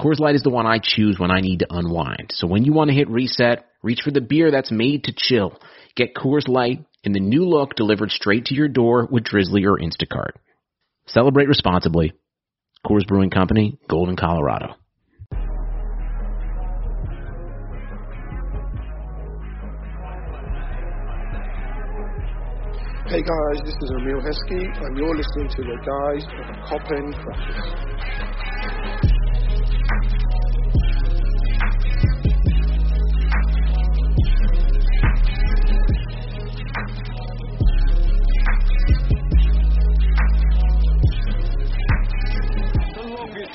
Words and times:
Coors 0.00 0.18
Light 0.18 0.34
is 0.34 0.40
the 0.40 0.48
one 0.48 0.66
I 0.66 0.78
choose 0.82 1.18
when 1.18 1.30
I 1.30 1.42
need 1.42 1.58
to 1.58 1.66
unwind. 1.68 2.30
So 2.32 2.46
when 2.46 2.64
you 2.64 2.72
want 2.72 2.88
to 2.88 2.96
hit 2.96 3.10
reset, 3.10 3.66
reach 3.82 4.00
for 4.02 4.10
the 4.10 4.22
beer 4.22 4.50
that's 4.50 4.72
made 4.72 5.04
to 5.04 5.12
chill. 5.14 5.60
Get 5.94 6.14
Coors 6.14 6.48
Light 6.48 6.86
in 7.04 7.12
the 7.12 7.20
new 7.20 7.44
look 7.44 7.74
delivered 7.74 8.10
straight 8.10 8.46
to 8.46 8.54
your 8.54 8.68
door 8.68 9.06
with 9.10 9.24
Drizly 9.24 9.66
or 9.66 9.76
Instacart. 9.78 10.30
Celebrate 11.06 11.48
responsibly. 11.48 12.14
Coors 12.86 13.06
Brewing 13.06 13.28
Company, 13.28 13.78
Golden, 13.90 14.16
Colorado. 14.16 14.74
Hey 23.06 23.20
guys, 23.20 23.60
this 23.64 23.74
is 23.82 23.90
Emile 23.90 24.22
Heskey, 24.22 24.64
and 24.82 24.96
you're 24.96 25.14
listening 25.14 25.48
to 25.50 25.62
the 25.62 25.76
guys 25.84 26.24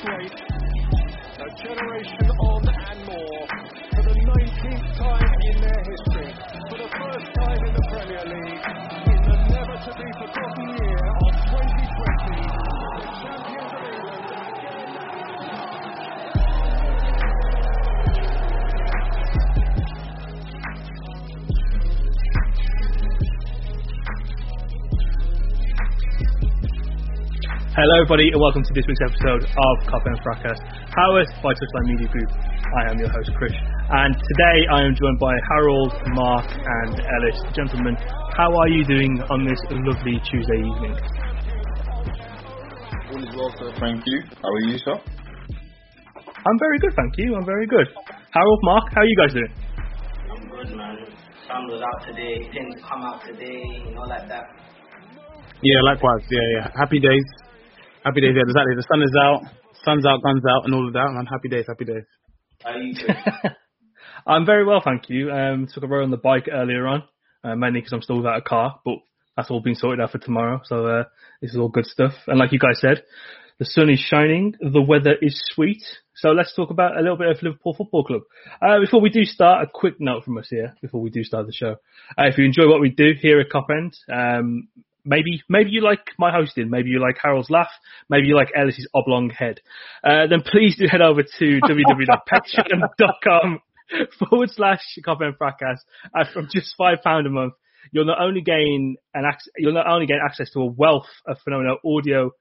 of 0.08 0.20
Cop 0.20 1.70
End 1.70 1.78
Fracas. 1.78 2.55
Hello, 27.86 28.02
everybody, 28.02 28.26
and 28.34 28.42
welcome 28.42 28.66
to 28.66 28.74
this 28.74 28.82
week's 28.90 28.98
episode 28.98 29.46
of 29.46 29.74
Cop 29.86 30.02
End 30.10 30.18
Fracas, 30.18 30.58
powered 30.90 31.30
by 31.38 31.54
Touchline 31.54 31.86
Media 31.86 32.10
Group. 32.10 32.26
I 32.34 32.90
am 32.90 32.98
your 32.98 33.06
host, 33.06 33.30
Chris, 33.38 33.54
and 33.54 34.10
today 34.10 34.58
I 34.74 34.90
am 34.90 34.98
joined 34.98 35.20
by 35.22 35.30
Harold, 35.54 35.94
Mark, 36.10 36.50
and 36.50 36.98
Ellis. 36.98 37.38
Gentlemen, 37.54 37.94
how 38.34 38.50
are 38.50 38.66
you 38.66 38.82
doing 38.90 39.22
on 39.30 39.46
this 39.46 39.62
lovely 39.70 40.18
Tuesday 40.26 40.66
evening? 40.66 40.98
All 43.06 43.22
is 43.22 43.30
well, 43.38 43.54
sir. 43.54 43.70
Thank 43.78 44.02
you. 44.02 44.18
How 44.42 44.50
are 44.50 44.66
you, 44.66 44.78
sir? 44.82 44.98
I'm 44.98 46.58
very 46.58 46.82
good, 46.82 46.90
thank 46.98 47.14
you. 47.18 47.36
I'm 47.38 47.46
very 47.46 47.68
good. 47.68 47.86
Harold, 48.34 48.60
Mark, 48.64 48.90
how 48.98 49.02
are 49.02 49.06
you 49.06 49.16
guys 49.16 49.30
doing? 49.32 49.54
I'm 50.34 50.42
good, 50.50 50.74
man. 50.74 51.06
Sun 51.46 51.70
was 51.70 51.86
out 51.86 52.02
today, 52.02 52.50
didn't 52.50 52.82
come 52.82 53.06
out 53.06 53.22
today, 53.22 53.62
you 53.86 53.94
know, 53.94 54.10
like 54.10 54.26
that. 54.26 54.42
Yeah, 55.62 55.80
likewise. 55.86 56.26
Yeah, 56.28 56.40
yeah. 56.58 56.70
Happy 56.74 56.98
days. 56.98 57.45
Happy 58.06 58.20
days, 58.20 58.34
yeah, 58.36 58.42
exactly. 58.46 58.76
The 58.76 58.86
sun 58.86 59.02
is 59.02 59.16
out, 59.20 59.42
sun's 59.84 60.06
out, 60.06 60.22
guns 60.22 60.44
out, 60.48 60.64
and 60.64 60.72
all 60.72 60.86
of 60.86 60.92
that, 60.92 61.10
man. 61.10 61.26
Happy 61.26 61.48
days, 61.48 61.64
happy 61.66 61.84
days. 61.84 62.04
How 62.62 62.70
are 62.70 62.78
you 62.80 62.94
I'm 64.24 64.46
very 64.46 64.64
well, 64.64 64.80
thank 64.80 65.10
you. 65.10 65.32
Um, 65.32 65.66
took 65.66 65.82
a 65.82 65.88
ride 65.88 66.04
on 66.04 66.12
the 66.12 66.16
bike 66.16 66.46
earlier 66.48 66.86
on, 66.86 67.02
uh, 67.42 67.56
mainly 67.56 67.80
because 67.80 67.92
I'm 67.92 68.02
still 68.02 68.18
without 68.18 68.38
a 68.38 68.42
car, 68.42 68.78
but 68.84 68.98
that's 69.36 69.50
all 69.50 69.60
been 69.60 69.74
sorted 69.74 70.00
out 70.00 70.12
for 70.12 70.18
tomorrow. 70.18 70.60
So 70.66 70.86
uh, 70.86 71.04
this 71.42 71.50
is 71.50 71.56
all 71.56 71.68
good 71.68 71.86
stuff. 71.86 72.12
And 72.28 72.38
like 72.38 72.52
you 72.52 72.60
guys 72.60 72.78
said, 72.80 73.02
the 73.58 73.64
sun 73.64 73.90
is 73.90 73.98
shining, 73.98 74.54
the 74.60 74.80
weather 74.80 75.16
is 75.20 75.42
sweet. 75.52 75.82
So 76.14 76.28
let's 76.28 76.54
talk 76.54 76.70
about 76.70 76.96
a 76.96 77.00
little 77.00 77.16
bit 77.16 77.30
of 77.30 77.42
Liverpool 77.42 77.74
Football 77.74 78.04
Club. 78.04 78.22
Uh, 78.62 78.78
before 78.78 79.00
we 79.00 79.10
do 79.10 79.24
start, 79.24 79.66
a 79.66 79.70
quick 79.74 79.94
note 79.98 80.22
from 80.22 80.38
us 80.38 80.46
here 80.48 80.76
before 80.80 81.00
we 81.00 81.10
do 81.10 81.24
start 81.24 81.46
the 81.46 81.52
show. 81.52 81.74
Uh, 82.16 82.28
if 82.28 82.38
you 82.38 82.44
enjoy 82.44 82.68
what 82.68 82.80
we 82.80 82.90
do 82.90 83.14
here 83.20 83.40
at 83.40 83.50
Cop 83.50 83.66
End, 83.68 83.96
um, 84.12 84.68
maybe 85.06 85.42
maybe 85.48 85.70
you 85.70 85.82
like 85.82 86.10
my 86.18 86.30
hosting, 86.32 86.68
maybe 86.68 86.90
you 86.90 87.00
like 87.00 87.16
Harold's 87.22 87.48
laugh, 87.48 87.70
maybe 88.10 88.26
you 88.26 88.36
like 88.36 88.52
Ellis's 88.54 88.88
oblong 88.94 89.30
head, 89.30 89.60
uh, 90.04 90.26
then 90.26 90.42
please 90.42 90.76
do 90.76 90.86
head 90.90 91.00
over 91.00 91.22
to 91.22 91.60
www.patreon.com 91.64 93.60
forward 94.18 94.50
slash 94.50 94.82
Cop 95.04 95.20
End 95.22 95.36
Fracas. 95.38 95.82
Uh, 96.14 96.24
from 96.32 96.48
just 96.52 96.74
five 96.76 96.98
pound 97.02 97.26
a 97.26 97.30
month, 97.30 97.54
you'll 97.92 98.04
not 98.04 98.20
only 98.20 98.40
gain 98.42 98.96
an 99.14 99.24
ac- 99.24 99.50
you'll 99.56 99.72
not 99.72 99.86
only 99.88 100.06
gain 100.06 100.18
access 100.24 100.50
to 100.50 100.60
a 100.60 100.66
wealth 100.66 101.08
of 101.26 101.38
phenomenal 101.44 101.78
audio, 101.84 102.32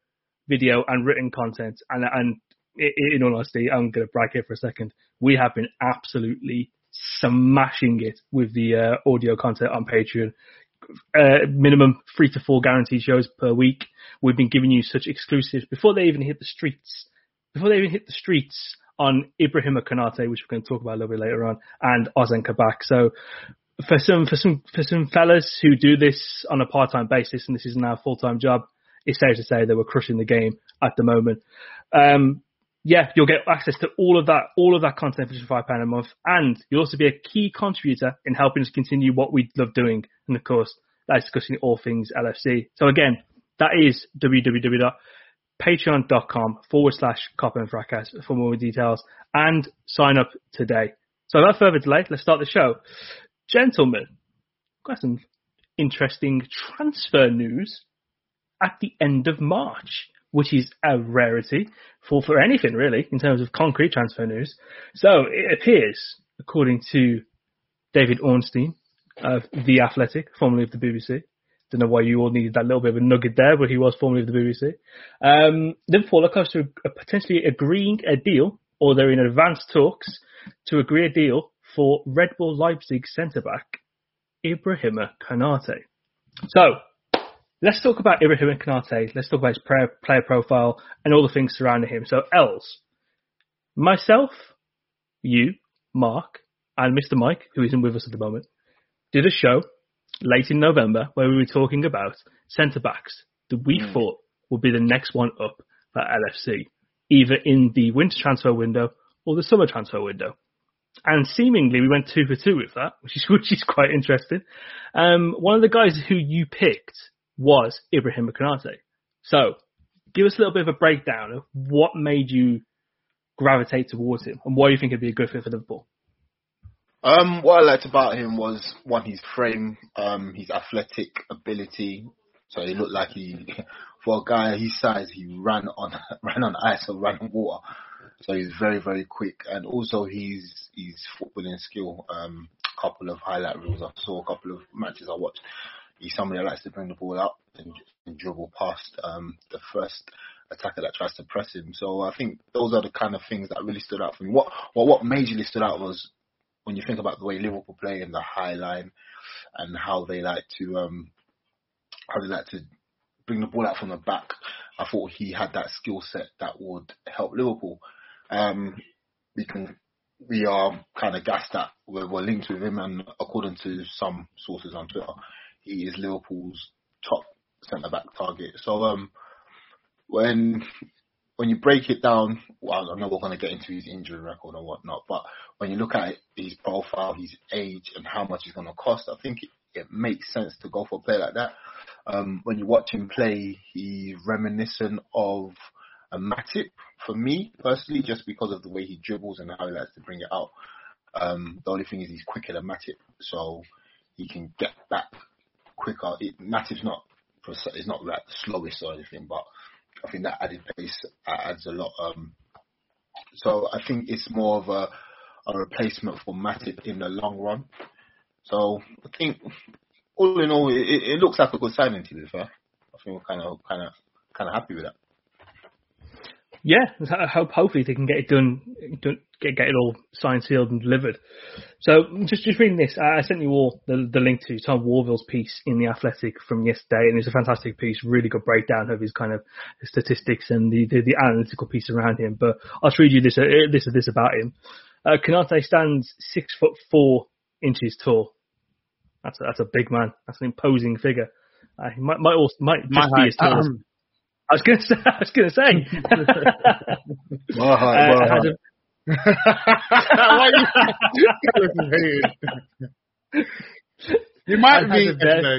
video, 0.47 0.83
and 0.87 1.05
written 1.05 1.31
content, 1.31 1.79
and 1.89 2.03
and 2.11 2.37
in 2.77 3.23
all 3.23 3.35
honesty, 3.35 3.69
I'm 3.71 3.91
going 3.91 4.05
to 4.05 4.11
brag 4.11 4.31
here 4.33 4.43
for 4.45 4.53
a 4.53 4.57
second. 4.57 4.93
We 5.21 5.37
have 5.37 5.55
been 5.55 5.69
absolutely 5.81 6.71
smashing 7.19 8.01
it 8.01 8.19
with 8.31 8.53
the 8.53 8.75
uh, 8.75 9.09
audio 9.09 9.35
content 9.35 9.71
on 9.71 9.85
Patreon 9.85 10.31
uh, 11.17 11.47
minimum 11.49 12.01
three 12.15 12.29
to 12.31 12.39
four 12.39 12.61
guaranteed 12.61 13.01
shows 13.01 13.27
per 13.37 13.53
week. 13.53 13.85
We've 14.21 14.37
been 14.37 14.49
giving 14.49 14.71
you 14.71 14.81
such 14.83 15.07
exclusives 15.07 15.65
before 15.65 15.93
they 15.93 16.03
even 16.03 16.21
hit 16.21 16.39
the 16.39 16.45
streets, 16.45 17.07
before 17.53 17.69
they 17.69 17.77
even 17.77 17.91
hit 17.91 18.05
the 18.05 18.13
streets 18.13 18.75
on 18.97 19.31
Ibrahim 19.41 19.77
Konate, 19.77 20.29
which 20.29 20.41
we're 20.43 20.55
going 20.55 20.63
to 20.63 20.67
talk 20.67 20.81
about 20.81 20.95
a 20.95 20.99
little 20.99 21.09
bit 21.09 21.19
later 21.19 21.45
on, 21.45 21.57
and 21.81 22.09
Ozan 22.17 22.45
Kabak. 22.45 22.83
So 22.83 23.11
for 23.87 23.97
some 23.97 24.25
for 24.25 24.35
some 24.35 24.63
for 24.73 24.83
some 24.83 25.07
fellas 25.07 25.59
who 25.61 25.75
do 25.75 25.97
this 25.97 26.45
on 26.49 26.61
a 26.61 26.65
part 26.65 26.91
time 26.91 27.07
basis, 27.07 27.45
and 27.47 27.55
this 27.55 27.65
is 27.65 27.75
now 27.75 27.93
a 27.93 28.01
full 28.01 28.15
time 28.15 28.39
job, 28.39 28.61
it's 29.05 29.19
safe 29.19 29.35
to 29.35 29.43
say 29.43 29.65
they 29.65 29.73
were 29.73 29.83
crushing 29.83 30.17
the 30.17 30.25
game 30.25 30.57
at 30.81 30.93
the 30.97 31.03
moment. 31.03 31.43
Um, 31.93 32.41
yeah, 32.87 33.09
you'll 33.15 33.25
get 33.25 33.47
access 33.49 33.75
to 33.79 33.87
all 33.97 34.19
of 34.19 34.27
that, 34.27 34.43
all 34.55 34.75
of 34.75 34.83
that 34.83 34.95
content 34.95 35.27
for 35.27 35.33
just 35.33 35.47
five 35.47 35.65
pound 35.65 35.81
a 35.81 35.87
month, 35.87 36.05
and 36.23 36.63
you'll 36.69 36.81
also 36.81 36.97
be 36.97 37.07
a 37.07 37.19
key 37.19 37.51
contributor 37.53 38.19
in 38.25 38.35
helping 38.35 38.61
us 38.61 38.69
continue 38.69 39.11
what 39.11 39.33
we 39.33 39.49
love 39.57 39.73
doing, 39.73 40.05
and 40.27 40.37
of 40.37 40.43
course, 40.43 40.71
that's 41.07 41.25
discussing 41.25 41.57
all 41.63 41.79
things 41.83 42.11
LFC. 42.15 42.69
So 42.75 42.87
again, 42.87 43.23
that 43.57 43.71
is 43.75 44.05
www.patreon.com 44.23 46.59
forward 46.69 46.93
slash 46.93 47.31
Cop 47.37 47.57
End 47.57 47.71
Fracas 47.71 48.13
for 48.27 48.35
more 48.35 48.55
details 48.55 49.03
and 49.33 49.67
sign 49.87 50.19
up 50.19 50.29
today. 50.53 50.93
So 51.27 51.39
without 51.39 51.57
further 51.57 51.79
delay, 51.79 52.05
let's 52.11 52.21
start 52.21 52.39
the 52.39 52.45
show. 52.45 52.75
Gentlemen, 53.49 54.05
got 54.85 54.99
some 54.99 55.17
interesting 55.75 56.43
transfer 56.51 57.31
news 57.31 57.83
at 58.61 58.77
the 58.79 58.93
end 59.01 59.27
of 59.27 59.41
March 59.41 60.11
which 60.35 60.53
is 60.53 60.69
a 60.83 60.99
rarity 60.99 61.69
for, 62.09 62.21
for 62.21 62.41
anything 62.41 62.73
really 62.73 63.07
in 63.09 63.19
terms 63.19 63.39
of 63.39 63.53
concrete 63.53 63.93
transfer 63.93 64.25
news. 64.25 64.53
So 64.93 65.23
it 65.31 65.57
appears, 65.57 65.97
according 66.41 66.81
to 66.91 67.21
David 67.93 68.19
Ornstein, 68.19 68.75
of 69.23 69.43
The 69.53 69.79
Athletic, 69.79 70.27
formerly 70.37 70.63
of 70.63 70.71
the 70.71 70.77
BBC. 70.77 71.23
Don't 71.71 71.79
know 71.79 71.87
why 71.87 72.01
you 72.01 72.19
all 72.19 72.31
needed 72.31 72.55
that 72.55 72.65
little 72.65 72.81
bit 72.81 72.89
of 72.89 72.97
a 72.97 72.99
nugget 72.99 73.37
there, 73.37 73.55
but 73.55 73.69
he 73.69 73.77
was 73.77 73.95
formerly 73.97 74.23
of 74.23 74.27
the 74.27 74.33
BBC. 74.33 74.73
Um, 75.23 75.75
Liverpool 75.87 76.25
are 76.25 76.29
close 76.29 76.51
to 76.51 76.67
potentially 76.83 77.45
agreeing 77.45 78.01
a 78.05 78.17
deal, 78.17 78.59
or 78.81 78.93
they're 78.93 79.13
in 79.13 79.19
advanced 79.19 79.71
talks 79.71 80.19
to 80.67 80.79
agree 80.79 81.05
a 81.05 81.09
deal 81.09 81.53
for 81.77 82.03
Red 82.05 82.31
Bull 82.37 82.57
Leipzig 82.57 83.07
centre 83.07 83.41
back 83.41 83.79
Ibrahima 84.45 85.11
Konate. 85.25 85.85
So, 86.49 86.79
let's 87.61 87.81
talk 87.81 87.99
about 87.99 88.21
Ibrahima 88.21 88.61
Konate. 88.61 89.13
Let's 89.15 89.29
talk 89.29 89.39
about 89.39 89.55
his 89.55 89.59
player, 89.59 89.91
player 90.03 90.21
profile 90.21 90.81
and 91.03 91.13
all 91.13 91.27
the 91.27 91.33
things 91.33 91.55
surrounding 91.57 91.89
him. 91.89 92.05
So, 92.05 92.23
Els, 92.33 92.79
myself, 93.75 94.31
you, 95.21 95.53
Mark, 95.93 96.39
and 96.77 96.97
Mr. 96.97 97.17
Mike, 97.17 97.45
who 97.55 97.63
isn't 97.63 97.81
with 97.81 97.95
us 97.95 98.05
at 98.05 98.11
the 98.11 98.23
moment, 98.23 98.47
did 99.11 99.25
a 99.25 99.31
show 99.31 99.63
late 100.21 100.49
in 100.49 100.59
November 100.59 101.09
where 101.13 101.29
we 101.29 101.35
were 101.35 101.45
talking 101.45 101.85
about 101.85 102.15
centre 102.49 102.79
backs 102.79 103.23
that 103.49 103.65
we 103.65 103.79
mm. 103.79 103.93
thought 103.93 104.17
would 104.49 104.61
be 104.61 104.71
the 104.71 104.79
next 104.79 105.13
one 105.13 105.31
up 105.41 105.57
for 105.93 106.01
LFC, 106.01 106.67
either 107.09 107.35
in 107.43 107.71
the 107.73 107.91
winter 107.91 108.15
transfer 108.19 108.53
window 108.53 108.89
or 109.25 109.35
the 109.35 109.43
summer 109.43 109.67
transfer 109.67 110.01
window. 110.01 110.35
And 111.03 111.27
seemingly 111.27 111.81
we 111.81 111.89
went 111.89 112.09
two 112.13 112.25
for 112.25 112.35
two 112.35 112.55
with 112.55 112.73
that, 112.75 112.93
which 113.01 113.15
is 113.15 113.25
which 113.29 113.51
is 113.51 113.63
quite 113.67 113.91
interesting. 113.91 114.41
Um, 114.93 115.35
one 115.37 115.55
of 115.55 115.61
the 115.61 115.69
guys 115.69 115.99
who 116.07 116.15
you 116.15 116.45
picked 116.45 116.97
was 117.37 117.79
Ibrahim 117.93 118.31
Konate. 118.39 118.77
So, 119.23 119.55
give 120.13 120.25
us 120.25 120.35
a 120.37 120.39
little 120.39 120.53
bit 120.53 120.67
of 120.67 120.75
a 120.75 120.77
breakdown 120.77 121.31
of 121.31 121.43
what 121.53 121.91
made 121.95 122.29
you 122.29 122.61
gravitate 123.37 123.89
towards 123.89 124.25
him 124.25 124.39
and 124.45 124.55
why 124.55 124.69
you 124.69 124.77
think 124.77 124.91
he'd 124.91 125.01
be 125.01 125.09
a 125.09 125.13
good 125.13 125.29
fit 125.29 125.43
for 125.43 125.49
Liverpool. 125.49 125.87
Um, 127.03 127.43
what 127.43 127.59
I 127.59 127.61
liked 127.61 127.85
about 127.85 128.17
him 128.17 128.35
was 128.35 128.73
one, 128.83 129.05
his 129.05 129.21
frame, 129.35 129.77
um, 129.95 130.33
his 130.33 130.49
athletic 130.49 131.11
ability. 131.29 132.07
So 132.49 132.61
he 132.61 132.73
looked 132.73 132.91
like 132.91 133.09
he, 133.09 133.45
for 134.03 134.21
a 134.21 134.23
guy 134.25 134.57
his 134.57 134.79
size, 134.79 135.11
he 135.13 135.37
ran 135.37 135.67
on 135.67 135.91
ran 136.23 136.43
on 136.43 136.55
ice 136.55 136.85
or 136.89 136.97
ran 136.97 137.19
on 137.19 137.31
water. 137.31 137.63
So 138.21 138.33
he's 138.33 138.51
very 138.59 138.79
very 138.79 139.05
quick, 139.05 139.41
and 139.47 139.65
also 139.65 140.05
his 140.05 140.69
his 140.75 140.99
footballing 141.19 141.59
skill. 141.59 142.05
Um, 142.09 142.49
couple 142.81 143.09
of 143.09 143.19
highlight 143.19 143.59
reels 143.59 143.81
I 143.81 143.89
saw, 144.01 144.21
a 144.21 144.25
couple 144.25 144.51
of 144.51 144.61
matches 144.73 145.09
I 145.09 145.15
watched. 145.17 145.41
He's 145.99 146.13
somebody 146.13 146.39
that 146.39 146.49
likes 146.49 146.63
to 146.63 146.71
bring 146.71 146.89
the 146.89 146.95
ball 146.95 147.19
up 147.19 147.39
and, 147.57 147.73
and 148.05 148.17
dribble 148.17 148.51
past 148.57 148.99
um, 149.03 149.37
the 149.51 149.59
first 149.73 150.11
attacker 150.51 150.81
that 150.81 150.93
tries 150.93 151.13
to 151.15 151.23
press 151.23 151.53
him. 151.53 151.71
So 151.73 152.01
I 152.01 152.13
think 152.15 152.39
those 152.53 152.73
are 152.73 152.81
the 152.81 152.91
kind 152.91 153.15
of 153.15 153.21
things 153.27 153.49
that 153.49 153.63
really 153.63 153.79
stood 153.79 154.01
out 154.01 154.15
for 154.15 154.23
me. 154.23 154.31
What 154.31 154.51
what 154.73 154.87
what 154.87 155.01
majorly 155.01 155.45
stood 155.45 155.63
out 155.63 155.79
was 155.79 156.09
when 156.63 156.75
you 156.75 156.83
think 156.85 156.99
about 156.99 157.19
the 157.19 157.25
way 157.25 157.39
Liverpool 157.39 157.77
play 157.79 158.01
in 158.01 158.11
the 158.11 158.21
high 158.21 158.53
line 158.53 158.91
and 159.57 159.77
how 159.77 160.05
they 160.05 160.21
like 160.21 160.43
to 160.57 160.77
um, 160.77 161.11
how 162.09 162.19
they 162.19 162.27
like 162.27 162.45
to 162.47 162.59
bring 163.25 163.41
the 163.41 163.47
ball 163.47 163.67
out 163.67 163.77
from 163.77 163.89
the 163.89 163.97
back. 163.97 164.33
I 164.77 164.85
thought 164.91 165.11
he 165.11 165.31
had 165.31 165.53
that 165.53 165.69
skill 165.69 166.01
set 166.01 166.27
that 166.39 166.59
would 166.59 166.91
help 167.07 167.31
Liverpool. 167.33 167.79
Um, 168.29 168.75
we 169.35 169.45
can 169.45 169.77
we 170.27 170.45
are 170.45 170.85
kind 170.99 171.15
of 171.15 171.25
gassed 171.25 171.53
that 171.53 171.69
we're, 171.87 172.07
we're 172.07 172.21
linked 172.21 172.49
with 172.49 172.63
him, 172.63 172.79
and 172.79 173.03
according 173.19 173.57
to 173.63 173.83
some 173.95 174.27
sources 174.37 174.73
on 174.75 174.87
Twitter, 174.87 175.07
he 175.65 175.83
is 175.83 175.97
Liverpool's 175.97 176.69
top 177.07 177.23
centre 177.63 177.89
back 177.89 178.05
target. 178.17 178.51
So 178.57 178.83
um, 178.83 179.11
when 180.07 180.63
when 181.37 181.49
you 181.49 181.57
break 181.57 181.89
it 181.89 182.01
down, 182.01 182.41
well, 182.61 182.91
I 182.91 182.99
know 182.99 183.09
we're 183.09 183.19
going 183.19 183.37
to 183.37 183.37
get 183.37 183.51
into 183.51 183.73
his 183.73 183.87
injury 183.87 184.19
record 184.19 184.55
and 184.55 184.65
whatnot, 184.65 185.03
but 185.07 185.23
when 185.57 185.69
you 185.69 185.77
look 185.77 185.93
at 185.95 186.15
his 186.35 186.53
profile, 186.53 187.13
his 187.13 187.35
age, 187.51 187.91
and 187.95 188.07
how 188.07 188.23
much 188.23 188.41
he's 188.45 188.53
going 188.53 188.67
to 188.67 188.73
cost, 188.73 189.09
I 189.09 189.21
think 189.21 189.39
it, 189.43 189.49
it, 189.73 189.87
makes 189.91 190.31
sense 190.31 190.55
to 190.61 190.69
go 190.69 190.85
for 190.89 190.99
a 190.99 191.01
player 191.01 191.19
like 191.19 191.33
that. 191.33 191.53
Um, 192.07 192.39
when 192.45 192.57
you 192.57 192.65
watch 192.65 192.91
him 192.91 193.09
play, 193.09 193.59
he's 193.73 194.15
reminiscent 194.25 195.01
of 195.13 195.51
a 196.11 196.17
Matip 196.17 196.69
for 197.05 197.15
me 197.15 197.51
personally, 197.59 198.01
just 198.01 198.25
because 198.25 198.53
of 198.53 198.63
the 198.63 198.69
way 198.69 198.85
he 198.85 199.01
dribbles 199.03 199.39
and 199.39 199.51
how 199.51 199.67
he 199.67 199.73
likes 199.73 199.93
to 199.95 200.01
bring 200.01 200.21
it 200.21 200.27
out. 200.31 200.51
Um, 201.13 201.61
the 201.65 201.71
only 201.71 201.83
thing 201.83 202.01
is 202.01 202.09
he's 202.09 202.23
quicker 202.25 202.53
than 202.53 202.63
Matip, 202.63 202.95
so 203.19 203.63
he 204.15 204.29
can 204.29 204.53
get 204.57 204.71
back 204.89 205.11
quicker. 205.75 206.15
It, 206.19 206.39
Matip's 206.39 206.83
not 206.83 207.03
it's 207.47 207.87
not 207.87 208.03
like 208.03 208.25
the 208.25 208.33
slowest 208.43 208.81
or 208.83 208.93
anything, 208.93 209.27
but 209.29 209.43
I 210.03 210.11
think 210.11 210.23
that 210.23 210.37
added 210.41 210.61
pace 210.75 211.05
adds 211.27 211.65
a 211.67 211.71
lot. 211.71 211.91
Um, 211.99 212.33
so 213.35 213.67
I 213.71 213.79
think 213.87 214.05
it's 214.07 214.29
more 214.31 214.57
of 214.57 214.69
a, 214.69 214.89
a 215.51 215.57
replacement 215.57 216.19
for 216.23 216.33
Matip 216.33 216.85
in 216.85 216.99
the 216.99 217.09
long 217.09 217.37
run. 217.37 217.65
So 218.45 218.81
I 219.03 219.09
think 219.17 219.37
all 220.15 220.41
in 220.41 220.51
all, 220.51 220.69
it, 220.69 220.87
it 220.87 221.19
looks 221.19 221.39
like 221.39 221.53
a 221.53 221.59
good 221.59 221.73
signing 221.73 222.03
to 222.03 222.15
be 222.15 222.25
fair. 222.31 222.49
I 222.93 222.97
think 223.03 223.15
we're 223.17 223.35
kind 223.35 223.41
of 223.41 223.59
kind 223.67 223.83
of 223.83 223.93
kind 224.33 224.49
of 224.49 224.55
happy 224.55 224.75
with 224.75 224.83
that 224.83 224.95
yeah, 226.67 226.85
I 227.11 227.27
hope 227.27 227.51
hopefully 227.51 227.83
they 227.83 227.93
can 227.93 228.07
get 228.07 228.17
it 228.17 228.27
done, 228.27 228.59
get 229.39 229.55
get 229.55 229.67
it 229.67 229.75
all 229.79 229.95
signed, 230.13 230.43
sealed, 230.43 230.71
and 230.71 230.81
delivered. 230.81 231.19
So 231.79 232.05
just 232.25 232.43
just 232.43 232.59
reading 232.59 232.75
this, 232.75 232.97
I 232.97 233.21
sent 233.21 233.43
you 233.43 233.51
all 233.51 233.83
the, 233.85 234.09
the 234.11 234.19
link 234.19 234.41
to 234.47 234.57
Tom 234.57 234.83
Worville's 234.83 235.23
piece 235.29 235.61
in 235.67 235.77
the 235.77 235.85
Athletic 235.85 236.41
from 236.41 236.65
yesterday, 236.65 237.09
and 237.09 237.19
it's 237.19 237.27
a 237.27 237.31
fantastic 237.31 237.77
piece, 237.77 238.03
really 238.03 238.29
good 238.29 238.45
breakdown 238.45 238.89
of 238.89 238.99
his 238.99 239.11
kind 239.11 239.31
of 239.31 239.41
statistics 239.83 240.49
and 240.49 240.71
the 240.71 240.87
the, 240.87 241.01
the 241.01 241.15
analytical 241.23 241.67
piece 241.67 241.91
around 241.91 242.19
him. 242.19 242.35
But 242.39 242.57
I'll 242.81 242.89
just 242.89 242.97
read 242.97 243.11
you 243.11 243.21
this 243.21 243.37
uh, 243.37 243.71
this 243.71 243.87
this 243.93 244.07
about 244.09 244.33
him. 244.33 244.53
Uh, 245.05 245.17
stands 245.61 246.15
six 246.19 246.55
foot 246.59 246.71
four 246.89 247.27
inches 247.61 247.95
tall. 248.03 248.33
That's 249.23 249.39
a, 249.39 249.43
that's 249.43 249.59
a 249.59 249.69
big 249.71 249.91
man. 249.91 250.13
That's 250.25 250.41
an 250.41 250.47
imposing 250.47 250.97
figure. 250.97 251.27
Uh, 251.77 251.91
he 251.93 252.01
might 252.01 252.19
might 252.19 252.33
also 252.33 252.55
might 252.59 252.81
just 252.81 252.91
My 252.91 253.23
be 253.23 253.27
as 253.27 253.35
tall 253.35 253.59
as, 253.59 253.69
I 254.49 254.53
was 254.53 254.61
going 254.61 254.77
to 254.79 254.83
say. 254.83 254.95
I 255.05 255.19
was 255.19 255.31
going 255.31 255.49
to 255.49 255.55
say. 255.55 255.85
well, 257.57 257.77
hi, 257.77 258.09
well, 258.09 258.21
uh, 258.23 258.53
you 264.47 264.57
might 264.57 264.89
be, 264.91 265.11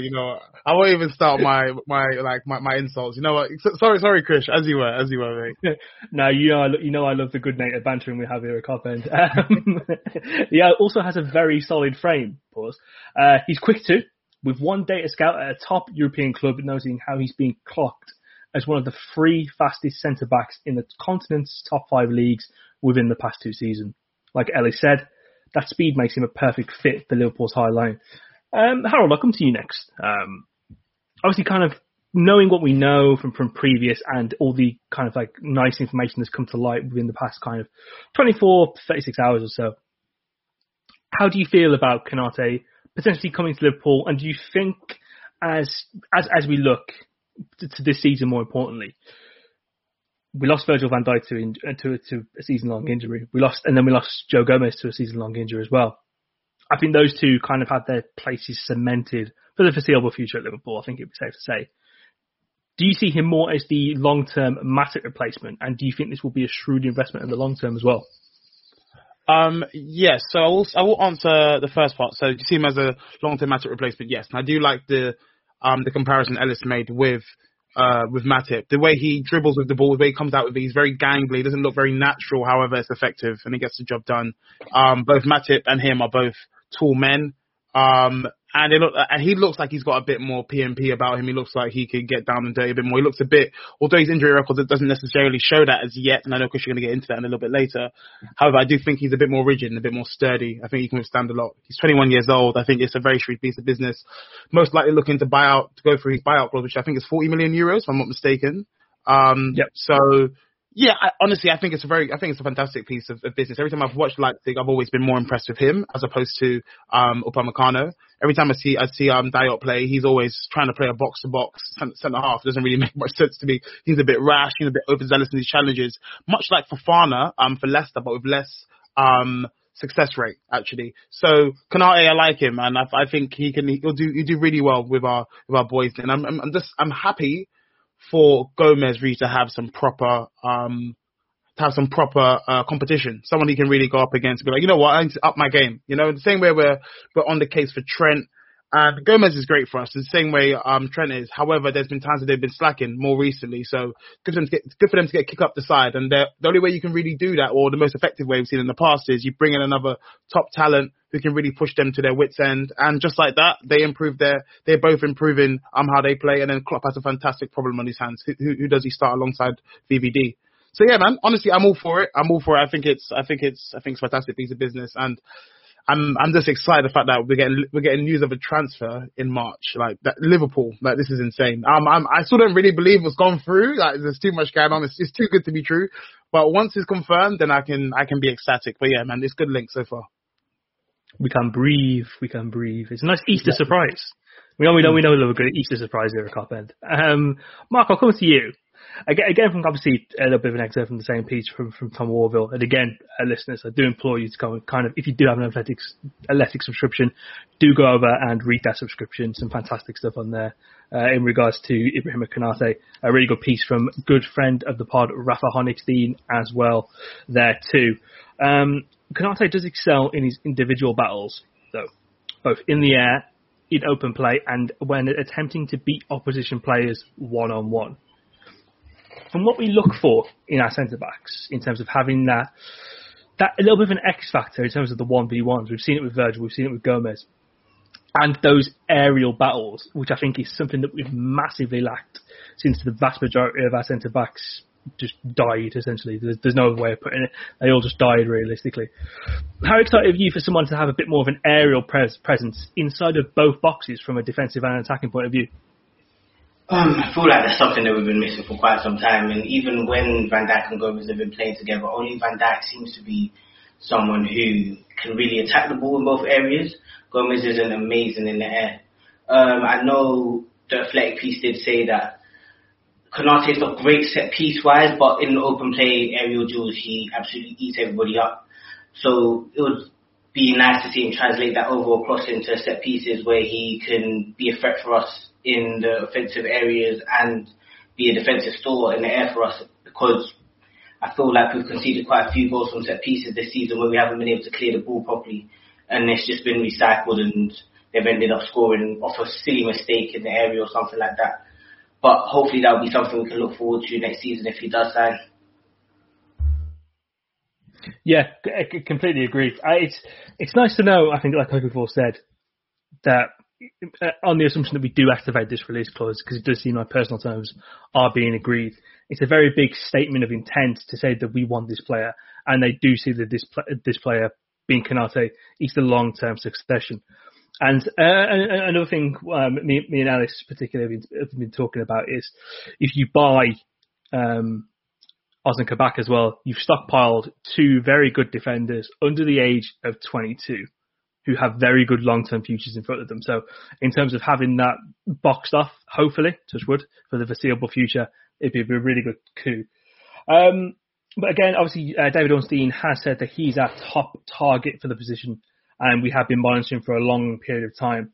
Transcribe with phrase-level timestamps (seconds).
[0.03, 3.17] you know, I won't even start my my like my, my insults.
[3.17, 3.51] You know what?
[3.79, 4.49] sorry, sorry, Chris.
[4.53, 5.79] As you were, as you were, mate.
[6.13, 8.57] no, you know, I, you know, I love the good native bantering we have here
[8.57, 9.09] at Cop End.
[9.09, 9.81] Um,
[10.51, 12.39] yeah, also has a very solid frame.
[12.53, 12.79] Pause.
[13.21, 14.03] Uh, he's quick too,
[14.43, 18.13] with one data scout at a top European club noting how he's being clocked
[18.57, 22.47] as one of the three fastest centre backs in the continent's top five leagues
[22.81, 23.95] within the past two seasons.
[24.35, 25.07] Like Ellie said,
[25.55, 28.01] that speed makes him a perfect fit for Liverpool's high line.
[28.53, 29.91] Um, Harold, I'll come to you next.
[30.03, 30.47] Um,
[31.23, 31.73] obviously, kind of
[32.15, 36.15] knowing what we know from, from previous and all the kind of like nice information
[36.19, 37.69] that's come to light within the past kind of
[38.15, 39.75] 24, 36 hours or so.
[41.19, 44.05] How do you feel about Konate potentially coming to Liverpool?
[44.07, 44.77] And do you think,
[45.43, 45.85] as
[46.15, 46.93] as as we look
[47.59, 48.97] to, this season more importantly.
[50.35, 53.27] We lost Virgil van Dijk to, uh, to, to a season long injury.
[53.33, 55.99] We lost, and then we lost Joe Gomez to a season long injury as well.
[56.71, 60.45] I think those two kind of had their places cemented for the foreseeable future at
[60.45, 60.79] Liverpool.
[60.79, 61.71] I think it'd be safe to say.
[62.79, 66.11] Do you see him more as the long term Matip replacement, and do you think
[66.11, 68.07] this will be a shrewd investment in the long term as well?
[69.29, 72.15] Um, yes, so I will, I will answer the first part.
[72.15, 74.11] So do you see him as a long term Matip replacement?
[74.11, 75.17] Yes, and I do like the
[75.63, 77.23] um, the comparison Ellis made with
[77.77, 78.69] uh, with Matip.
[78.71, 80.73] The way he dribbles with the ball, the way he comes out with it, he's
[80.73, 81.45] very gangly.
[81.45, 82.45] Doesn't look very natural.
[82.45, 84.33] However, it's effective and he gets the job done.
[84.73, 86.35] Um, both Matip and him are both
[86.79, 87.35] tall men.
[87.77, 91.19] Um, and it look, and he looks like he's got a bit more PMP about
[91.19, 91.27] him.
[91.27, 92.99] He looks like he could get down and dirty a bit more.
[92.99, 93.53] He looks a bit,
[93.83, 96.23] although his injury record it doesn't necessarily show that as yet.
[96.25, 97.91] And I know Chris, you're going to get into that in a little bit later.
[98.37, 100.61] However, I do think he's a bit more rigid and a bit more sturdy.
[100.65, 101.55] I think he can withstand a lot.
[101.69, 102.57] He's 21 years old.
[102.57, 104.03] I think it's a very shrewd piece of business.
[104.53, 106.97] Most likely looking to buy out, to go through his buyout clause, which I think
[106.97, 108.65] is 40 million euros, if I'm not mistaken.
[109.07, 109.69] Um, yep.
[109.75, 110.31] So
[110.79, 113.19] yeah, I, honestly, I think it's a very, I think it's a fantastic piece of,
[113.25, 113.59] of, business.
[113.59, 116.61] Every time I've watched Leipzig, I've always been more impressed with him as opposed to
[116.93, 117.93] um, Upamecano.
[118.23, 120.93] Every time I see, I see um, Diop play, he's always trying to play a
[120.93, 121.63] box to box
[121.95, 122.43] centre half.
[122.45, 123.63] It doesn't really make much sense to me.
[123.87, 127.57] He's a bit rash, he's a bit overzealous in his challenges, much like Fofana um,
[127.57, 128.67] for Leicester, but with less
[128.99, 130.93] um, success rate actually.
[131.09, 134.39] So Konate, I like him, and I, I think he can, he'll do, he'll do
[134.39, 135.93] really well with our with our boys.
[135.97, 137.49] And I'm, I'm just, I'm happy
[138.11, 140.97] for Gomez really to have some proper um
[141.57, 143.23] to have some proper uh, competition.
[143.25, 145.13] Someone he can really go up against and be like, you know what, I need
[145.13, 145.81] to up my game.
[145.87, 146.79] You know, the same way we're
[147.15, 148.27] we're on the case for Trent.
[148.73, 151.31] And Gomez is great for us, the same way um, Trent is.
[151.33, 153.93] However, there's been times that they've been slacking more recently, so
[154.25, 155.95] good for them to get good for them to get kick up the side.
[155.95, 158.49] And the only way you can really do that, or the most effective way we've
[158.49, 159.97] seen in the past, is you bring in another
[160.33, 162.73] top talent who can really push them to their wits end.
[162.77, 166.41] And just like that, they improve their, they're both improving um how they play.
[166.41, 168.23] And then Klopp has a fantastic problem on his hands.
[168.27, 169.55] Who, who does he start alongside
[169.91, 170.35] VVD?
[170.73, 171.19] So yeah, man.
[171.23, 172.11] Honestly, I'm all for it.
[172.15, 172.67] I'm all for it.
[172.67, 174.93] I think it's, I think it's, I think it's fantastic piece of business.
[174.95, 175.19] And
[175.89, 179.07] I'm I'm just excited the fact that we're getting we're getting news of a transfer
[179.17, 179.75] in March.
[179.77, 181.63] Like that Liverpool, like this is insane.
[181.65, 183.79] Um, I'm I still don't really believe what's gone through.
[183.79, 184.83] Like there's too much going on.
[184.83, 185.89] It's, it's too good to be true.
[186.33, 188.77] But once it's confirmed, then I can I can be ecstatic.
[188.81, 190.03] But yeah, man, it's good link so far.
[191.19, 192.07] We can breathe.
[192.21, 192.89] We can breathe.
[192.91, 193.57] It's a nice Easter yeah.
[193.57, 194.03] surprise.
[194.59, 196.73] We know we know we know a good Easter surprise here at Cop End.
[196.83, 197.37] Um,
[197.71, 198.53] Mark, I'll come to you.
[199.07, 201.91] Again, from obviously a little bit of an excerpt from the same piece from, from
[201.91, 202.53] Tom Worville.
[202.53, 205.13] And again, uh, listeners, I do implore you to go and kind of, if you
[205.13, 205.95] do have an athletics,
[206.31, 207.13] athletic subscription,
[207.61, 209.35] do go over and read that subscription.
[209.35, 210.55] Some fantastic stuff on there.
[210.93, 214.85] Uh, in regards to Ibrahim Konate, a really good piece from good friend of the
[214.85, 216.89] pod, Rafa Honigstein, as well
[217.29, 217.97] there too.
[218.43, 218.85] Um,
[219.15, 221.89] Konate does excel in his individual battles, though,
[222.45, 223.25] both in the air,
[223.69, 227.97] in open play, and when attempting to beat opposition players one on one
[229.31, 232.53] from what we look for in our centre backs in terms of having that
[233.39, 235.71] that a little bit of an X factor in terms of the one v ones.
[235.71, 237.27] We've seen it with Virgil, we've seen it with Gomez,
[238.15, 242.21] and those aerial battles, which I think is something that we've massively lacked
[242.57, 244.63] since the vast majority of our centre backs
[244.99, 245.73] just died.
[245.75, 247.31] Essentially, there's, there's no other way of putting it.
[247.61, 248.89] They all just died realistically.
[249.65, 252.19] How excited are you for someone to have a bit more of an aerial pres-
[252.23, 255.49] presence inside of both boxes from a defensive and attacking point of view?
[256.69, 259.31] Um, I feel like that's something that we've been missing for quite some time.
[259.31, 262.93] And even when Van Dijk and Gomez have been playing together, only Van Dijk seems
[262.97, 263.33] to be
[263.79, 266.75] someone who can really attack the ball in both areas.
[267.13, 268.81] Gomez isn't amazing in the air.
[269.29, 272.19] Um, I know the athletic piece did say that
[273.15, 277.09] Konate is not great set piece wise, but in the open play aerial duels, he
[277.17, 278.45] absolutely eats everybody up.
[278.93, 279.83] So it would
[280.35, 284.35] be nice to see him translate that over across into set pieces where he can
[284.37, 287.49] be a threat for us in the offensive areas and
[287.97, 290.35] be a defensive store in the air for us because
[291.01, 293.89] I feel like we've conceded quite a few goals from set pieces this season where
[293.89, 295.49] we haven't been able to clear the ball properly
[295.89, 297.53] and it's just been recycled and
[297.93, 301.47] they've ended up scoring off a silly mistake in the area or something like that.
[302.03, 304.93] But hopefully that'll be something we can look forward to next season if he does
[304.93, 305.19] sign.
[308.05, 309.57] Yeah, I completely agree.
[309.63, 310.01] It's
[310.41, 311.13] it's nice to know.
[311.13, 312.19] I think, like I before said,
[313.05, 313.31] that
[314.25, 316.91] on the assumption that we do activate this release clause, because it does seem like
[316.91, 317.53] personal terms
[317.95, 318.75] are being agreed,
[319.09, 322.13] it's a very big statement of intent to say that we want this player,
[322.47, 323.45] and they do see that this
[323.85, 324.31] this player
[324.67, 327.03] being Konate is the long term succession.
[327.61, 332.31] And uh, another thing um, me, me, and Alice particularly have been, talking about is
[332.79, 333.47] if you buy
[334.13, 334.69] um,
[335.47, 340.67] Ozan Kabak as well, you've stockpiled two very good defenders under the age of 22
[341.27, 343.21] who have very good long-term futures in front of them.
[343.21, 343.43] So
[343.83, 348.09] in terms of having that boxed off, hopefully, touch wood, for the foreseeable future,
[348.41, 349.65] it'd be a really good coup.
[350.33, 350.77] Um,
[351.17, 354.97] but again, obviously, uh, David Ornstein has said that he's our top target for the
[354.97, 355.41] position,
[355.81, 358.13] and we have been monitoring for a long period of time.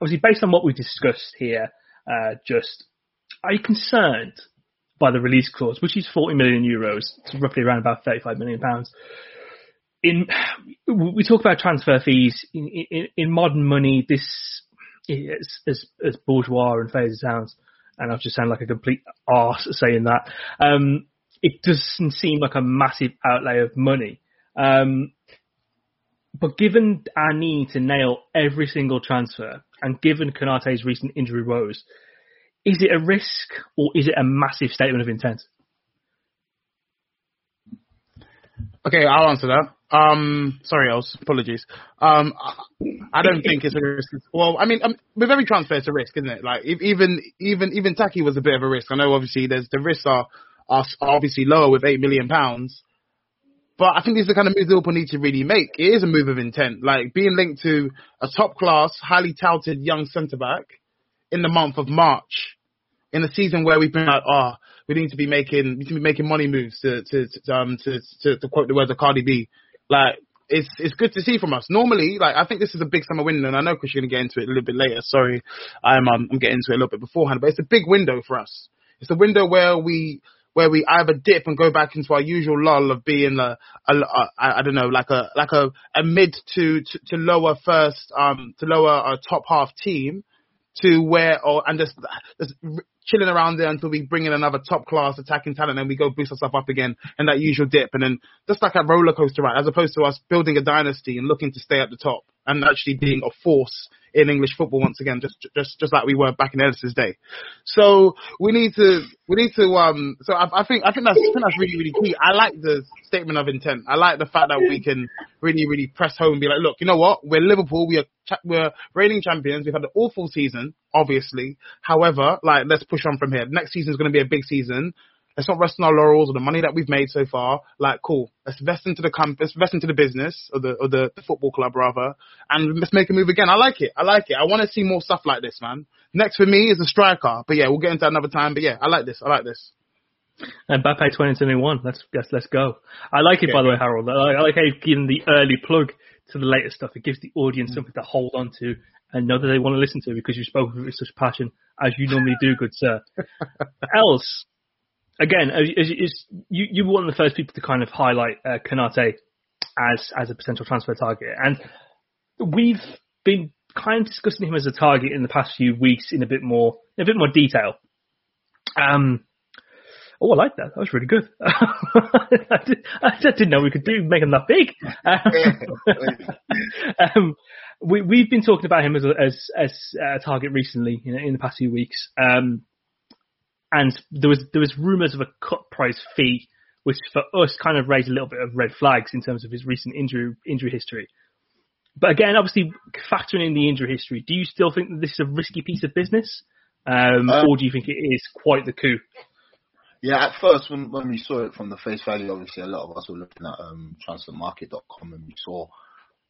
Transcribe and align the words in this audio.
Obviously, 0.00 0.20
based 0.22 0.42
on 0.42 0.50
what 0.50 0.64
we 0.64 0.72
discussed 0.72 1.34
here, 1.38 1.70
uh, 2.10 2.34
just 2.46 2.84
are 3.42 3.52
you 3.52 3.60
concerned 3.60 4.34
by 4.98 5.12
the 5.12 5.20
release 5.20 5.48
clause, 5.48 5.80
which 5.80 5.96
is 5.96 6.08
40 6.12 6.34
million 6.34 6.64
euros, 6.64 7.02
it's 7.24 7.34
roughly 7.40 7.62
around 7.62 7.78
about 7.78 8.04
35 8.04 8.38
million 8.38 8.58
pounds? 8.58 8.92
In 10.08 10.26
we 10.86 11.24
talk 11.24 11.40
about 11.40 11.58
transfer 11.58 12.00
fees 12.04 12.44
in, 12.54 12.68
in, 12.90 13.08
in 13.16 13.30
modern 13.30 13.64
money. 13.64 14.06
This 14.08 14.24
is 15.08 15.60
as, 15.66 15.84
as 16.06 16.16
bourgeois 16.26 16.80
and 16.80 16.90
fair 16.90 17.04
as 17.04 17.12
it 17.12 17.18
sounds, 17.18 17.54
and 17.98 18.12
I've 18.12 18.20
just 18.20 18.36
sound 18.36 18.50
like 18.50 18.60
a 18.60 18.66
complete 18.66 19.02
arse 19.26 19.66
saying 19.70 20.04
that. 20.04 20.30
Um, 20.60 21.06
it 21.42 21.62
doesn't 21.62 22.12
seem 22.12 22.40
like 22.40 22.54
a 22.54 22.60
massive 22.60 23.12
outlay 23.24 23.60
of 23.60 23.76
money. 23.76 24.20
Um, 24.56 25.12
but 26.38 26.58
given 26.58 27.04
our 27.16 27.32
need 27.32 27.70
to 27.70 27.80
nail 27.80 28.18
every 28.34 28.66
single 28.66 29.00
transfer, 29.00 29.62
and 29.82 30.00
given 30.00 30.32
Konate's 30.32 30.84
recent 30.84 31.12
injury 31.16 31.42
woes, 31.42 31.84
is 32.64 32.78
it 32.80 32.90
a 32.92 33.04
risk 33.04 33.48
or 33.76 33.90
is 33.94 34.08
it 34.08 34.14
a 34.18 34.24
massive 34.24 34.70
statement 34.70 35.02
of 35.02 35.08
intent? 35.08 35.42
Okay, 38.86 39.04
I'll 39.04 39.28
answer 39.28 39.48
that. 39.48 39.96
Um, 39.96 40.60
sorry, 40.64 40.90
else. 40.90 41.16
Apologies. 41.20 41.64
Um, 41.98 42.34
I 43.12 43.22
don't 43.22 43.42
think 43.42 43.64
it's 43.64 43.74
a 43.74 43.80
risk. 43.80 44.08
Well, 44.32 44.56
I 44.58 44.66
mean, 44.66 44.80
um, 44.82 44.96
with 45.16 45.30
every 45.30 45.46
transfer, 45.46 45.74
it's 45.74 45.88
a 45.88 45.92
risk, 45.92 46.16
isn't 46.16 46.28
it? 46.28 46.44
Like, 46.44 46.64
even 46.64 47.20
even 47.40 47.72
even 47.74 47.94
Taki 47.94 48.22
was 48.22 48.36
a 48.36 48.40
bit 48.40 48.54
of 48.54 48.62
a 48.62 48.68
risk. 48.68 48.88
I 48.90 48.96
know, 48.96 49.14
obviously, 49.14 49.46
there's 49.46 49.68
the 49.70 49.80
risks 49.80 50.04
are 50.06 50.26
are 50.68 50.84
obviously 51.00 51.44
lower 51.46 51.70
with 51.70 51.84
eight 51.84 52.00
million 52.00 52.28
pounds. 52.28 52.82
But 53.78 53.96
I 53.96 54.02
think 54.02 54.16
these 54.16 54.24
are 54.24 54.28
the 54.28 54.34
kind 54.34 54.48
of 54.48 54.54
moves 54.56 54.68
Liverpool 54.68 54.92
need 54.92 55.08
to 55.08 55.18
really 55.18 55.44
make. 55.44 55.70
It 55.78 55.94
is 55.94 56.02
a 56.02 56.06
move 56.06 56.28
of 56.28 56.36
intent, 56.36 56.82
like 56.82 57.14
being 57.14 57.36
linked 57.36 57.62
to 57.62 57.90
a 58.20 58.26
top 58.36 58.56
class, 58.56 58.90
highly 59.00 59.34
touted 59.40 59.80
young 59.82 60.04
centre 60.06 60.36
back 60.36 60.64
in 61.30 61.42
the 61.42 61.48
month 61.48 61.78
of 61.78 61.88
March, 61.88 62.56
in 63.12 63.22
a 63.22 63.30
season 63.30 63.62
where 63.62 63.78
we've 63.78 63.92
been 63.92 64.06
like, 64.06 64.24
oh, 64.28 64.54
we 64.88 64.94
need 64.94 65.10
to 65.10 65.16
be 65.16 65.26
making, 65.26 65.64
we 65.64 65.74
need 65.76 65.88
to 65.88 65.94
be 65.94 66.00
making 66.00 66.26
money 66.26 66.46
moves 66.46 66.80
to 66.80 67.02
to 67.04 67.26
to, 67.44 67.54
um, 67.54 67.76
to, 67.84 68.00
to, 68.22 68.38
to 68.38 68.48
quote 68.48 68.68
the 68.68 68.74
words 68.74 68.90
of 68.90 68.96
Cardi 68.96 69.22
B. 69.22 69.48
Like 69.90 70.16
it's 70.48 70.68
it's 70.78 70.94
good 70.94 71.12
to 71.12 71.20
see 71.20 71.38
from 71.38 71.52
us. 71.52 71.66
Normally, 71.68 72.16
like 72.18 72.34
I 72.34 72.46
think 72.46 72.60
this 72.60 72.74
is 72.74 72.80
a 72.80 72.86
big 72.86 73.04
summer 73.04 73.22
window, 73.22 73.48
and 73.48 73.56
I 73.56 73.60
know 73.60 73.76
Chris 73.76 73.94
you're 73.94 74.02
gonna 74.02 74.10
get 74.10 74.20
into 74.20 74.40
it 74.40 74.44
a 74.44 74.48
little 74.48 74.64
bit 74.64 74.76
later. 74.76 75.00
Sorry, 75.00 75.42
I'm 75.84 76.08
um, 76.08 76.28
I'm 76.32 76.38
getting 76.38 76.56
into 76.56 76.72
it 76.72 76.76
a 76.76 76.78
little 76.78 76.88
bit 76.88 77.00
beforehand, 77.00 77.40
but 77.40 77.50
it's 77.50 77.58
a 77.58 77.64
big 77.64 77.82
window 77.86 78.22
for 78.26 78.38
us. 78.38 78.68
It's 79.00 79.10
a 79.10 79.14
window 79.14 79.46
where 79.46 79.76
we 79.76 80.22
where 80.54 80.70
we 80.70 80.84
either 80.88 81.14
dip 81.14 81.46
and 81.46 81.56
go 81.56 81.70
back 81.70 81.94
into 81.94 82.12
our 82.14 82.20
usual 82.20 82.60
lull 82.60 82.90
of 82.90 83.04
being 83.04 83.38
a, 83.38 83.58
a, 83.86 83.94
a 83.94 84.28
I 84.38 84.62
don't 84.62 84.74
know, 84.74 84.88
like 84.88 85.10
a 85.10 85.28
like 85.36 85.52
a, 85.52 85.70
a 85.94 86.02
mid 86.02 86.34
to, 86.54 86.80
to, 86.80 86.98
to 87.08 87.16
lower 87.16 87.54
first 87.64 88.12
um 88.18 88.54
to 88.58 88.66
lower 88.66 88.90
a 88.90 89.12
uh, 89.12 89.16
top 89.28 89.42
half 89.46 89.70
team 89.76 90.24
to 90.82 91.00
where 91.00 91.44
or 91.44 91.62
and 91.66 91.78
just 91.78 91.94
just 92.40 92.54
chilling 93.08 93.28
around 93.28 93.56
there 93.56 93.68
until 93.68 93.90
we 93.90 94.02
bring 94.02 94.26
in 94.26 94.32
another 94.32 94.60
top 94.66 94.86
class 94.86 95.18
attacking 95.18 95.54
talent 95.54 95.78
and 95.78 95.88
we 95.88 95.96
go 95.96 96.10
boost 96.10 96.30
ourselves 96.30 96.54
up 96.54 96.68
again 96.68 96.94
and 97.18 97.28
that 97.28 97.40
usual 97.40 97.66
dip. 97.66 97.90
And 97.94 98.02
then 98.02 98.18
just 98.46 98.62
like 98.62 98.74
a 98.74 98.84
roller 98.84 99.14
coaster 99.14 99.42
ride 99.42 99.58
as 99.58 99.66
opposed 99.66 99.94
to 99.94 100.02
us 100.02 100.20
building 100.28 100.56
a 100.56 100.62
dynasty 100.62 101.18
and 101.18 101.26
looking 101.26 101.52
to 101.52 101.60
stay 101.60 101.80
at 101.80 101.90
the 101.90 101.96
top 101.96 102.22
and 102.48 102.64
actually 102.64 102.94
being 102.94 103.20
a 103.24 103.30
force 103.44 103.88
in 104.14 104.30
English 104.30 104.56
football 104.56 104.80
once 104.80 105.00
again, 105.00 105.20
just 105.20 105.36
just 105.54 105.78
just 105.78 105.92
like 105.92 106.06
we 106.06 106.14
were 106.14 106.32
back 106.32 106.54
in 106.54 106.60
Ellis's 106.60 106.94
day. 106.94 107.16
So 107.64 108.14
we 108.40 108.52
need 108.52 108.74
to 108.74 109.02
we 109.28 109.36
need 109.36 109.52
to 109.56 109.64
um. 109.74 110.16
So 110.22 110.34
I, 110.34 110.62
I 110.62 110.64
think 110.64 110.82
I 110.84 110.92
think 110.92 111.06
that's 111.06 111.18
I 111.18 111.22
think 111.22 111.44
that's 111.44 111.58
really 111.58 111.76
really 111.76 111.92
key. 112.02 112.16
I 112.20 112.32
like 112.32 112.54
the 112.60 112.82
statement 113.04 113.38
of 113.38 113.48
intent. 113.48 113.84
I 113.86 113.96
like 113.96 114.18
the 114.18 114.26
fact 114.26 114.48
that 114.48 114.60
we 114.60 114.82
can 114.82 115.08
really 115.40 115.66
really 115.68 115.86
press 115.86 116.16
home 116.18 116.32
and 116.32 116.40
be 116.40 116.48
like, 116.48 116.60
look, 116.60 116.76
you 116.80 116.86
know 116.86 116.96
what? 116.96 117.20
We're 117.22 117.40
Liverpool. 117.40 117.86
We 117.86 117.98
are 117.98 118.38
we're 118.44 118.72
reigning 118.94 119.22
champions. 119.22 119.66
We've 119.66 119.74
had 119.74 119.84
an 119.84 119.90
awful 119.94 120.28
season, 120.28 120.74
obviously. 120.92 121.56
However, 121.82 122.38
like 122.42 122.64
let's 122.66 122.84
push 122.84 123.04
on 123.06 123.18
from 123.18 123.32
here. 123.32 123.46
Next 123.48 123.72
season 123.72 123.90
is 123.90 123.96
going 123.96 124.10
to 124.10 124.16
be 124.16 124.22
a 124.22 124.28
big 124.28 124.44
season 124.44 124.94
let's 125.38 125.48
not 125.48 125.60
rest 125.60 125.76
on 125.78 125.86
our 125.86 125.94
laurels 125.94 126.28
or 126.28 126.32
the 126.32 126.40
money 126.40 126.60
that 126.60 126.74
we've 126.74 126.88
made 126.88 127.08
so 127.08 127.24
far. 127.24 127.60
Like, 127.78 128.02
cool, 128.02 128.32
let's 128.44 128.58
invest 128.58 128.86
into 128.86 129.02
the 129.02 129.10
comp, 129.10 129.38
let's 129.40 129.54
invest 129.54 129.72
into 129.72 129.86
the 129.86 129.94
business 129.94 130.50
or 130.52 130.58
the 130.58 130.72
or 130.80 130.88
the, 130.88 131.12
the 131.14 131.22
football 131.22 131.52
club 131.52 131.76
rather, 131.76 132.14
and 132.50 132.78
let's 132.78 132.92
make 132.92 133.08
a 133.08 133.12
move 133.12 133.28
again. 133.28 133.48
I 133.48 133.54
like 133.54 133.80
it. 133.80 133.92
I 133.96 134.02
like 134.02 134.24
it. 134.28 134.36
I 134.38 134.44
want 134.44 134.62
to 134.62 134.68
see 134.68 134.82
more 134.82 135.00
stuff 135.00 135.20
like 135.24 135.40
this, 135.40 135.60
man. 135.62 135.86
Next 136.12 136.36
for 136.36 136.46
me 136.46 136.72
is 136.72 136.80
a 136.80 136.84
striker, 136.84 137.44
but 137.46 137.56
yeah, 137.56 137.68
we'll 137.68 137.78
get 137.78 137.92
into 137.92 138.00
that 138.00 138.08
another 138.08 138.28
time. 138.28 138.54
But 138.54 138.64
yeah, 138.64 138.78
I 138.80 138.88
like 138.88 139.06
this. 139.06 139.22
I 139.24 139.28
like 139.28 139.44
this. 139.44 139.70
And 140.68 140.82
Mbappe 140.82 141.12
2021. 141.12 141.80
Let's 141.84 142.02
let's 142.12 142.28
let's 142.32 142.46
go. 142.48 142.78
I 143.12 143.20
like 143.20 143.42
it 143.44 143.52
by 143.52 143.62
the 143.62 143.68
way, 143.68 143.76
Harold. 143.78 144.08
I, 144.08 144.40
like 144.42 144.56
how 144.56 144.62
you've 144.62 144.82
given 144.82 145.06
the 145.06 145.22
early 145.28 145.56
plug 145.64 145.92
to 146.30 146.38
the 146.38 146.46
latest 146.46 146.76
stuff. 146.76 146.90
It 146.96 147.04
gives 147.04 147.20
the 147.20 147.30
audience 147.36 147.70
mm. 147.70 147.74
something 147.74 147.94
to 147.94 148.02
hold 148.02 148.32
on 148.34 148.50
to 148.58 148.74
and 149.12 149.28
know 149.28 149.38
that 149.38 149.46
they 149.46 149.58
want 149.58 149.74
to 149.74 149.78
listen 149.78 150.00
to 150.04 150.14
because 150.14 150.36
you 150.36 150.44
spoke 150.44 150.74
with 150.74 150.94
such 150.94 151.14
passion 151.16 151.52
as 151.80 151.94
you 151.96 152.08
normally 152.08 152.34
do, 152.40 152.56
good 152.56 152.74
sir. 152.74 153.00
Else, 153.96 154.44
again, 155.20 155.50
as, 155.50 155.68
as, 155.78 156.24
you 156.48 156.66
you 156.70 156.84
were 156.84 156.92
one 156.92 157.04
of 157.04 157.10
the 157.10 157.16
first 157.16 157.36
people 157.36 157.54
to 157.54 157.60
kind 157.60 157.82
of 157.82 157.88
highlight 157.88 158.36
uh, 158.44 158.58
Konate 158.64 159.14
as 159.78 160.10
as 160.16 160.30
a 160.30 160.34
potential 160.34 160.64
transfer 160.64 160.94
target, 160.94 161.30
and 161.42 161.60
we've 162.38 162.80
been 163.24 163.52
kind 163.74 164.02
of 164.02 164.06
discussing 164.06 164.48
him 164.48 164.54
as 164.54 164.66
a 164.66 164.72
target 164.72 165.12
in 165.12 165.22
the 165.22 165.28
past 165.28 165.54
few 165.56 165.74
weeks 165.74 166.12
in 166.12 166.22
a 166.22 166.26
bit 166.26 166.42
more 166.42 166.78
in 166.96 167.02
a 167.02 167.06
bit 167.06 167.16
more 167.16 167.28
detail. 167.28 167.74
Um, 168.76 169.24
oh, 170.20 170.32
I 170.32 170.36
like 170.36 170.56
that. 170.56 170.74
That 170.74 170.80
was 170.80 170.92
really 170.92 171.06
good. 171.06 171.28
I, 171.42 173.18
did, 173.20 173.36
didn't 173.36 173.50
know 173.50 173.60
we 173.60 173.70
could 173.70 173.84
do 173.84 174.02
make 174.02 174.22
him 174.22 174.32
that 174.32 174.48
big. 174.48 174.74
um, 177.16 177.36
we 177.80 178.02
we've 178.02 178.30
been 178.30 178.42
talking 178.42 178.66
about 178.66 178.84
him 178.84 178.96
as 178.96 179.04
a, 179.04 179.12
as 179.20 179.50
as 179.56 179.94
a 180.00 180.18
target 180.18 180.52
recently 180.52 181.00
in, 181.04 181.16
in 181.16 181.32
the 181.32 181.38
past 181.38 181.58
few 181.58 181.70
weeks. 181.70 182.08
Um, 182.20 182.62
and 183.72 183.92
there 184.10 184.30
was 184.30 184.44
there 184.52 184.60
was 184.60 184.76
rumours 184.78 185.14
of 185.14 185.20
a 185.20 185.46
cut 185.46 185.70
price 185.70 186.00
fee, 186.16 186.48
which 186.84 186.96
for 187.12 187.22
us 187.34 187.56
kind 187.62 187.76
of 187.76 187.88
raised 187.88 188.08
a 188.08 188.12
little 188.12 188.28
bit 188.28 188.40
of 188.40 188.54
red 188.54 188.72
flags 188.78 189.10
in 189.12 189.22
terms 189.22 189.44
of 189.44 189.50
his 189.50 189.66
recent 189.66 189.94
injury 189.94 190.34
injury 190.46 190.70
history. 190.70 191.08
But 191.96 192.10
again, 192.10 192.36
obviously 192.36 192.72
factoring 193.10 193.46
in 193.46 193.54
the 193.54 193.68
injury 193.68 193.90
history, 193.90 194.24
do 194.26 194.34
you 194.34 194.44
still 194.44 194.70
think 194.70 194.90
that 194.90 195.00
this 195.00 195.12
is 195.12 195.20
a 195.20 195.24
risky 195.24 195.62
piece 195.62 195.82
of 195.82 195.94
business, 195.94 196.42
um, 196.86 197.28
um, 197.28 197.48
or 197.48 197.56
do 197.56 197.64
you 197.64 197.72
think 197.72 197.88
it 197.88 197.92
is 197.92 198.22
quite 198.34 198.64
the 198.64 198.72
coup? 198.72 198.98
Yeah, 200.00 200.26
at 200.26 200.40
first 200.40 200.70
when 200.70 200.90
when 200.92 201.08
we 201.08 201.18
saw 201.18 201.44
it 201.44 201.54
from 201.54 201.70
the 201.70 201.76
face 201.76 202.02
value, 202.04 202.32
obviously 202.32 202.62
a 202.62 202.66
lot 202.66 202.88
of 202.88 202.96
us 202.96 203.08
were 203.08 203.16
looking 203.16 203.46
at 203.46 203.60
um, 203.60 203.96
transfermarkt.com 204.08 205.12
and 205.12 205.26
we 205.26 205.34
saw 205.36 205.66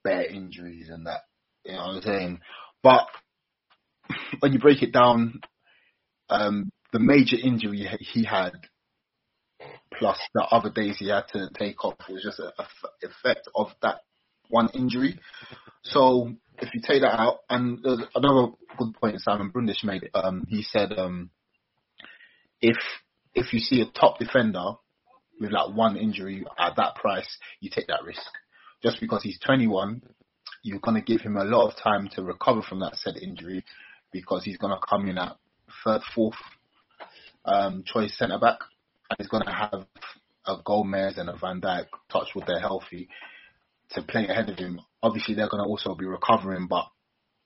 bare 0.03 0.25
injuries 0.25 0.89
and 0.89 1.07
that. 1.07 1.23
You 1.65 1.73
know 1.73 1.79
what 1.79 1.97
I'm 1.97 2.03
saying? 2.03 2.41
But 2.83 3.07
when 4.41 4.53
you 4.53 4.59
break 4.59 4.83
it 4.83 4.93
down, 4.93 5.41
um, 6.31 6.71
the 6.93 6.99
major 6.99 7.37
injury 7.43 7.89
he 8.01 8.25
had, 8.25 8.53
plus 9.99 10.19
the 10.35 10.43
other 10.43 10.71
days 10.71 10.97
he 10.99 11.09
had 11.09 11.25
to 11.33 11.49
take 11.59 11.85
off, 11.85 11.97
was 12.09 12.23
just 12.23 12.39
an 12.39 12.51
effect 13.03 13.49
of 13.55 13.69
that 13.83 14.01
one 14.49 14.69
injury. 14.75 15.19
So 15.83 16.33
if 16.59 16.75
you 16.75 16.81
take 16.81 17.03
that 17.03 17.19
out, 17.19 17.41
and 17.49 17.85
another 18.15 18.53
good 18.79 18.95
point 19.01 19.21
Simon 19.21 19.51
Brundish 19.51 19.85
made, 19.85 20.09
um, 20.15 20.47
he 20.49 20.63
said 20.63 20.93
um, 20.99 21.31
if 22.61 22.77
if 23.35 23.53
you 23.53 23.61
see 23.61 23.81
a 23.81 23.99
top 23.99 24.19
defender 24.19 24.73
with 25.41 25.53
like 25.53 25.75
one 25.77 25.97
injury 25.97 26.45
at 26.59 26.77
that 26.77 26.97
price, 26.97 27.39
you 27.61 27.71
take 27.73 27.87
that 27.89 28.05
risk. 28.05 28.23
Just 28.83 29.01
because 29.01 29.23
he's 29.23 29.39
21, 29.41 30.03
you're 30.63 30.81
going 30.81 30.97
to 30.97 31.03
give 31.03 31.21
him 31.21 31.37
a 31.37 31.45
lot 31.45 31.69
of 31.69 31.77
time 31.83 32.09
to 32.15 32.23
recover 32.23 32.63
from 32.63 32.81
that 32.81 32.97
said 32.97 33.17
injury 33.17 33.65
because 34.13 34.45
he's 34.45 34.57
going 34.57 34.73
to 34.73 34.87
come 34.89 35.09
in 35.09 35.19
at 35.19 35.37
third, 35.85 36.01
fourth 36.15 36.37
um, 37.45 37.85
choice 37.87 38.17
centre 38.17 38.39
back, 38.39 38.59
and 39.11 39.17
he's 39.19 39.29
going 39.29 39.45
to 39.45 39.53
have 39.53 39.87
a 40.47 40.57
Gomez 40.65 41.19
and 41.19 41.29
a 41.29 41.37
Van 41.37 41.61
Dijk 41.61 41.87
touch 42.11 42.29
with 42.35 42.47
they're 42.47 42.61
healthy 42.61 43.09
to 43.91 44.03
play 44.03 44.27
ahead 44.27 44.49
of 44.49 44.59
him. 44.59 44.81
Obviously, 45.03 45.35
they're 45.35 45.49
going 45.49 45.63
to 45.63 45.69
also 45.69 45.95
be 45.95 46.07
recovering, 46.07 46.67
but 46.67 46.87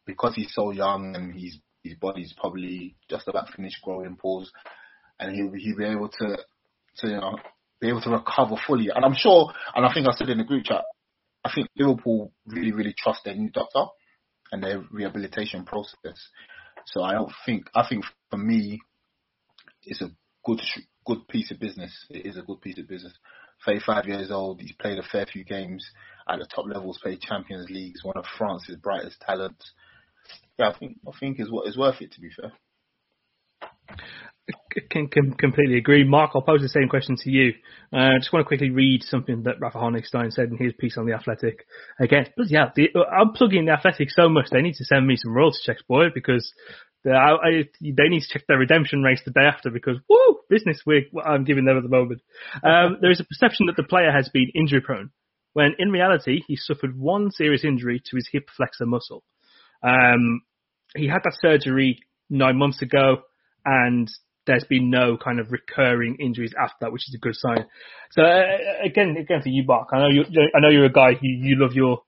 because 0.06 0.34
he's 0.34 0.52
so 0.52 0.70
young 0.70 1.14
and 1.14 1.34
he's, 1.34 1.58
his 1.84 1.94
body's 1.94 2.34
probably 2.38 2.96
just 3.08 3.28
about 3.28 3.50
finished 3.54 3.82
growing 3.82 4.16
pause, 4.16 4.50
and 5.20 5.34
he'll, 5.34 5.52
he'll 5.52 5.76
be 5.76 5.84
able 5.84 6.08
to, 6.08 6.38
to 6.98 7.06
you 7.08 7.16
know, 7.16 7.36
be 7.80 7.88
able 7.88 8.00
to 8.00 8.10
recover 8.10 8.56
fully. 8.66 8.88
And 8.94 9.04
I'm 9.04 9.14
sure, 9.16 9.52
and 9.74 9.84
I 9.84 9.92
think 9.92 10.06
I 10.08 10.12
said 10.14 10.28
in 10.28 10.38
the 10.38 10.44
group 10.44 10.64
chat, 10.64 10.84
I 11.44 11.50
think 11.54 11.68
Liverpool 11.76 12.32
really, 12.46 12.72
really 12.72 12.94
trust 12.96 13.22
their 13.24 13.34
new 13.34 13.50
doctor 13.50 13.86
and 14.52 14.62
their 14.62 14.84
rehabilitation 14.90 15.64
process. 15.64 16.28
So 16.86 17.02
I 17.02 17.12
don't 17.12 17.32
think, 17.44 17.66
I 17.74 17.86
think 17.88 18.04
for 18.30 18.36
me, 18.36 18.80
it's 19.84 20.02
a 20.02 20.10
good 20.44 20.60
good 21.04 21.26
piece 21.28 21.50
of 21.50 21.58
business. 21.58 21.92
It 22.10 22.26
is 22.26 22.36
a 22.36 22.42
good 22.42 22.60
piece 22.60 22.78
of 22.78 22.88
business. 22.88 23.12
35 23.64 24.06
years 24.06 24.30
old, 24.30 24.60
he's 24.60 24.72
played 24.72 24.98
a 24.98 25.02
fair 25.02 25.26
few 25.26 25.44
games 25.44 25.88
at 26.28 26.38
the 26.38 26.46
top 26.46 26.66
levels, 26.66 26.98
played 27.02 27.20
Champions 27.20 27.70
Leagues, 27.70 28.04
one 28.04 28.16
of 28.16 28.24
France's 28.38 28.76
brightest 28.76 29.20
talents. 29.20 29.72
Yeah, 30.58 30.70
I 30.70 30.78
think 30.78 30.98
I 31.06 31.12
think 31.18 31.40
is 31.40 31.50
what 31.50 31.68
is 31.68 31.76
worth 31.76 32.00
it 32.00 32.12
to 32.12 32.20
be 32.20 32.30
fair. 32.30 32.52
Can, 34.90 35.06
can 35.08 35.32
completely 35.34 35.78
agree. 35.78 36.02
Mark, 36.02 36.32
I'll 36.34 36.42
pose 36.42 36.62
the 36.62 36.68
same 36.68 36.88
question 36.88 37.16
to 37.16 37.30
you. 37.30 37.52
Uh, 37.92 37.96
I 37.96 38.16
uh, 38.16 38.18
just 38.18 38.32
want 38.32 38.44
to 38.44 38.48
quickly 38.48 38.70
read 38.70 39.02
something 39.04 39.44
that 39.44 39.60
Rafa 39.60 39.78
Honigstein 39.78 40.32
said 40.32 40.48
in 40.48 40.56
his 40.56 40.72
piece 40.78 40.98
on 40.98 41.06
the 41.06 41.12
Athletic. 41.12 41.64
Again, 42.00 42.26
but 42.36 42.50
yeah, 42.50 42.70
the, 42.74 42.88
I'm 43.10 43.32
plugging 43.32 43.66
the 43.66 43.72
Athletic 43.72 44.10
so 44.10 44.28
much 44.28 44.50
they 44.50 44.62
need 44.62 44.74
to 44.74 44.84
send 44.84 45.06
me 45.06 45.16
some 45.16 45.32
royalty 45.32 45.58
checks, 45.62 45.82
boy, 45.82 46.06
because 46.12 46.52
I, 47.10 47.34
I, 47.34 47.50
they 47.80 48.08
need 48.08 48.20
to 48.20 48.28
check 48.32 48.46
their 48.46 48.58
redemption 48.58 49.02
race 49.02 49.20
the 49.24 49.32
day 49.32 49.44
after 49.44 49.70
because 49.70 49.96
woo 50.08 50.38
business 50.48 50.82
week 50.86 51.10
I'm 51.24 51.44
giving 51.44 51.64
them 51.64 51.76
at 51.76 51.82
the 51.82 51.88
moment. 51.88 52.20
Um, 52.62 52.98
there 53.00 53.10
is 53.10 53.20
a 53.20 53.24
perception 53.24 53.66
that 53.66 53.76
the 53.76 53.82
player 53.82 54.12
has 54.12 54.28
been 54.28 54.50
injury 54.54 54.80
prone, 54.80 55.10
when 55.52 55.74
in 55.78 55.90
reality 55.90 56.40
he 56.46 56.56
suffered 56.56 56.98
one 56.98 57.30
serious 57.30 57.64
injury 57.64 58.02
to 58.06 58.16
his 58.16 58.28
hip 58.30 58.48
flexor 58.56 58.86
muscle. 58.86 59.24
Um, 59.82 60.42
he 60.94 61.08
had 61.08 61.22
that 61.24 61.36
surgery 61.40 62.00
nine 62.30 62.56
months 62.56 62.82
ago, 62.82 63.22
and 63.64 64.08
there's 64.46 64.64
been 64.64 64.90
no 64.90 65.16
kind 65.16 65.40
of 65.40 65.52
recurring 65.52 66.16
injuries 66.20 66.52
after 66.60 66.76
that, 66.82 66.92
which 66.92 67.08
is 67.08 67.14
a 67.14 67.18
good 67.18 67.34
sign. 67.34 67.66
So 68.10 68.22
uh, 68.22 68.44
again, 68.84 69.16
again 69.18 69.42
for 69.42 69.48
you, 69.48 69.64
Mark, 69.66 69.88
I 69.92 69.98
know 69.98 70.08
you, 70.08 70.24
I 70.54 70.60
know 70.60 70.68
you're 70.68 70.84
a 70.84 70.92
guy 70.92 71.14
who 71.14 71.26
you 71.26 71.56
love 71.56 71.72
your 71.72 72.02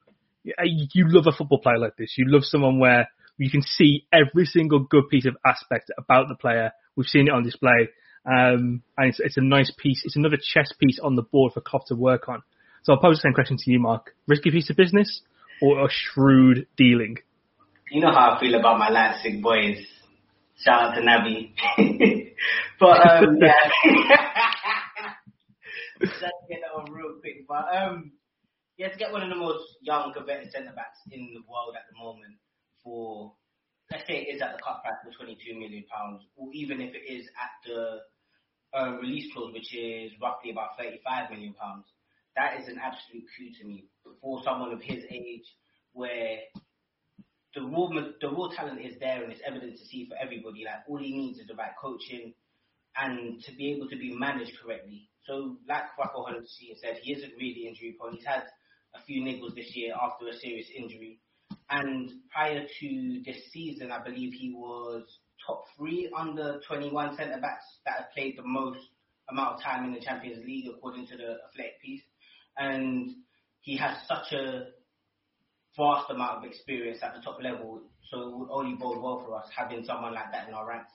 you 0.63 1.09
love 1.09 1.27
a 1.27 1.33
football 1.33 1.61
player 1.61 1.79
like 1.79 1.97
this. 1.97 2.15
You 2.19 2.27
love 2.29 2.45
someone 2.45 2.79
where 2.79 3.09
you 3.39 3.51
can 3.51 3.63
see 3.63 4.07
every 4.13 4.47
single 4.47 4.81
good 4.81 5.09
piece 5.09 5.27
of 5.27 5.37
aspect 5.45 5.91
about 5.99 6.29
the 6.29 6.37
player. 6.37 6.73
We've 6.97 7.07
seen 7.07 7.29
it 7.29 7.33
on 7.33 7.43
display. 7.43 7.89
Um, 8.27 8.83
and 8.97 9.09
it's, 9.09 9.21
it's 9.21 9.37
a 9.37 9.43
nice 9.43 9.73
piece. 9.77 10.03
It's 10.05 10.17
another 10.17 10.37
chess 10.37 10.73
piece 10.79 10.99
on 11.03 11.17
the 11.17 11.23
board 11.23 11.53
for 11.53 11.61
Klopp 11.61 11.87
to 11.89 11.95
work 11.95 12.29
on. 12.29 12.43
So 12.83 12.93
I'll 12.93 13.01
pose 13.01 13.17
the 13.17 13.23
same 13.23 13.35
question 13.35 13.57
to 13.59 13.71
you, 13.71 13.81
Mark. 13.81 14.15
Risky 14.29 14.51
piece 14.51 14.71
of 14.71 14.77
business 14.77 15.23
or 15.61 15.85
a 15.85 15.89
shrewd 15.91 16.67
dealing? 16.77 17.19
You 17.91 18.01
know 18.01 18.13
how 18.13 18.37
I 18.37 18.41
feel 18.41 18.55
about 18.55 18.79
my 18.79 18.89
Leipzig 18.89 19.43
boys. 19.43 19.79
Shout 20.57 20.83
out 20.83 20.95
to 20.95 21.01
Naby. 21.01 21.53
but 22.81 23.01
um, 23.01 23.39
yeah. 23.43 23.55
Let's 26.01 26.21
get 26.49 26.61
that 26.61 26.75
on 26.77 26.93
real 26.93 27.19
quick. 27.21 27.47
But 27.49 27.65
um, 27.75 28.13
yeah, 28.77 28.89
to 28.89 28.97
get 28.97 29.13
one 29.13 29.23
of 29.23 29.29
the 29.29 29.37
most 29.37 29.65
young, 29.83 30.13
coveted 30.15 30.53
centre 30.53 30.73
backs 30.75 30.99
in 31.11 31.33
the 31.35 31.41
world 31.49 31.75
at 31.77 31.83
the 31.91 31.99
moment 31.99 32.37
for 32.85 33.33
let's 33.91 34.07
say 34.07 34.15
it 34.29 34.37
is 34.37 34.43
at 34.43 34.53
the 34.53 34.63
cut 34.63 34.83
price 34.83 35.01
for 35.03 35.25
22 35.25 35.59
million 35.59 35.85
pounds, 35.91 36.23
or 36.37 36.49
even 36.53 36.81
if 36.81 36.95
it 36.95 37.11
is 37.11 37.27
at 37.41 37.53
the 37.67 38.01
uh, 38.77 38.91
release 39.01 39.33
clause, 39.33 39.53
which 39.53 39.75
is 39.75 40.13
roughly 40.21 40.51
about 40.51 40.77
35 40.79 41.31
million 41.31 41.55
pounds, 41.55 41.87
that 42.37 42.61
is 42.61 42.69
an 42.69 42.79
absolute 42.79 43.25
coup 43.37 43.51
to 43.61 43.67
me 43.67 43.85
for 44.21 44.43
someone 44.45 44.73
of 44.73 44.83
his 44.83 45.05
age, 45.11 45.47
where 45.93 46.39
the 47.55 47.63
raw 47.63 47.89
the 48.21 48.29
raw 48.29 48.49
talent 48.55 48.81
is 48.81 48.99
there 49.01 49.23
and 49.23 49.33
it's 49.33 49.43
evident 49.47 49.79
to 49.79 49.85
see 49.87 50.07
for 50.07 50.17
everybody. 50.21 50.65
Like 50.65 50.85
all 50.89 50.99
he 50.99 51.17
needs 51.17 51.39
is 51.39 51.47
the 51.47 51.55
right 51.55 51.75
coaching 51.81 52.35
and 52.97 53.43
to 53.45 53.53
be 53.55 53.73
able 53.73 53.89
to 53.89 53.97
be 53.97 54.15
managed 54.15 54.53
correctly. 54.63 55.09
So, 55.27 55.57
like 55.69 55.97
Rocco 55.99 56.27
Hunnessy 56.27 56.77
said, 56.81 56.99
he 57.03 57.13
isn't 57.13 57.33
really 57.39 57.67
injury 57.67 57.97
prone. 57.99 58.15
He's 58.15 58.27
had 58.27 58.45
a 58.95 59.03
few 59.07 59.23
niggles 59.23 59.55
this 59.55 59.75
year 59.75 59.95
after 59.95 60.29
a 60.29 60.35
serious 60.35 60.67
injury. 60.77 61.19
And 61.75 62.09
prior 62.33 62.63
to 62.81 63.23
this 63.27 63.37
season, 63.53 63.91
I 63.91 64.01
believe 64.01 64.33
he 64.33 64.55
was 64.57 65.03
top 65.45 65.65
three 65.77 66.09
under 66.17 66.61
21 66.69 67.17
centre 67.17 67.41
backs 67.41 67.65
that 67.85 67.97
have 67.99 68.13
played 68.15 68.39
the 68.39 68.47
most 68.47 68.79
amount 69.29 69.57
of 69.57 69.63
time 69.63 69.85
in 69.85 69.93
the 69.93 69.99
Champions 69.99 70.45
League, 70.47 70.67
according 70.69 71.09
to 71.09 71.17
the 71.17 71.39
Athletic 71.51 71.83
piece. 71.83 72.03
And 72.57 73.11
he 73.63 73.77
has 73.77 73.97
such 74.07 74.33
a 74.39 74.67
vast 75.77 76.11
amount 76.11 76.39
of 76.39 76.45
experience 76.45 77.01
at 77.03 77.13
the 77.17 77.21
top 77.23 77.39
level, 77.43 77.83
so 78.09 78.21
it 78.21 78.39
would 78.39 78.51
only 78.53 78.77
bode 78.77 79.03
well 79.03 79.25
for 79.27 79.35
us 79.35 79.47
having 79.57 79.85
someone 79.85 80.15
like 80.15 80.31
that 80.31 80.47
in 80.47 80.55
our 80.55 80.69
ranks. 80.69 80.93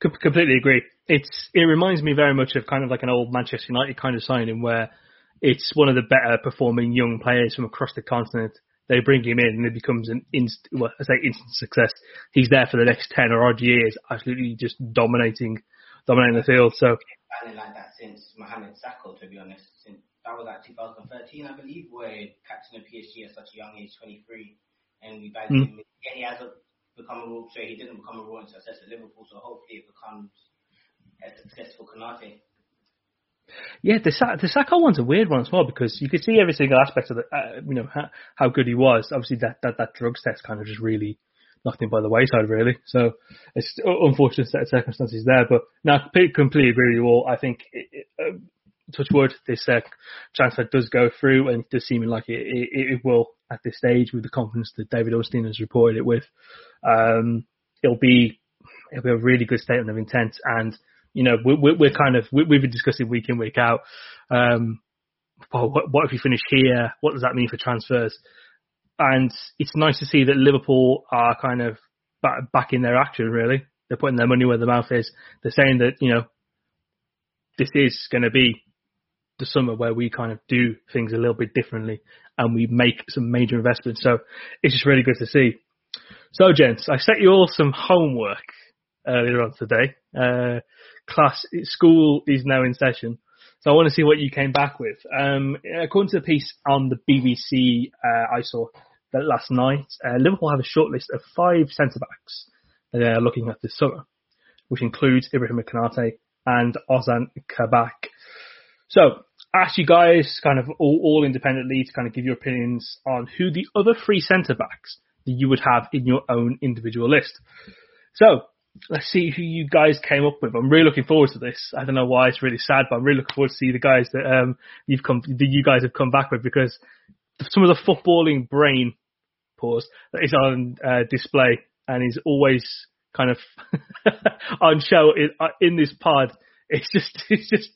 Completely 0.00 0.58
agree. 0.58 0.82
It's 1.06 1.48
it 1.54 1.62
reminds 1.62 2.02
me 2.02 2.12
very 2.12 2.34
much 2.34 2.56
of 2.56 2.66
kind 2.66 2.84
of 2.84 2.90
like 2.90 3.02
an 3.02 3.08
old 3.08 3.32
Manchester 3.32 3.72
United 3.72 3.96
kind 3.96 4.14
of 4.16 4.22
signing 4.22 4.60
where 4.60 4.90
it's 5.40 5.72
one 5.74 5.88
of 5.88 5.94
the 5.94 6.02
better 6.02 6.36
performing 6.44 6.92
young 6.92 7.20
players 7.22 7.54
from 7.54 7.64
across 7.64 7.94
the 7.94 8.02
continent 8.02 8.52
they 8.88 9.00
bring 9.00 9.22
him 9.22 9.38
in 9.38 9.46
and 9.46 9.66
it 9.66 9.74
becomes 9.74 10.08
an 10.08 10.24
inst 10.32 10.68
well, 10.72 10.92
I 10.98 11.04
say 11.04 11.20
instant 11.24 11.52
success. 11.52 11.92
He's 12.32 12.48
there 12.48 12.66
for 12.70 12.78
the 12.78 12.84
next 12.84 13.10
ten 13.10 13.32
or 13.32 13.46
odd 13.46 13.60
years, 13.60 13.96
absolutely 14.10 14.56
just 14.58 14.76
dominating, 14.92 15.62
dominating 16.06 16.36
the 16.36 16.44
field. 16.44 16.74
So. 16.76 16.96
Banning 17.28 17.56
like 17.56 17.74
that 17.74 17.92
since 18.00 18.32
Mohamed 18.38 18.74
Sakho, 18.80 19.18
to 19.20 19.28
be 19.28 19.38
honest. 19.38 19.64
Since 19.84 20.00
that 20.24 20.32
was 20.32 20.48
like 20.48 20.64
2013, 20.64 21.44
I 21.44 21.56
believe, 21.56 21.88
where 21.90 22.32
captain 22.48 22.80
of 22.80 22.88
PSG 22.88 23.28
at 23.28 23.36
such 23.36 23.52
a 23.52 23.56
young 23.60 23.76
age, 23.76 23.92
23, 24.00 24.56
and 25.02 25.20
we 25.20 25.28
bagged 25.28 25.52
mm. 25.52 25.68
him. 25.68 25.80
Yeah, 26.04 26.14
he 26.16 26.22
hasn't 26.24 26.56
become 26.96 27.22
a 27.22 27.26
role. 27.28 27.48
So 27.52 27.60
he 27.60 27.76
didn't 27.76 28.00
become 28.00 28.20
a 28.20 28.24
royal 28.24 28.48
success 28.48 28.80
at 28.82 28.88
Liverpool. 28.88 29.28
So 29.28 29.38
hopefully 29.38 29.84
it 29.84 29.88
becomes 29.88 30.32
a 31.20 31.28
successful 31.36 31.86
Konate. 31.86 32.40
Yeah, 33.82 33.98
the 34.02 34.10
the 34.10 34.48
Sakho 34.48 34.80
one's 34.80 34.98
a 34.98 35.04
weird 35.04 35.28
one 35.28 35.40
as 35.40 35.50
well 35.50 35.64
because 35.64 35.98
you 36.00 36.08
could 36.08 36.22
see 36.22 36.38
every 36.40 36.52
single 36.52 36.78
aspect 36.78 37.10
of 37.10 37.16
the, 37.16 37.22
uh, 37.34 37.60
you 37.66 37.74
know, 37.74 37.88
how, 37.92 38.10
how, 38.34 38.48
good 38.48 38.66
he 38.66 38.74
was. 38.74 39.10
Obviously, 39.12 39.38
that, 39.38 39.58
that 39.62 39.78
that 39.78 39.94
drugs 39.94 40.22
test 40.22 40.42
kind 40.42 40.60
of 40.60 40.66
just 40.66 40.80
really 40.80 41.18
knocked 41.64 41.82
him 41.82 41.90
by 41.90 42.00
the 42.00 42.08
wayside, 42.08 42.48
really. 42.48 42.78
So 42.86 43.12
it's 43.54 43.78
unfortunate 43.84 44.48
set 44.48 44.62
of 44.62 44.68
circumstances 44.68 45.24
there. 45.24 45.46
But 45.48 45.62
now, 45.84 46.10
completely 46.34 46.70
agree 46.70 46.90
with 46.90 46.96
you 46.96 47.04
all. 47.04 47.26
I 47.28 47.36
think, 47.36 47.60
it, 47.72 47.86
it, 47.92 48.06
uh, 48.20 48.38
touch 48.96 49.08
wood, 49.12 49.34
this 49.46 49.68
uh, 49.68 49.80
transfer 50.34 50.64
does 50.64 50.88
go 50.88 51.10
through 51.20 51.48
and 51.48 51.64
it 51.64 51.70
does 51.70 51.86
seem 51.86 52.02
like 52.02 52.28
it, 52.28 52.40
it, 52.72 53.00
will 53.04 53.26
at 53.50 53.60
this 53.64 53.76
stage 53.76 54.12
with 54.12 54.22
the 54.22 54.28
confidence 54.28 54.72
that 54.76 54.90
David 54.90 55.14
Ornstein 55.14 55.44
has 55.44 55.60
reported 55.60 55.98
it 55.98 56.06
with. 56.06 56.24
Um, 56.86 57.46
it'll 57.82 57.96
be 57.96 58.40
it'll 58.92 59.04
be 59.04 59.10
a 59.10 59.16
really 59.16 59.44
good 59.44 59.60
statement 59.60 59.90
of 59.90 59.98
intent 59.98 60.36
and 60.44 60.76
you 61.14 61.24
know, 61.24 61.36
we're, 61.44 61.76
we're 61.76 61.90
kind 61.90 62.16
of, 62.16 62.26
we've 62.32 62.48
been 62.48 62.70
discussing 62.70 63.08
week 63.08 63.28
in, 63.28 63.38
week 63.38 63.58
out. 63.58 63.80
Um, 64.30 64.80
well, 65.52 65.70
what, 65.70 65.90
what 65.90 66.04
if 66.04 66.12
we 66.12 66.18
finish 66.18 66.40
here? 66.48 66.92
What 67.00 67.12
does 67.12 67.22
that 67.22 67.34
mean 67.34 67.48
for 67.48 67.56
transfers? 67.56 68.16
And 68.98 69.30
it's 69.58 69.76
nice 69.76 69.98
to 70.00 70.06
see 70.06 70.24
that 70.24 70.36
Liverpool 70.36 71.04
are 71.12 71.36
kind 71.40 71.62
of 71.62 71.78
back, 72.22 72.52
back 72.52 72.72
in 72.72 72.82
their 72.82 72.96
action, 72.96 73.26
really. 73.26 73.64
They're 73.88 73.96
putting 73.96 74.16
their 74.16 74.26
money 74.26 74.44
where 74.44 74.58
their 74.58 74.66
mouth 74.66 74.90
is. 74.90 75.10
They're 75.42 75.52
saying 75.52 75.78
that, 75.78 75.94
you 76.00 76.12
know, 76.12 76.24
this 77.58 77.70
is 77.74 78.08
going 78.10 78.22
to 78.22 78.30
be 78.30 78.62
the 79.38 79.46
summer 79.46 79.74
where 79.74 79.94
we 79.94 80.10
kind 80.10 80.32
of 80.32 80.38
do 80.48 80.76
things 80.92 81.12
a 81.12 81.16
little 81.16 81.34
bit 81.34 81.54
differently 81.54 82.00
and 82.36 82.54
we 82.54 82.66
make 82.70 83.04
some 83.08 83.30
major 83.30 83.56
investments. 83.56 84.02
So 84.02 84.18
it's 84.62 84.74
just 84.74 84.86
really 84.86 85.02
good 85.02 85.16
to 85.18 85.26
see. 85.26 85.56
So, 86.32 86.52
gents, 86.54 86.88
I 86.88 86.98
set 86.98 87.20
you 87.20 87.30
all 87.30 87.48
some 87.50 87.72
homework 87.74 88.44
earlier 89.06 89.42
on 89.42 89.52
today. 89.58 89.94
Uh, 90.16 90.60
class 91.08 91.44
school 91.64 92.22
is 92.26 92.44
now 92.44 92.62
in 92.62 92.74
session. 92.74 93.18
So 93.60 93.70
I 93.70 93.74
want 93.74 93.88
to 93.88 93.94
see 93.94 94.04
what 94.04 94.18
you 94.18 94.30
came 94.30 94.52
back 94.52 94.78
with. 94.78 94.98
Um, 95.16 95.56
according 95.82 96.10
to 96.10 96.20
the 96.20 96.24
piece 96.24 96.54
on 96.68 96.90
the 96.90 96.98
BBC, 97.10 97.90
uh, 98.04 98.36
I 98.36 98.42
saw 98.42 98.66
that 99.12 99.24
last 99.24 99.50
night, 99.50 99.86
uh, 100.04 100.16
Liverpool 100.18 100.50
have 100.50 100.60
a 100.60 100.64
short 100.64 100.92
list 100.92 101.10
of 101.12 101.20
five 101.34 101.70
centre 101.70 101.98
backs 101.98 102.48
that 102.92 103.00
they're 103.00 103.20
looking 103.20 103.48
at 103.48 103.60
this 103.62 103.76
summer, 103.76 104.04
which 104.68 104.82
includes 104.82 105.28
Ibrahim 105.34 105.60
Konate 105.62 106.18
and 106.46 106.76
Ozan 106.88 107.26
Kabak. 107.48 108.10
So, 108.88 109.24
ask 109.54 109.76
you 109.76 109.86
guys 109.86 110.40
kind 110.42 110.58
of 110.58 110.68
all, 110.78 111.00
all 111.02 111.24
independently 111.24 111.84
to 111.84 111.92
kind 111.92 112.06
of 112.06 112.14
give 112.14 112.24
your 112.24 112.34
opinions 112.34 112.98
on 113.06 113.26
who 113.38 113.50
the 113.50 113.66
other 113.74 113.94
three 113.94 114.20
centre 114.20 114.54
backs 114.54 114.98
that 115.26 115.32
you 115.32 115.48
would 115.48 115.60
have 115.60 115.88
in 115.92 116.06
your 116.06 116.22
own 116.28 116.58
individual 116.62 117.10
list. 117.10 117.38
So, 118.14 118.42
let's 118.88 119.10
see 119.10 119.30
who 119.34 119.42
you 119.42 119.68
guys 119.68 119.98
came 120.06 120.24
up 120.24 120.38
with. 120.42 120.54
I'm 120.54 120.70
really 120.70 120.84
looking 120.84 121.04
forward 121.04 121.30
to 121.32 121.38
this. 121.38 121.72
I 121.76 121.84
don't 121.84 121.94
know 121.94 122.06
why 122.06 122.28
it's 122.28 122.42
really 122.42 122.58
sad, 122.58 122.86
but 122.88 122.96
I'm 122.96 123.04
really 123.04 123.18
looking 123.18 123.34
forward 123.34 123.50
to 123.50 123.54
see 123.54 123.72
the 123.72 123.78
guys 123.78 124.08
that 124.12 124.26
um, 124.26 124.56
you've 124.86 125.02
come, 125.02 125.22
that 125.26 125.46
you 125.48 125.62
guys 125.62 125.82
have 125.82 125.92
come 125.92 126.10
back 126.10 126.30
with 126.30 126.42
because 126.42 126.78
some 127.50 127.62
of 127.62 127.68
the 127.68 127.82
footballing 127.86 128.48
brain 128.48 128.94
pause 129.58 129.88
that 130.12 130.24
is 130.24 130.34
on 130.34 130.76
uh, 130.84 131.00
display 131.10 131.60
and 131.86 132.04
is 132.06 132.18
always 132.24 132.64
kind 133.16 133.30
of 133.30 133.38
on 134.60 134.80
show 134.80 135.12
in, 135.16 135.30
uh, 135.40 135.48
in, 135.60 135.76
this 135.76 135.94
pod. 136.00 136.32
It's 136.70 136.90
just, 136.92 137.24
it's 137.30 137.48
just, 137.48 137.70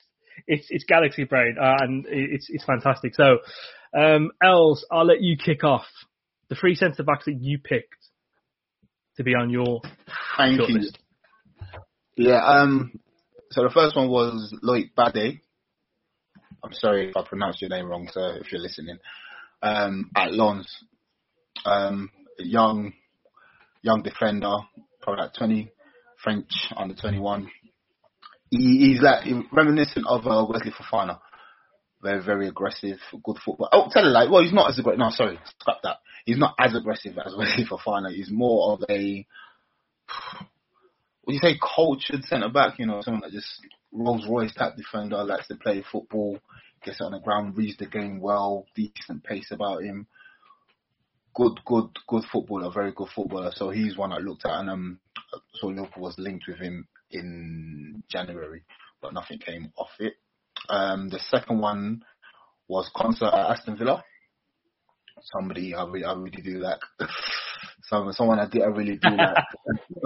it's 0.47 0.67
it's 0.69 0.85
galaxy 0.85 1.25
brain 1.25 1.57
uh, 1.59 1.77
and 1.81 2.05
it's 2.07 2.49
it's 2.51 2.63
fantastic. 2.63 3.15
So, 3.15 3.39
um, 3.99 4.33
Els, 4.45 4.85
I'll 4.91 5.07
let 5.07 5.23
you 5.23 5.39
kick 5.39 5.65
off 5.65 5.87
the 6.51 6.55
three 6.55 6.75
centre 6.75 7.03
backs 7.03 7.25
that 7.25 7.39
you 7.41 7.59
picked 7.59 8.02
to 9.17 9.25
be 9.25 9.35
on 9.35 9.51
your 9.51 9.81
Thank 10.37 10.69
you. 10.69 10.91
Yeah, 12.17 12.45
um, 12.45 12.93
so 13.51 13.63
the 13.63 13.71
first 13.71 13.97
one 13.97 14.09
was 14.09 14.55
Loic 14.63 14.91
Bade. 14.97 15.41
I'm 16.65 16.73
sorry 16.73 17.09
if 17.09 17.17
I 17.17 17.23
pronounced 17.27 17.61
your 17.61 17.71
name 17.71 17.87
wrong, 17.87 18.09
sir, 18.13 18.39
if 18.41 18.53
you're 18.53 18.61
listening. 18.61 18.99
Um, 19.63 20.11
at 20.17 20.33
Lens, 20.33 20.69
um, 21.65 22.11
a 22.39 22.45
young, 22.45 22.93
young 23.83 24.03
defender, 24.03 24.53
probably 25.01 25.25
like 25.25 25.35
20, 25.35 25.71
French 26.23 26.51
under 26.77 26.95
21. 26.95 27.51
He, 28.51 28.59
he's 28.59 29.03
like 29.03 29.25
reminiscent 29.53 30.07
of 30.07 30.27
uh, 30.27 30.47
Wesley 30.49 30.73
Fofana. 30.73 31.19
Very, 32.03 32.25
very 32.25 32.49
aggressive, 32.49 32.99
good 33.23 33.37
football. 33.45 33.69
Oh, 33.73 33.89
tell 33.93 34.05
you 34.05 34.11
like, 34.11 34.29
well, 34.29 34.43
he's 34.43 34.53
not 34.53 34.71
as 34.71 34.79
aggressive. 34.79 34.99
No, 34.99 35.11
sorry, 35.11 35.39
scrap 35.61 35.79
that. 35.85 35.99
He's 36.25 36.39
not 36.39 36.55
as 36.59 36.75
aggressive 36.75 37.17
as 37.25 37.35
Wesley 37.39 37.65
Fofana. 37.65 38.13
He's 38.13 38.31
more 38.31 38.73
of 38.73 38.83
a 38.91 39.27
would 41.25 41.35
you 41.35 41.39
say 41.41 41.59
cultured 41.59 42.25
centre 42.25 42.49
back? 42.49 42.79
You 42.79 42.87
know, 42.87 43.01
someone 43.03 43.23
that 43.23 43.33
just 43.33 43.49
Rolls 43.93 44.27
Royce 44.29 44.55
type 44.55 44.77
defender, 44.77 45.23
likes 45.23 45.49
to 45.49 45.55
play 45.55 45.85
football, 45.91 46.39
gets 46.85 47.01
on 47.01 47.13
the 47.13 47.21
ground, 47.21 47.57
reads 47.57 47.77
the 47.77 47.87
game 47.87 48.21
well, 48.21 48.67
decent 48.75 49.23
pace 49.23 49.51
about 49.53 49.83
him. 49.83 50.07
Good, 51.35 51.61
good, 51.65 51.89
good 52.09 52.25
footballer, 52.31 52.71
very 52.73 52.93
good 52.93 53.09
footballer. 53.15 53.53
So 53.55 53.71
he's 53.71 53.97
one 53.97 54.13
I 54.13 54.19
looked 54.19 54.45
at, 54.45 54.59
and 54.59 54.71
um, 54.71 55.01
so 55.55 55.69
Liverpool 55.69 56.03
was 56.03 56.19
linked 56.19 56.45
with 56.49 56.59
him 56.59 56.87
in 57.11 58.03
January, 58.11 58.65
but 59.01 59.15
nothing 59.15 59.39
came 59.39 59.73
off 59.77 59.91
it. 59.99 60.15
Um, 60.69 61.09
the 61.09 61.19
second 61.31 61.61
one 61.61 62.03
was 62.69 62.91
Konsa 62.95 63.27
at 63.27 63.51
Aston 63.59 63.77
Villa. 63.77 64.03
Somebody 65.35 65.75
I 65.75 65.85
really, 65.85 66.05
I 66.05 66.15
really 66.15 66.43
do 66.43 66.59
like. 66.59 66.81
So 67.85 68.11
someone 68.13 68.39
I 68.39 68.49
did 68.49 68.63
I 68.63 68.67
really 68.67 68.97
do 68.97 69.11
like. 69.11 69.37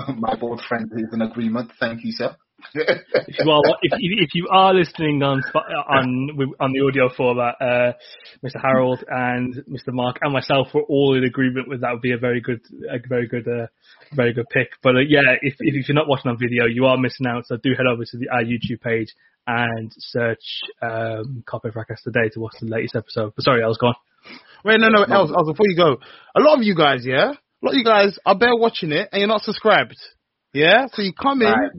My 0.18 0.34
board 0.34 0.60
friend 0.68 0.90
is 0.96 1.08
in 1.12 1.22
agreement. 1.22 1.70
Thank 1.78 2.04
you, 2.04 2.10
sir. 2.10 2.34
if 2.74 3.36
you 3.38 3.50
are 3.50 3.62
if, 3.82 3.92
if 4.00 4.30
you 4.34 4.48
are 4.50 4.74
listening 4.74 5.22
on 5.22 5.42
on 5.54 6.28
on 6.58 6.72
the 6.72 6.80
audio 6.80 7.08
format, 7.14 7.54
uh, 7.60 7.92
Mr. 8.44 8.60
Harold 8.60 9.04
and 9.08 9.54
Mr. 9.70 9.92
Mark 9.92 10.16
and 10.22 10.32
myself 10.32 10.68
were 10.74 10.82
all 10.82 11.16
in 11.16 11.24
agreement 11.24 11.68
with 11.68 11.82
that 11.82 11.92
would 11.92 12.02
be 12.02 12.12
a 12.12 12.18
very 12.18 12.40
good 12.40 12.60
a 12.90 12.98
very 13.08 13.28
good 13.28 13.46
uh, 13.46 13.66
very 14.14 14.32
good 14.32 14.48
pick. 14.50 14.70
But 14.82 14.96
uh, 14.96 15.00
yeah, 15.06 15.36
if, 15.42 15.54
if 15.60 15.88
you're 15.88 15.94
not 15.94 16.08
watching 16.08 16.30
on 16.30 16.38
video, 16.38 16.64
you 16.66 16.86
are 16.86 16.96
missing 16.96 17.26
out. 17.26 17.46
So 17.46 17.56
do 17.56 17.70
head 17.76 17.86
over 17.86 18.04
to 18.04 18.18
the, 18.18 18.28
our 18.30 18.42
YouTube 18.42 18.80
page 18.80 19.14
and 19.46 19.92
search 19.96 20.62
um, 20.82 21.42
Copy 21.46 21.70
Fracas 21.72 22.00
today 22.02 22.28
to 22.32 22.40
watch 22.40 22.54
the 22.60 22.66
latest 22.66 22.96
episode. 22.96 23.32
But 23.36 23.44
sorry, 23.44 23.62
I 23.62 23.68
was 23.68 23.78
gone. 23.78 23.94
Wait, 24.64 24.80
no, 24.80 24.88
no, 24.88 25.02
Els, 25.04 25.30
Els, 25.30 25.48
before 25.48 25.66
you 25.68 25.76
go, 25.76 25.96
a 26.34 26.40
lot 26.40 26.58
of 26.58 26.64
you 26.64 26.74
guys, 26.74 27.04
yeah, 27.04 27.30
a 27.30 27.62
lot 27.62 27.72
of 27.72 27.74
you 27.74 27.84
guys 27.84 28.18
are 28.26 28.36
there 28.38 28.56
watching 28.56 28.90
it 28.90 29.08
and 29.12 29.20
you're 29.20 29.28
not 29.28 29.42
subscribed. 29.42 29.96
Yeah, 30.52 30.86
so 30.92 31.02
you 31.02 31.12
come 31.12 31.42
in 31.42 31.48
right, 31.48 31.70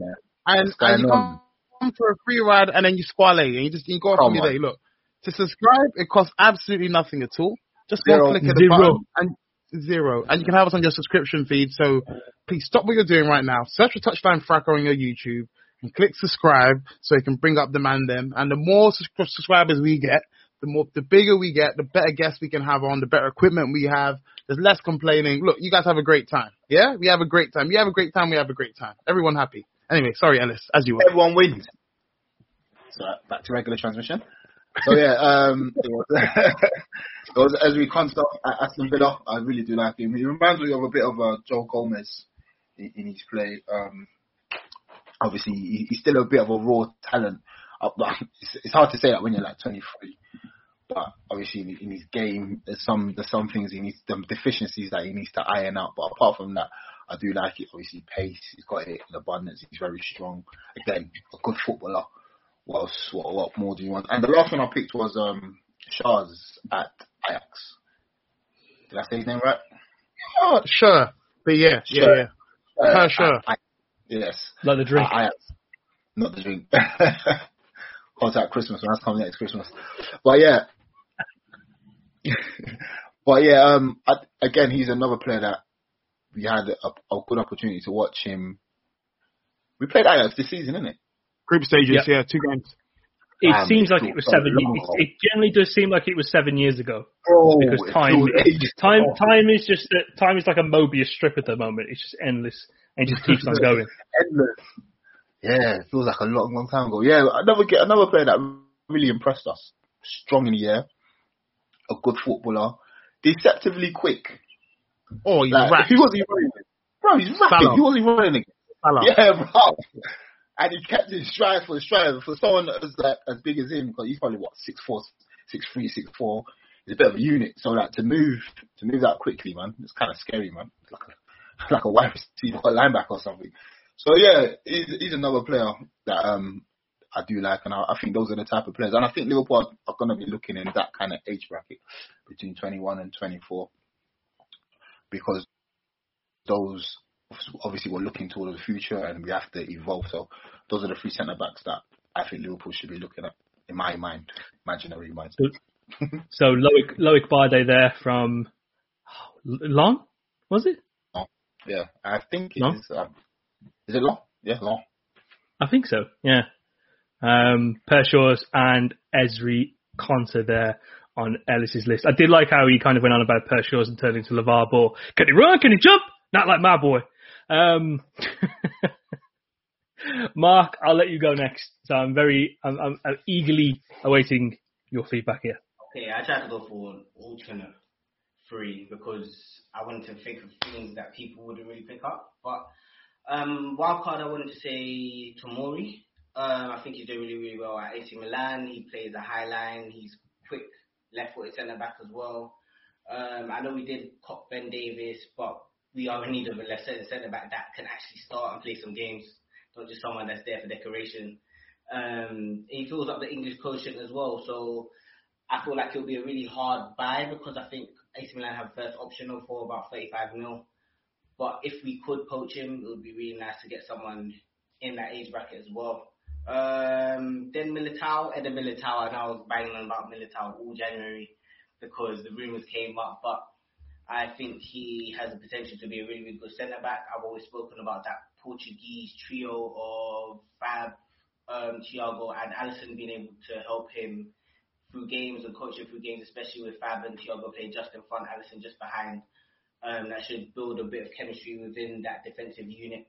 and, 0.46 0.72
and 0.80 1.02
you 1.02 1.08
come 1.08 1.92
for 1.96 2.10
a 2.10 2.16
free 2.24 2.40
ride 2.40 2.70
and 2.70 2.86
then 2.86 2.96
you 2.96 3.02
squall 3.02 3.38
and 3.38 3.54
you 3.54 3.70
just 3.70 3.86
you 3.86 4.00
go 4.00 4.10
off 4.10 4.20
on 4.20 4.34
your. 4.34 4.52
Look, 4.54 4.78
to 5.24 5.32
subscribe 5.32 5.90
it 5.96 6.08
costs 6.10 6.32
absolutely 6.38 6.88
nothing 6.88 7.22
at 7.22 7.30
all. 7.38 7.54
Just 7.90 8.04
zero. 8.04 8.24
one 8.24 8.32
click 8.32 8.50
of 8.50 8.56
the 8.56 8.60
zero. 8.60 8.78
button 8.78 9.36
and 9.72 9.84
zero, 9.84 10.24
and 10.28 10.40
you 10.40 10.44
can 10.44 10.54
have 10.54 10.68
us 10.68 10.74
on 10.74 10.82
your 10.82 10.92
subscription 10.92 11.44
feed. 11.44 11.70
So 11.72 12.02
please 12.48 12.64
stop 12.64 12.86
what 12.86 12.94
you're 12.94 13.04
doing 13.04 13.28
right 13.28 13.44
now. 13.44 13.62
Search 13.66 13.92
for 13.92 14.00
Touchline 14.00 14.42
Fracas 14.42 14.68
on 14.68 14.84
your 14.84 14.94
YouTube 14.94 15.48
and 15.82 15.94
click 15.94 16.14
subscribe 16.14 16.82
so 17.00 17.16
it 17.16 17.24
can 17.24 17.36
bring 17.36 17.58
up 17.58 17.72
the 17.72 17.78
man 17.78 18.06
them. 18.06 18.32
And 18.36 18.50
the 18.50 18.56
more 18.56 18.92
subscribers 18.92 19.80
we 19.80 19.98
get, 19.98 20.22
the 20.60 20.66
more, 20.66 20.86
the 20.94 21.02
bigger 21.02 21.38
we 21.38 21.52
get, 21.52 21.76
the 21.76 21.84
better 21.84 22.12
guests 22.16 22.40
we 22.40 22.50
can 22.50 22.62
have 22.62 22.82
on, 22.82 23.00
the 23.00 23.06
better 23.06 23.26
equipment 23.26 23.72
we 23.72 23.84
have. 23.84 24.16
There's 24.46 24.58
less 24.60 24.80
complaining. 24.80 25.44
Look, 25.44 25.56
you 25.60 25.70
guys 25.70 25.84
have 25.84 25.98
a 25.98 26.02
great 26.02 26.28
time. 26.28 26.50
Yeah, 26.68 26.96
we 26.96 27.06
have 27.08 27.20
a 27.20 27.26
great 27.26 27.52
time. 27.52 27.70
You 27.70 27.78
have 27.78 27.86
a 27.86 27.92
great 27.92 28.12
time. 28.12 28.30
We 28.30 28.36
have 28.36 28.50
a 28.50 28.54
great 28.54 28.76
time. 28.76 28.94
Everyone 29.06 29.36
happy. 29.36 29.66
Anyway, 29.90 30.12
sorry, 30.14 30.40
Ellis, 30.40 30.68
as 30.74 30.86
you 30.86 30.96
were. 30.96 31.02
Everyone 31.06 31.34
wins. 31.34 31.66
So 32.90 33.04
back 33.28 33.44
to 33.44 33.52
regular 33.52 33.76
transmission. 33.78 34.22
So 34.84 34.94
yeah, 34.96 35.14
um, 35.14 35.72
it 35.82 35.90
was, 35.90 36.06
it 36.10 37.38
was 37.38 37.56
Ezri 37.64 37.88
Konsa 37.88 38.24
at 38.44 38.68
Aston 38.68 38.90
Villa. 38.90 39.18
I 39.26 39.38
really 39.38 39.62
do 39.62 39.76
like 39.76 39.98
him. 39.98 40.14
He 40.14 40.24
reminds 40.24 40.60
me 40.60 40.72
of 40.72 40.82
a 40.82 40.88
bit 40.88 41.04
of 41.04 41.18
a 41.18 41.38
Joe 41.46 41.66
Gomez 41.70 42.24
in, 42.76 42.92
in 42.96 43.06
his 43.06 43.22
play. 43.30 43.62
Um, 43.72 44.06
obviously, 45.20 45.54
he's 45.88 46.00
still 46.00 46.20
a 46.20 46.24
bit 46.24 46.40
of 46.40 46.50
a 46.50 46.56
raw 46.56 46.86
talent. 47.02 47.40
Uh, 47.80 47.90
it's, 48.40 48.56
it's 48.64 48.74
hard 48.74 48.90
to 48.92 48.98
say 48.98 49.10
that 49.10 49.22
when 49.22 49.32
you're 49.32 49.42
like 49.42 49.58
23 49.62 50.16
but 50.88 51.12
obviously 51.30 51.76
in, 51.80 51.90
his 51.90 52.04
game, 52.10 52.62
there's 52.66 52.82
some 52.82 53.12
there's 53.14 53.30
some 53.30 53.48
things 53.48 53.72
he 53.72 53.80
needs, 53.80 53.98
some 54.08 54.24
deficiencies 54.26 54.90
that 54.90 55.04
he 55.04 55.12
needs 55.12 55.30
to 55.32 55.42
iron 55.46 55.76
out. 55.76 55.92
But 55.96 56.12
apart 56.12 56.38
from 56.38 56.54
that, 56.54 56.68
I 57.08 57.16
do 57.20 57.32
like 57.32 57.60
it. 57.60 57.68
Obviously, 57.72 58.04
pace, 58.16 58.40
he's 58.56 58.64
got 58.64 58.88
it 58.88 59.02
in 59.08 59.14
abundance. 59.14 59.64
He's 59.68 59.78
very 59.78 60.00
strong. 60.00 60.44
Again, 60.80 61.10
a 61.32 61.36
good 61.42 61.56
footballer. 61.64 62.04
What 62.64 62.80
else? 62.80 63.10
What, 63.12 63.34
what 63.34 63.58
more 63.58 63.76
do 63.76 63.84
you 63.84 63.90
want? 63.90 64.06
And 64.08 64.24
the 64.24 64.28
last 64.28 64.52
one 64.52 64.62
I 64.62 64.70
picked 64.72 64.94
was 64.94 65.16
um 65.16 65.58
Schuurs 66.00 66.58
at 66.72 66.90
Ajax. 67.28 67.76
Did 68.90 68.98
I 68.98 69.02
say 69.10 69.16
his 69.18 69.26
name 69.26 69.40
right? 69.44 69.58
Oh, 70.42 70.62
sure. 70.64 71.10
But 71.44 71.56
yeah, 71.56 71.82
sure. 71.84 72.16
yeah, 72.16 72.26
yeah. 72.80 72.84
Uh, 72.84 72.98
uh, 72.98 73.08
sure. 73.08 73.42
I, 73.46 73.52
I, 73.52 73.56
yes. 74.08 74.52
Like 74.64 74.78
the 74.78 74.84
drink. 74.84 75.08
Uh, 75.10 75.18
Ajax. 75.18 75.34
Not 76.16 76.34
the 76.34 76.42
drink. 76.42 76.64
Contact 78.18 78.50
Christmas 78.50 78.82
when 78.82 78.92
that's 78.92 79.04
coming 79.04 79.22
next 79.22 79.36
Christmas. 79.36 79.68
But 80.24 80.40
yeah, 80.40 80.64
but 83.26 83.42
yeah, 83.42 83.74
um, 83.74 84.00
I, 84.06 84.14
again, 84.42 84.70
he's 84.70 84.88
another 84.88 85.16
player 85.16 85.40
that 85.40 85.58
we 86.34 86.44
had 86.44 86.68
a, 86.68 87.14
a, 87.14 87.20
good 87.26 87.38
opportunity 87.38 87.80
to 87.84 87.90
watch 87.90 88.18
him. 88.24 88.58
We 89.80 89.86
played 89.86 90.06
Ajax 90.06 90.36
this 90.36 90.50
season, 90.50 90.74
isn't 90.74 90.86
it? 90.86 90.96
Group 91.46 91.64
stages, 91.64 91.94
yep. 91.94 92.06
yeah, 92.06 92.22
two 92.22 92.40
games. 92.46 92.74
It 93.40 93.54
um, 93.54 93.68
seems 93.68 93.88
like 93.90 94.02
it 94.02 94.16
was 94.16 94.26
seven. 94.26 94.52
Years, 94.58 94.88
it 94.94 95.10
generally 95.22 95.52
does 95.52 95.72
seem 95.72 95.90
like 95.90 96.08
it 96.08 96.16
was 96.16 96.28
seven 96.30 96.56
years 96.56 96.80
ago. 96.80 97.04
Oh, 97.30 97.56
because 97.60 97.80
time, 97.92 98.26
time, 98.80 99.02
time 99.16 99.48
is 99.48 99.64
just 99.64 99.86
time 100.18 100.36
is 100.36 100.46
like 100.46 100.56
a 100.56 100.66
Mobius 100.66 101.06
strip 101.06 101.38
at 101.38 101.46
the 101.46 101.54
moment. 101.54 101.86
It's 101.88 102.02
just 102.02 102.16
endless 102.20 102.66
and 102.98 103.08
just 103.08 103.24
keeps 103.24 103.46
on 103.46 103.54
going. 103.54 103.86
endless. 104.20 104.58
Yeah, 105.42 105.76
it 105.76 105.86
feels 105.90 106.06
like 106.06 106.18
a 106.20 106.24
long, 106.24 106.52
long 106.52 106.68
time 106.68 106.88
ago. 106.88 107.00
Yeah, 107.00 107.22
another 107.22 107.64
get 107.64 107.80
another 107.80 108.10
player 108.10 108.26
that 108.26 108.38
really 108.88 109.08
impressed 109.08 109.46
us. 109.46 109.72
Strong 110.02 110.48
in 110.48 110.54
the 110.54 110.66
air, 110.66 110.84
a 111.90 111.94
good 112.02 112.16
footballer, 112.24 112.74
deceptively 113.22 113.92
quick. 113.94 114.26
Oh, 115.24 115.44
he's 115.44 115.54
like, 115.54 115.88
Who 115.88 115.96
was 115.96 116.12
he 116.12 116.24
running 116.28 116.50
with? 116.54 116.66
Bro, 117.00 117.18
he's 117.18 117.40
rapid. 117.40 117.76
Who 117.76 117.82
was 117.82 117.94
he 117.96 118.02
running 118.02 118.42
against? 118.42 118.50
Salah. 118.84 119.00
Yeah, 119.06 119.32
bro. 119.52 119.76
And 120.58 120.72
he 120.72 120.84
kept 120.84 121.10
his 121.10 121.32
stride 121.32 121.62
for 121.66 121.78
stride 121.78 122.20
for 122.24 122.34
someone 122.36 122.68
as 122.68 122.94
like 122.98 123.18
as 123.28 123.40
big 123.42 123.58
as 123.58 123.70
him 123.70 123.88
because 123.88 124.06
he's 124.06 124.18
probably 124.18 124.38
what 124.38 124.56
six 124.56 124.82
four, 124.84 125.02
six 125.46 125.64
three, 125.72 125.86
six 125.86 126.10
four. 126.18 126.44
He's 126.84 126.94
a 126.94 126.98
bit 126.98 127.06
of 127.06 127.14
a 127.14 127.20
unit. 127.20 127.52
So 127.58 127.70
like 127.70 127.92
to 127.92 128.02
move 128.02 128.40
to 128.78 128.86
move 128.86 129.02
that 129.02 129.18
quickly, 129.20 129.54
man, 129.54 129.74
it's 129.80 129.92
kind 129.92 130.10
of 130.10 130.16
scary, 130.16 130.50
man. 130.50 130.70
It's 130.82 130.90
like 130.90 131.02
a 131.06 131.12
like 131.70 131.84
a 131.84 131.90
wide 131.90 132.12
receiver, 132.12 132.58
a 132.58 132.72
linebacker 132.72 133.10
or 133.10 133.20
something. 133.20 133.50
So 133.96 134.16
yeah, 134.16 134.46
he's, 134.64 134.86
he's 135.00 135.14
another 135.14 135.42
player 135.42 135.72
that 136.06 136.24
um 136.24 136.62
I 137.14 137.22
do 137.26 137.40
like, 137.40 137.60
and 137.64 137.72
I, 137.72 137.84
I, 137.88 137.98
think 138.00 138.14
those 138.14 138.30
are 138.30 138.36
the 138.36 138.44
type 138.44 138.66
of 138.66 138.74
players. 138.74 138.92
And 138.92 139.04
I 139.04 139.10
think 139.10 139.28
Liverpool 139.28 139.56
are, 139.56 139.72
are 139.86 139.96
going 139.98 140.10
to 140.10 140.14
be 140.14 140.30
looking 140.30 140.58
in 140.58 140.66
that 140.74 140.90
kind 140.96 141.12
of 141.12 141.20
age 141.26 141.46
bracket 141.48 141.78
between 142.28 142.54
21 142.54 142.98
and 142.98 143.14
24 143.18 143.70
because 145.10 145.46
those 146.46 146.96
obviously 147.62 147.92
we're 147.92 148.00
looking 148.00 148.28
toward 148.28 148.54
the 148.54 148.62
future 148.62 149.04
and 149.04 149.24
we 149.24 149.30
have 149.30 149.50
to 149.52 149.60
evolve. 149.70 150.04
So 150.10 150.28
those 150.70 150.84
are 150.84 150.88
the 150.88 150.94
three 150.94 151.10
centre 151.10 151.36
backs 151.38 151.62
that 151.64 151.80
I 152.14 152.28
think 152.28 152.42
Liverpool 152.42 152.72
should 152.72 152.90
be 152.90 152.98
looking 152.98 153.24
at 153.24 153.32
in 153.68 153.76
my 153.76 153.96
mind, 153.96 154.30
imaginary 154.66 155.12
mind. 155.12 155.34
so 156.30 156.46
Loic 156.46 156.98
Loic 156.98 157.28
Bade 157.28 157.66
there 157.66 157.94
from 158.02 158.48
Long, 159.44 160.04
was 160.50 160.66
it? 160.66 160.78
Yeah, 161.68 161.84
I 162.04 162.20
think 162.30 162.52
it 162.56 162.64
is. 162.64 162.86
Um, 162.90 163.14
is 163.86 163.94
it 163.94 164.02
Long? 164.02 164.18
Yeah, 164.42 164.58
Long. 164.60 164.82
I 165.60 165.68
think 165.68 165.86
so. 165.86 166.04
Yeah 166.22 166.42
um, 167.22 167.80
Pershaw's 167.90 168.44
and 168.52 168.94
Ezri 169.14 169.72
Konsa 169.98 170.46
there 170.46 170.80
on 171.16 171.38
Ellis's 171.48 171.86
list. 171.86 172.06
I 172.06 172.12
did 172.16 172.30
like 172.30 172.50
how 172.50 172.66
he 172.68 172.78
kind 172.78 172.96
of 172.96 173.02
went 173.02 173.12
on 173.12 173.22
about 173.22 173.48
Pershaw's 173.48 173.88
and 173.88 173.98
turned 173.98 174.16
into 174.16 174.34
LeVar 174.34 174.70
Ball. 174.70 174.96
Can 175.16 175.26
he 175.26 175.32
run? 175.32 175.58
Can 175.58 175.72
he 175.72 175.78
jump? 175.78 176.02
Not 176.32 176.46
like 176.46 176.60
my 176.60 176.76
boy. 176.76 177.00
Um, 177.50 178.02
Mark, 180.36 180.76
I'll 180.84 180.96
let 180.96 181.08
you 181.08 181.18
go 181.18 181.34
next. 181.34 181.70
So 181.84 181.94
I'm 181.94 182.14
very, 182.14 182.58
I'm, 182.62 182.78
I'm, 182.78 183.00
I'm, 183.04 183.18
eagerly 183.26 183.82
awaiting 184.04 184.58
your 184.90 185.04
feedback 185.06 185.40
here. 185.42 185.58
Okay, 185.96 186.06
I 186.12 186.24
tried 186.24 186.44
to 186.44 186.48
go 186.48 186.66
for 186.68 186.92
an 186.92 187.04
alternate 187.16 187.74
three 188.48 188.86
because 188.88 189.62
I 189.78 189.86
wanted 189.86 190.06
to 190.06 190.24
think 190.24 190.42
of 190.42 190.50
things 190.72 190.94
that 190.96 191.14
people 191.14 191.46
wouldn't 191.46 191.66
really 191.66 191.82
pick 191.82 192.02
up. 192.04 192.32
But 192.42 192.66
um, 193.28 193.76
wild 193.78 194.02
card, 194.02 194.20
I 194.20 194.26
wanted 194.26 194.48
to 194.48 194.60
say 194.60 195.34
Tomori. 195.42 196.04
Um, 196.34 196.70
I 196.72 196.80
think 196.82 196.96
he's 196.96 197.06
doing 197.06 197.20
really, 197.20 197.38
really 197.38 197.58
well 197.58 197.78
at 197.78 197.94
AC 197.94 198.16
Milan. 198.16 198.66
He 198.66 198.86
plays 198.90 199.12
a 199.16 199.20
high 199.20 199.44
line. 199.44 199.90
He's 199.90 200.16
quick, 200.48 200.62
left-footed 201.12 201.54
centre 201.54 201.76
back 201.76 201.94
as 202.02 202.10
well. 202.12 202.54
Um, 203.10 203.50
I 203.50 203.60
know 203.60 203.74
we 203.74 203.86
did 203.86 204.10
cop 204.24 204.50
Ben 204.50 204.70
Davis, 204.70 205.18
but 205.36 205.58
we 205.94 206.08
are 206.08 206.24
in 206.24 206.32
need 206.32 206.48
of 206.48 206.58
a 206.58 206.62
left 206.62 206.84
centre 206.84 207.30
back 207.30 207.50
that 207.50 207.74
can 207.74 207.86
actually 207.86 208.20
start 208.24 208.54
and 208.54 208.62
play 208.62 208.76
some 208.82 208.94
games, 208.94 209.24
not 209.76 209.88
just 209.88 210.02
someone 210.02 210.26
that's 210.26 210.44
there 210.44 210.60
for 210.60 210.68
decoration. 210.68 211.38
Um, 211.92 212.64
he 212.68 212.88
fills 212.88 213.08
up 213.08 213.20
the 213.20 213.30
English 213.30 213.58
quotient 213.62 213.96
as 213.96 214.10
well, 214.10 214.42
so 214.46 214.90
I 215.50 215.64
feel 215.64 215.76
like 215.76 215.90
it'll 215.90 216.06
be 216.06 216.16
a 216.16 216.24
really 216.24 216.44
hard 216.44 216.94
buy 216.96 217.26
because 217.30 217.56
I 217.56 217.68
think 217.70 217.88
AC 218.16 218.32
Milan 218.34 218.54
have 218.54 218.74
first 218.74 218.96
option 218.98 219.42
for 219.46 219.64
about 219.64 219.90
35 219.90 220.36
mil. 220.36 220.66
But 221.38 221.60
if 221.62 221.84
we 221.84 222.00
could 222.04 222.26
poach 222.26 222.54
him, 222.54 222.82
it 222.84 222.88
would 222.88 223.02
be 223.02 223.14
really 223.14 223.38
nice 223.38 223.54
to 223.62 223.68
get 223.68 223.84
someone 223.86 224.34
in 224.80 224.96
that 224.96 225.12
age 225.12 225.30
bracket 225.30 225.60
as 225.60 225.66
well. 225.72 226.12
Um, 226.46 227.50
then 227.52 227.70
Militao, 227.70 228.36
Eder 228.36 228.50
Militao, 228.50 229.06
and 229.06 229.16
I 229.16 229.26
was 229.26 229.44
banging 229.48 229.76
on 229.76 229.84
about 229.84 230.10
Militao 230.10 230.58
all 230.58 230.74
January 230.74 231.30
because 231.80 232.22
the 232.24 232.30
rumours 232.30 232.64
came 232.72 232.98
up, 232.98 233.20
but 233.22 233.44
I 234.08 234.32
think 234.36 234.62
he 234.62 235.14
has 235.18 235.32
the 235.32 235.38
potential 235.38 235.76
to 235.80 235.88
be 235.88 236.00
a 236.00 236.04
really, 236.04 236.24
really 236.24 236.38
good 236.38 236.52
centre 236.52 236.80
back. 236.82 237.00
I've 237.14 237.24
always 237.24 237.44
spoken 237.44 237.78
about 237.80 238.04
that 238.04 238.22
Portuguese 238.42 239.12
trio 239.26 239.74
of 239.76 240.40
Fab, 240.58 240.92
um, 241.48 241.82
Thiago, 241.82 242.34
and 242.34 242.52
Alisson 242.54 242.96
being 242.96 243.10
able 243.10 243.34
to 243.48 243.60
help 243.66 243.92
him 243.92 244.28
through 244.90 245.06
games 245.08 245.44
and 245.44 245.54
coach 245.54 245.78
him 245.78 245.86
through 245.86 246.00
games, 246.00 246.22
especially 246.22 246.62
with 246.62 246.80
Fab 246.80 247.04
and 247.04 247.18
Thiago 247.18 247.54
playing 247.54 247.72
just 247.72 247.94
in 247.94 248.00
front, 248.08 248.26
Alisson 248.26 248.62
just 248.62 248.78
behind. 248.78 249.22
Um, 249.82 250.08
that 250.10 250.22
should 250.26 250.54
build 250.54 250.80
a 250.80 250.84
bit 250.84 251.06
of 251.06 251.12
chemistry 251.16 251.58
within 251.62 252.02
that 252.02 252.24
defensive 252.24 252.66
unit. 252.66 253.06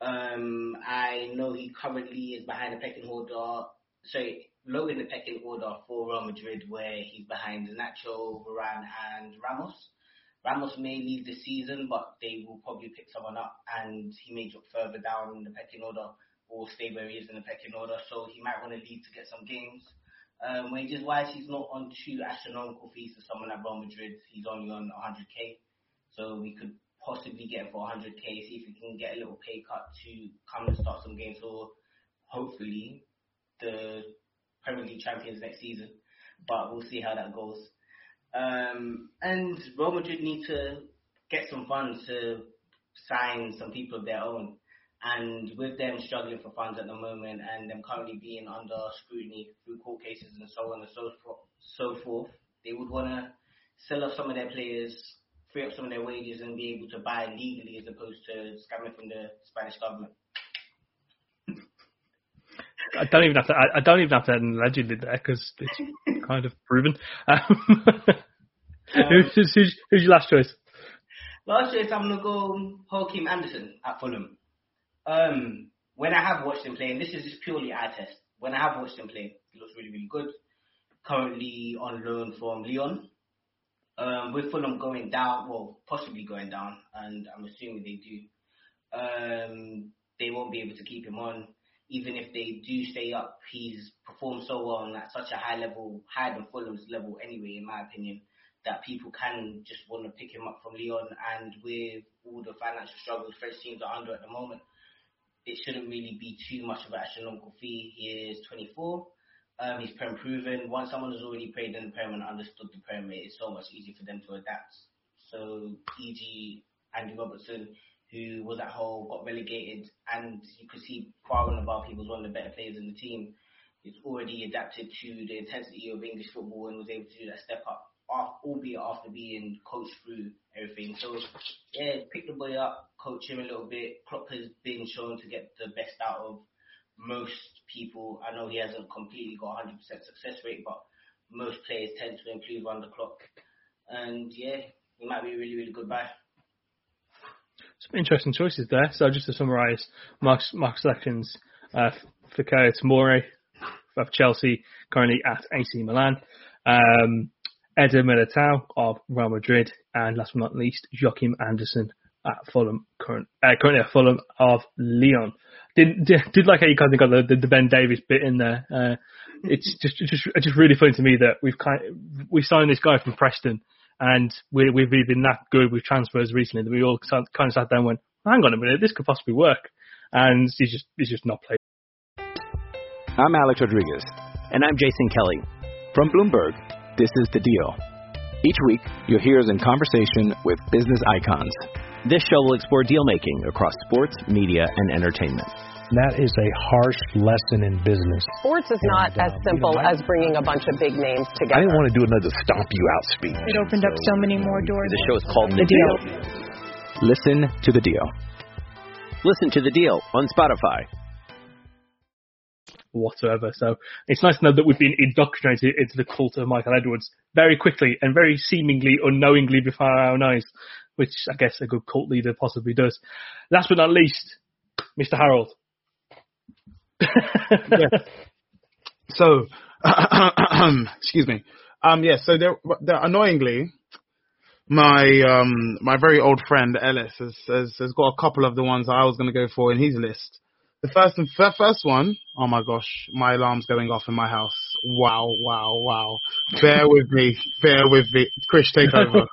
Um, 0.00 0.76
I 0.86 1.30
know 1.34 1.52
he 1.52 1.72
currently 1.80 2.36
is 2.36 2.44
behind 2.44 2.74
the 2.74 2.80
pecking 2.80 3.08
order. 3.08 3.68
Sorry, 4.04 4.50
low 4.66 4.88
in 4.88 4.98
the 4.98 5.04
pecking 5.04 5.40
order 5.44 5.70
for 5.86 6.10
Real 6.10 6.26
Madrid, 6.26 6.64
where 6.68 6.96
he's 7.02 7.26
behind 7.26 7.68
Nacho, 7.68 8.44
Varane, 8.44 8.84
and 9.16 9.34
Ramos. 9.42 9.88
Ramos 10.44 10.76
may 10.76 10.96
leave 10.96 11.24
the 11.24 11.34
season, 11.34 11.86
but 11.88 12.16
they 12.20 12.44
will 12.46 12.60
probably 12.62 12.92
pick 12.94 13.06
someone 13.10 13.38
up, 13.38 13.56
and 13.80 14.12
he 14.24 14.34
may 14.34 14.50
drop 14.50 14.64
further 14.74 14.98
down 14.98 15.36
in 15.36 15.44
the 15.44 15.50
pecking 15.50 15.80
order 15.82 16.08
or 16.50 16.68
stay 16.68 16.92
where 16.92 17.08
he 17.08 17.16
is 17.16 17.28
in 17.30 17.36
the 17.36 17.42
pecking 17.42 17.72
order. 17.72 17.96
So 18.10 18.28
he 18.30 18.42
might 18.42 18.60
want 18.60 18.74
to 18.74 18.78
leave 18.78 19.02
to 19.04 19.14
get 19.14 19.26
some 19.26 19.46
games. 19.46 19.82
Um, 20.42 20.72
wages 20.72 21.02
wise, 21.02 21.32
he's 21.32 21.48
not 21.48 21.68
on 21.72 21.92
too 22.04 22.20
astronomical 22.26 22.90
fees 22.94 23.12
for 23.14 23.22
someone 23.22 23.50
at 23.50 23.64
Real 23.64 23.76
Madrid. 23.76 24.12
He's 24.30 24.46
only 24.50 24.70
on 24.70 24.90
100k, 24.90 25.58
so 26.16 26.40
we 26.40 26.56
could 26.56 26.72
possibly 27.04 27.46
get 27.46 27.66
him 27.66 27.68
for 27.72 27.86
100k. 27.86 28.22
See 28.22 28.64
if 28.64 28.68
we 28.68 28.80
can 28.80 28.98
get 28.98 29.16
a 29.16 29.18
little 29.18 29.38
pay 29.46 29.64
cut 29.68 29.86
to 30.04 30.28
come 30.52 30.68
and 30.68 30.76
start 30.76 31.02
some 31.02 31.16
games 31.16 31.38
for 31.40 31.68
hopefully 32.26 33.04
the 33.60 34.02
Premier 34.64 34.84
League 34.84 35.00
champions 35.00 35.40
next 35.40 35.60
season. 35.60 35.88
But 36.46 36.72
we'll 36.72 36.82
see 36.82 37.00
how 37.00 37.14
that 37.14 37.34
goes. 37.34 37.58
Um, 38.34 39.10
and 39.22 39.58
Real 39.78 39.92
Madrid 39.92 40.20
need 40.20 40.44
to 40.46 40.80
get 41.30 41.48
some 41.48 41.66
funds 41.66 42.06
to 42.06 42.42
sign 43.08 43.54
some 43.58 43.70
people 43.70 43.98
of 43.98 44.04
their 44.04 44.22
own. 44.22 44.56
And 45.04 45.52
with 45.58 45.76
them 45.76 45.98
struggling 46.00 46.38
for 46.42 46.50
funds 46.52 46.78
at 46.78 46.86
the 46.86 46.94
moment 46.94 47.40
and 47.44 47.68
them 47.68 47.82
currently 47.84 48.18
being 48.20 48.48
under 48.48 48.76
scrutiny 49.04 49.50
through 49.64 49.78
court 49.78 50.02
cases 50.02 50.32
and 50.40 50.48
so 50.48 50.72
on 50.72 50.80
and 50.80 50.88
so, 50.94 51.10
forth, 51.22 51.38
so 51.76 51.96
forth, 52.02 52.30
they 52.64 52.72
would 52.72 52.88
want 52.88 53.08
to 53.08 53.28
sell 53.86 54.02
off 54.02 54.16
some 54.16 54.30
of 54.30 54.36
their 54.36 54.48
players, 54.48 54.96
free 55.52 55.66
up 55.66 55.72
some 55.76 55.84
of 55.84 55.90
their 55.90 56.02
wages 56.02 56.40
and 56.40 56.56
be 56.56 56.72
able 56.74 56.88
to 56.88 56.98
buy 57.00 57.26
legally 57.26 57.76
as 57.78 57.86
opposed 57.86 58.24
to 58.26 58.56
scamming 58.64 58.96
from 58.96 59.08
the 59.08 59.28
Spanish 59.44 59.78
government. 59.78 60.12
I 62.98 63.04
don't 63.04 63.24
even 63.24 63.36
have 63.36 63.46
to. 63.48 63.54
I, 63.54 63.78
I 63.78 63.80
don't 63.80 64.00
even 64.00 64.10
have 64.10 64.24
to 64.26 64.32
add 64.32 64.40
an 64.40 64.58
allegedly 64.58 64.96
there 64.96 65.12
because 65.12 65.52
it's 65.58 66.26
kind 66.28 66.44
of 66.44 66.52
proven. 66.66 66.96
Um, 68.94 69.08
who's, 69.08 69.32
who's, 69.34 69.76
who's, 69.90 70.02
your 70.02 70.10
last 70.10 70.28
choice? 70.28 70.54
Last 71.46 71.74
choice, 71.74 71.90
I'm 71.90 72.02
gonna 72.02 72.22
go 72.22 72.78
Joachim 72.92 73.26
Andersen 73.26 73.74
at 73.84 73.98
Fulham. 73.98 74.36
Um, 75.06 75.70
when 75.94 76.14
I 76.14 76.22
have 76.22 76.44
watched 76.44 76.64
him 76.64 76.76
play, 76.76 76.90
and 76.90 77.00
this 77.00 77.14
is 77.14 77.24
just 77.24 77.42
purely 77.42 77.72
eye 77.72 77.92
test. 77.96 78.16
When 78.38 78.54
I 78.54 78.58
have 78.58 78.80
watched 78.80 78.98
him 78.98 79.08
play, 79.08 79.36
he 79.50 79.60
looks 79.60 79.72
really, 79.76 79.90
really 79.90 80.08
good. 80.10 80.28
Currently 81.06 81.76
on 81.80 82.04
loan 82.04 82.34
from 82.38 82.62
Lyon. 82.62 83.08
Um, 83.96 84.32
with 84.32 84.50
Fulham 84.50 84.78
going 84.78 85.10
down, 85.10 85.48
well, 85.48 85.78
possibly 85.86 86.24
going 86.24 86.50
down, 86.50 86.78
and 86.94 87.28
I'm 87.36 87.44
assuming 87.44 87.84
they 87.84 88.00
do. 88.02 88.98
Um, 88.98 89.92
they 90.18 90.30
won't 90.30 90.50
be 90.50 90.62
able 90.62 90.76
to 90.76 90.84
keep 90.84 91.06
him 91.06 91.18
on 91.18 91.48
even 91.90 92.16
if 92.16 92.32
they 92.32 92.62
do 92.66 92.84
stay 92.86 93.12
up, 93.12 93.38
he's 93.52 93.92
performed 94.06 94.44
so 94.46 94.66
well 94.66 94.84
and 94.84 94.96
at 94.96 95.12
such 95.12 95.30
a 95.32 95.36
high 95.36 95.56
level, 95.56 96.02
higher 96.08 96.34
than 96.34 96.46
Fulham's 96.50 96.86
level 96.88 97.18
anyway, 97.22 97.56
in 97.58 97.66
my 97.66 97.82
opinion, 97.82 98.22
that 98.64 98.82
people 98.84 99.12
can 99.12 99.62
just 99.66 99.82
want 99.88 100.04
to 100.04 100.10
pick 100.10 100.32
him 100.32 100.48
up 100.48 100.60
from 100.62 100.74
Lyon. 100.74 101.08
And 101.38 101.52
with 101.62 102.04
all 102.24 102.42
the 102.42 102.54
financial 102.58 102.96
struggles 103.02 103.34
French 103.38 103.60
teams 103.62 103.82
are 103.82 103.94
under 103.94 104.14
at 104.14 104.22
the 104.22 104.32
moment, 104.32 104.62
it 105.46 105.58
shouldn't 105.64 105.88
really 105.88 106.16
be 106.20 106.38
too 106.48 106.66
much 106.66 106.86
of 106.86 106.92
an 106.92 107.00
astronomical 107.00 107.54
fee. 107.60 107.92
He 107.96 108.30
is 108.30 108.46
24. 108.48 109.06
Um, 109.60 109.80
he's 109.80 109.92
Prem 109.96 110.16
proven. 110.16 110.70
Once 110.70 110.90
someone 110.90 111.12
has 111.12 111.22
already 111.22 111.52
played 111.52 111.74
in 111.74 111.86
the 111.86 111.92
Prem 111.92 112.14
and 112.14 112.22
understood 112.22 112.68
the 112.72 112.80
Prem, 112.80 113.10
it's 113.12 113.38
so 113.38 113.50
much 113.50 113.66
easier 113.72 113.94
for 113.98 114.04
them 114.04 114.20
to 114.26 114.34
adapt. 114.34 114.74
So, 115.30 115.70
e.g., 116.00 116.64
Andy 116.96 117.14
Robertson, 117.16 117.68
who 118.10 118.44
was 118.44 118.58
at 118.60 118.68
Hull, 118.68 119.08
got 119.10 119.26
relegated, 119.26 119.90
and 120.12 120.40
you 120.58 120.68
could 120.68 120.80
see 120.80 121.12
far 121.28 121.50
and 121.50 121.58
above 121.58 121.84
he 121.86 121.94
was 121.94 122.08
one 122.08 122.24
of 122.24 122.32
the 122.32 122.38
better 122.38 122.50
players 122.50 122.76
in 122.76 122.86
the 122.86 122.94
team. 122.94 123.34
He's 123.82 123.94
already 124.04 124.44
adapted 124.44 124.86
to 125.02 125.26
the 125.26 125.38
intensity 125.38 125.90
of 125.90 126.02
English 126.02 126.32
football 126.32 126.68
and 126.68 126.78
was 126.78 126.88
able 126.88 127.10
to 127.10 127.18
do 127.18 127.26
that 127.26 127.40
step 127.44 127.62
up, 127.68 127.84
albeit 128.08 128.80
after 128.80 129.10
being 129.10 129.60
coached 129.64 129.94
through 130.04 130.30
everything. 130.56 130.96
So, 130.98 131.18
yeah, 131.74 132.02
pick 132.12 132.26
the 132.26 132.32
boy 132.32 132.54
up, 132.56 132.90
coach 133.04 133.28
him 133.28 133.38
a 133.38 133.42
little 133.42 133.66
bit. 133.66 134.04
Klopp 134.08 134.30
has 134.30 134.48
been 134.64 134.86
shown 134.86 135.20
to 135.20 135.28
get 135.28 135.52
the 135.58 135.68
best 135.68 135.94
out 136.06 136.20
of 136.24 136.40
most 136.98 137.60
people. 137.72 138.20
I 138.26 138.34
know 138.34 138.48
he 138.48 138.58
hasn't 138.58 138.90
completely 138.90 139.36
got 139.38 139.66
100% 139.66 139.76
success 139.78 140.40
rate, 140.44 140.62
but 140.64 140.80
most 141.30 141.58
players 141.66 141.90
tend 141.98 142.18
to 142.24 142.32
improve 142.32 142.66
under 142.66 142.88
Klopp. 142.88 143.18
And 143.88 144.32
yeah, 144.32 144.56
he 144.96 145.06
might 145.06 145.22
be 145.22 145.34
a 145.34 145.36
really, 145.36 145.56
really 145.56 145.72
good 145.72 145.88
buy. 145.88 146.04
Some 147.80 147.98
interesting 147.98 148.32
choices 148.32 148.66
there. 148.70 148.88
So 148.92 149.10
just 149.10 149.26
to 149.26 149.34
summarise, 149.34 149.86
Mark's, 150.22 150.52
Mark's 150.54 150.82
selections, 150.82 151.36
uh, 151.74 151.90
Fikayo 152.36 152.72
Tomori 152.82 153.22
of 153.96 154.10
Chelsea, 154.12 154.64
currently 154.90 155.20
at 155.26 155.44
AC 155.52 155.82
Milan. 155.82 156.16
Um, 156.64 157.30
Eder 157.76 158.02
Militao 158.04 158.62
of 158.76 158.96
Real 159.08 159.28
Madrid, 159.28 159.72
and 159.94 160.16
last 160.16 160.30
but 160.32 160.40
not 160.40 160.56
least, 160.56 160.86
Joachim 160.92 161.34
Andersen 161.40 161.90
at 162.26 162.52
Fulham, 162.52 162.86
current, 163.00 163.28
uh, 163.42 163.52
currently 163.60 163.82
at 163.84 163.92
Fulham 163.92 164.20
of 164.38 164.60
Lyon. 164.78 165.32
Did, 165.76 166.04
did, 166.04 166.20
did 166.32 166.46
like 166.46 166.60
how 166.60 166.66
you 166.66 166.76
kind 166.76 166.94
of 166.94 167.00
got 167.00 167.10
the, 167.10 167.34
the, 167.34 167.40
the 167.40 167.48
Ben 167.48 167.68
Davies 167.68 168.00
bit 168.08 168.22
in 168.22 168.38
there. 168.38 168.66
Uh, 168.72 168.96
it's 169.42 169.76
just, 169.82 169.96
just, 169.98 170.28
just 170.40 170.56
really 170.56 170.74
funny 170.78 170.92
to 170.92 171.02
me 171.02 171.16
that 171.20 171.36
we've 171.42 171.58
kind 171.58 171.80
of, 171.84 172.26
we 172.30 172.42
signed 172.42 172.70
this 172.70 172.80
guy 172.80 172.98
from 173.02 173.14
Preston 173.14 173.60
and 174.00 174.32
we, 174.50 174.70
we've 174.70 174.90
been 174.90 175.22
that 175.22 175.40
good 175.50 175.70
with 175.72 175.82
transfers 175.82 176.32
recently 176.32 176.64
that 176.64 176.70
we 176.70 176.82
all 176.82 176.98
kind 177.10 177.26
of 177.38 177.52
sat 177.52 177.68
down 177.68 177.80
and 177.80 177.86
went, 177.86 178.00
hang 178.24 178.42
on 178.44 178.54
a 178.54 178.56
minute, 178.56 178.80
this 178.80 178.92
could 178.92 179.06
possibly 179.06 179.34
work. 179.34 179.70
And 180.12 180.48
he's 180.56 180.72
just, 180.72 180.86
he's 180.96 181.10
just 181.10 181.26
not 181.26 181.42
played. 181.42 181.58
I'm 183.16 183.34
Alex 183.34 183.60
Rodriguez. 183.60 184.04
And 184.50 184.64
I'm 184.64 184.76
Jason 184.76 185.08
Kelly. 185.08 185.40
From 185.94 186.10
Bloomberg, 186.10 186.54
this 186.96 187.10
is 187.22 187.28
The 187.32 187.40
Deal. 187.40 187.74
Each 188.44 188.56
week, 188.66 188.80
you'll 189.08 189.20
hear 189.20 189.38
us 189.38 189.48
in 189.48 189.58
conversation 189.58 190.34
with 190.44 190.58
business 190.70 191.00
icons. 191.06 191.54
This 192.06 192.20
show 192.28 192.36
will 192.44 192.52
explore 192.52 192.84
deal 192.84 193.02
making 193.04 193.44
across 193.48 193.72
sports, 193.88 194.14
media, 194.28 194.66
and 194.76 194.92
entertainment. 194.92 195.48
That 195.88 196.20
is 196.20 196.28
a 196.36 196.48
harsh 196.52 197.00
lesson 197.16 197.64
in 197.64 197.80
business. 197.80 198.24
Sports 198.40 198.70
is 198.70 198.80
not 198.92 199.16
uh, 199.16 199.24
as 199.24 199.32
simple 199.40 199.72
you 199.72 199.80
know, 199.80 199.88
as 199.88 200.02
bringing 200.04 200.36
a 200.36 200.42
bunch 200.42 200.64
of 200.68 200.78
big 200.78 200.92
names 201.00 201.24
together. 201.40 201.56
I 201.56 201.60
didn't 201.64 201.72
want 201.72 201.88
to 201.88 201.96
do 201.96 202.04
another 202.04 202.28
stomp 202.44 202.68
you 202.68 202.84
out 202.92 203.04
speech. 203.16 203.36
It 203.48 203.56
opened 203.56 203.80
so, 203.80 203.88
up 203.88 203.96
so 204.04 204.14
many 204.20 204.36
more 204.36 204.60
doors. 204.60 204.88
The 204.92 205.04
show 205.08 205.16
is 205.16 205.24
called 205.32 205.52
The, 205.52 205.64
the 205.64 205.68
deal. 205.68 205.92
deal. 206.04 207.08
Listen 207.08 207.48
to 207.64 207.72
the 207.72 207.80
deal. 207.80 208.04
Listen 209.24 209.48
to 209.56 209.60
the 209.62 209.70
deal 209.70 210.00
on 210.12 210.28
Spotify. 210.28 210.84
Whatsoever. 212.92 213.50
So 213.54 213.76
it's 214.08 214.22
nice 214.22 214.38
to 214.38 214.44
know 214.44 214.52
that 214.52 214.64
we've 214.66 214.78
been 214.78 214.94
indoctrinated 214.98 215.74
into 215.78 215.96
the 215.96 216.04
cult 216.04 216.36
of 216.36 216.48
Michael 216.48 216.74
Edwards 216.76 217.08
very 217.34 217.56
quickly 217.56 217.96
and 218.02 218.12
very 218.14 218.36
seemingly 218.36 218.96
unknowingly 219.02 219.60
before 219.64 219.88
our 219.88 220.12
own 220.12 220.22
eyes, 220.22 220.44
which 220.96 221.14
I 221.30 221.34
guess 221.36 221.60
a 221.60 221.66
good 221.66 221.86
cult 221.86 222.08
leader 222.08 222.34
possibly 222.38 222.74
does. 222.74 222.98
Last 223.50 223.68
but 223.68 223.78
not 223.78 223.90
least, 223.90 224.36
Mr. 224.98 225.16
Harold 225.16 225.50
yeah. 227.00 227.98
So, 229.10 229.46
excuse 230.96 231.26
me. 231.26 231.44
Um, 231.82 232.04
yeah. 232.04 232.16
So 232.22 232.38
there, 232.38 232.56
there, 232.80 233.02
annoyingly, 233.02 233.72
my 234.68 235.22
um, 235.28 235.78
my 235.80 235.96
very 235.98 236.20
old 236.20 236.42
friend 236.48 236.78
Ellis 236.80 237.12
has, 237.18 237.36
has 237.48 237.76
has 237.78 237.92
got 237.92 238.08
a 238.08 238.20
couple 238.20 238.44
of 238.44 238.56
the 238.56 238.64
ones 238.64 238.88
I 238.88 239.04
was 239.04 239.16
going 239.16 239.32
to 239.32 239.38
go 239.38 239.46
for 239.54 239.72
in 239.72 239.78
his 239.78 239.94
list. 239.94 240.40
The 240.82 240.90
first 240.90 241.16
and 241.16 241.28
first 241.34 241.80
one, 241.82 242.14
oh 242.36 242.46
my 242.46 242.62
gosh, 242.62 243.08
my 243.12 243.34
alarm's 243.34 243.64
going 243.64 243.90
off 243.90 244.02
in 244.06 244.14
my 244.14 244.28
house. 244.28 244.54
Wow, 244.84 245.28
wow, 245.40 245.78
wow. 245.78 246.18
Bear 246.60 246.86
with 246.86 247.10
me, 247.10 247.38
bear 247.62 247.88
with 247.88 248.06
me. 248.12 248.28
Chris, 248.48 248.70
take 248.72 248.90
over. 248.92 249.26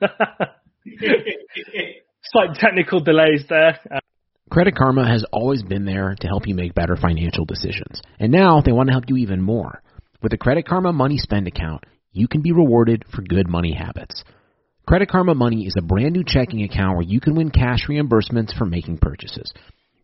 Slight 2.24 2.54
technical 2.54 3.00
delays 3.00 3.44
there. 3.48 3.78
Credit 4.50 4.74
Karma 4.76 5.08
has 5.08 5.24
always 5.32 5.62
been 5.62 5.84
there 5.84 6.14
to 6.20 6.26
help 6.26 6.46
you 6.46 6.54
make 6.54 6.74
better 6.74 6.96
financial 6.96 7.44
decisions. 7.44 8.02
And 8.18 8.30
now 8.30 8.60
they 8.60 8.72
want 8.72 8.88
to 8.88 8.92
help 8.92 9.04
you 9.08 9.16
even 9.16 9.40
more. 9.40 9.82
With 10.22 10.32
a 10.32 10.38
Credit 10.38 10.66
Karma 10.66 10.92
Money 10.92 11.18
Spend 11.18 11.48
account, 11.48 11.84
you 12.12 12.28
can 12.28 12.42
be 12.42 12.52
rewarded 12.52 13.04
for 13.14 13.22
good 13.22 13.48
money 13.48 13.72
habits. 13.72 14.22
Credit 14.86 15.08
Karma 15.08 15.34
Money 15.34 15.66
is 15.66 15.74
a 15.78 15.82
brand 15.82 16.12
new 16.12 16.24
checking 16.26 16.62
account 16.64 16.96
where 16.96 17.06
you 17.06 17.20
can 17.20 17.34
win 17.34 17.50
cash 17.50 17.86
reimbursements 17.88 18.56
for 18.56 18.66
making 18.66 18.98
purchases. 18.98 19.52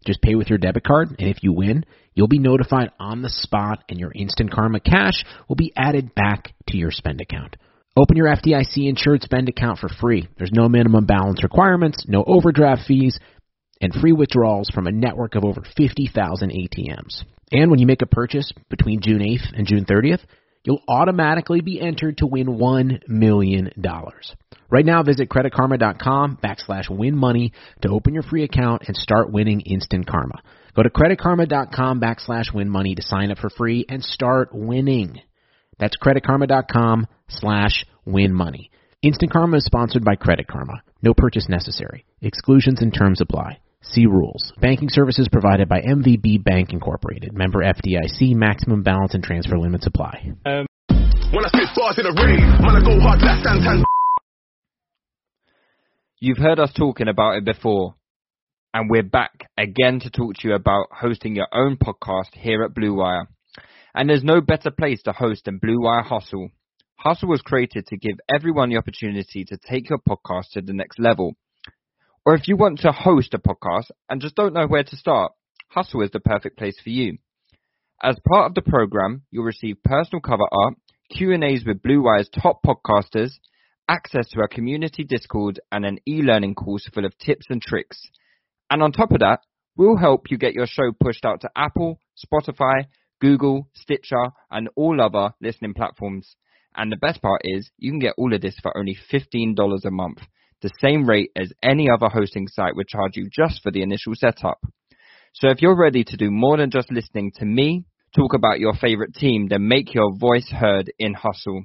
Just 0.07 0.23
pay 0.23 0.35
with 0.35 0.49
your 0.49 0.59
debit 0.59 0.85
card, 0.85 1.09
and 1.19 1.29
if 1.29 1.43
you 1.43 1.53
win, 1.53 1.85
you'll 2.15 2.29
be 2.29 2.39
notified 2.39 2.93
on 2.99 3.21
the 3.21 3.29
spot, 3.29 3.85
and 3.89 3.99
your 3.99 4.13
Instant 4.15 4.53
Karma 4.53 4.81
cash 4.81 5.25
will 5.49 5.57
be 5.57 5.73
added 5.77 6.15
back 6.15 6.55
to 6.69 6.77
your 6.77 6.91
spend 6.91 7.21
account. 7.21 7.57
Open 7.99 8.17
your 8.17 8.29
FDIC 8.29 8.89
insured 8.89 9.23
spend 9.23 9.49
account 9.49 9.81
for 9.81 9.89
free. 9.89 10.29
There's 10.37 10.53
no 10.53 10.69
minimum 10.69 11.05
balance 11.05 11.43
requirements, 11.43 12.05
no 12.07 12.23
overdraft 12.25 12.83
fees, 12.87 13.19
and 13.81 13.93
free 13.93 14.13
withdrawals 14.13 14.71
from 14.73 14.87
a 14.87 14.93
network 14.93 15.35
of 15.35 15.45
over 15.45 15.63
50,000 15.77 16.51
ATMs. 16.53 17.25
And 17.51 17.71
when 17.71 17.81
you 17.81 17.87
make 17.87 18.03
a 18.03 18.07
purchase 18.07 18.53
between 18.69 19.01
June 19.01 19.19
8th 19.19 19.53
and 19.53 19.67
June 19.67 19.85
30th, 19.85 20.21
you'll 20.63 20.83
automatically 20.87 21.61
be 21.61 21.81
entered 21.81 22.19
to 22.19 22.27
win 22.27 22.47
$1 22.47 23.09
million. 23.09 23.73
Right 24.71 24.87
now, 24.87 25.03
visit 25.03 25.29
creditkarma.com 25.29 26.39
backslash 26.41 26.89
win 26.89 27.17
money 27.17 27.53
to 27.83 27.89
open 27.89 28.15
your 28.15 28.23
free 28.23 28.45
account 28.45 28.83
and 28.87 28.97
start 28.97 29.33
winning 29.33 29.61
instant 29.63 30.07
karma. 30.07 30.41
Go 30.77 30.85
to 30.85 30.91
creditkarma.com 30.91 32.01
backslash 32.01 32.55
win 32.55 32.69
money 32.69 32.95
to 32.95 33.03
sign 33.03 33.33
up 33.33 33.39
for 33.39 33.51
free 33.51 33.87
and 33.89 34.05
start 34.05 34.51
winning. 34.53 35.21
That's 35.79 35.97
creditkarma.com 35.97 37.07
slash 37.29 37.85
win 38.05 38.35
money. 38.35 38.71
Instant 39.03 39.33
Karma 39.33 39.59
is 39.59 39.65
sponsored 39.65 40.05
by 40.05 40.17
Credit 40.17 40.47
Karma. 40.47 40.83
No 41.03 41.15
purchase 41.15 41.49
necessary. 41.49 42.05
Exclusions 42.21 42.83
and 42.83 42.93
terms 42.93 43.21
apply. 43.21 43.61
See 43.81 44.07
rules. 44.07 44.53
Banking 44.61 44.89
services 44.91 45.29
provided 45.31 45.69
by 45.69 45.81
MVB 45.81 46.43
Bank 46.43 46.73
Incorporated. 46.73 47.33
Member 47.33 47.61
FDIC. 47.61 48.35
Maximum 48.35 48.83
balance 48.83 49.15
and 49.15 49.23
transfer 49.23 49.57
limits 49.57 49.87
apply. 49.87 50.33
Um, 50.45 50.67
when 50.89 51.45
I 51.45 51.49
spit 51.49 51.69
bars 51.77 51.99
in 51.99 52.05
the 52.05 52.23
ring, 52.23 52.41
man, 52.41 52.75
I 52.75 52.81
go 52.81 52.99
hard 53.01 53.21
like 53.23 53.45
Santan. 53.45 53.85
You've 56.21 56.39
heard 56.39 56.59
us 56.59 56.73
talking 56.77 57.07
about 57.07 57.37
it 57.37 57.45
before, 57.45 57.95
and 58.75 58.91
we're 58.91 59.05
back 59.05 59.49
again 59.57 60.01
to 60.01 60.11
talk 60.11 60.35
to 60.35 60.49
you 60.49 60.55
about 60.55 60.87
hosting 60.91 61.37
your 61.37 61.47
own 61.53 61.77
podcast 61.77 62.33
here 62.35 62.65
at 62.65 62.75
Blue 62.75 62.95
Wire. 62.95 63.29
And 63.95 64.09
there's 64.09 64.25
no 64.25 64.41
better 64.41 64.71
place 64.71 65.03
to 65.03 65.13
host 65.13 65.45
than 65.45 65.59
Blue 65.59 65.81
Wire 65.81 66.03
Hustle. 66.03 66.51
Hustle 66.97 67.29
was 67.29 67.43
created 67.43 67.87
to 67.87 67.97
give 67.97 68.19
everyone 68.29 68.71
the 68.71 68.77
opportunity 68.77 69.45
to 69.45 69.57
take 69.57 69.89
your 69.89 69.99
podcast 69.99 70.51
to 70.53 70.63
the 70.63 70.73
next 70.73 70.99
level. 70.99 71.37
Or 72.27 72.35
if 72.35 72.49
you 72.49 72.57
want 72.57 72.81
to 72.81 72.93
host 72.93 73.35
a 73.35 73.39
podcast 73.39 73.91
and 74.11 74.21
just 74.21 74.35
don't 74.35 74.53
know 74.53 74.67
where 74.67 74.85
to 74.85 74.97
start, 74.97 75.33
Hustle 75.69 76.03
is 76.03 76.11
the 76.11 76.21
perfect 76.21 76.59
place 76.59 76.79
for 76.83 76.91
you. 76.91 77.19
As 78.03 78.17
part 78.29 78.47
of 78.47 78.55
the 78.55 78.69
program, 78.69 79.23
you'll 79.31 79.45
receive 79.45 79.83
personal 79.83 80.21
cover 80.21 80.47
art, 80.53 80.75
Q&As 81.11 81.65
with 81.65 81.83
Blue 81.83 82.03
Wire's 82.03 82.29
top 82.29 82.61
podcasters, 82.65 83.33
access 83.89 84.29
to 84.31 84.41
our 84.41 84.49
community 84.49 85.05
Discord, 85.05 85.61
and 85.73 85.85
an 85.85 85.99
e-learning 86.07 86.55
course 86.55 86.89
full 86.93 87.05
of 87.05 87.17
tips 87.19 87.47
and 87.49 87.63
tricks. 87.63 88.01
And 88.71 88.83
on 88.83 88.93
top 88.93 89.13
of 89.13 89.21
that, 89.21 89.41
we'll 89.77 89.97
help 89.97 90.31
you 90.31 90.37
get 90.37 90.55
your 90.55 90.67
show 90.67 90.93
pushed 91.01 91.25
out 91.25 91.41
to 91.41 91.51
Apple, 91.57 91.99
Spotify, 92.17 92.85
Google, 93.21 93.69
Stitcher, 93.75 94.31
and 94.51 94.69
all 94.77 95.01
other 95.01 95.35
listening 95.41 95.75
platforms. 95.75 96.37
And 96.77 96.93
the 96.93 96.97
best 96.97 97.21
part 97.21 97.41
is, 97.45 97.71
you 97.79 97.91
can 97.91 97.99
get 97.99 98.15
all 98.19 98.33
of 98.33 98.41
this 98.41 98.59
for 98.63 98.77
only 98.77 98.97
$15 99.13 99.85
a 99.85 99.91
month, 99.91 100.21
the 100.63 100.71
same 100.81 101.09
rate 101.09 101.31
as 101.37 101.53
any 101.63 101.89
other 101.91 102.09
hosting 102.09 102.49
site 102.49 102.77
would 102.77 102.89
charge 102.89 103.13
you 103.17 103.29
just 103.31 103.63
for 103.63 103.71
the 103.71 103.83
initial 103.83 104.15
setup. 104.15 104.59
So 105.35 105.49
if 105.49 105.63
you're 105.63 105.77
ready 105.77 106.05
to 106.05 106.17
do 106.17 106.31
more 106.31 106.57
than 106.57 106.71
just 106.71 106.91
listening 106.91 107.33
to 107.37 107.45
me 107.45 107.85
talk 108.15 108.35
about 108.35 108.59
your 108.59 108.75
favorite 108.75 109.15
team, 109.15 109.49
then 109.49 109.69
make 109.69 109.95
your 109.95 110.17
voice 110.17 110.49
heard 110.51 110.93
in 110.99 111.15
Hustle. 111.15 111.65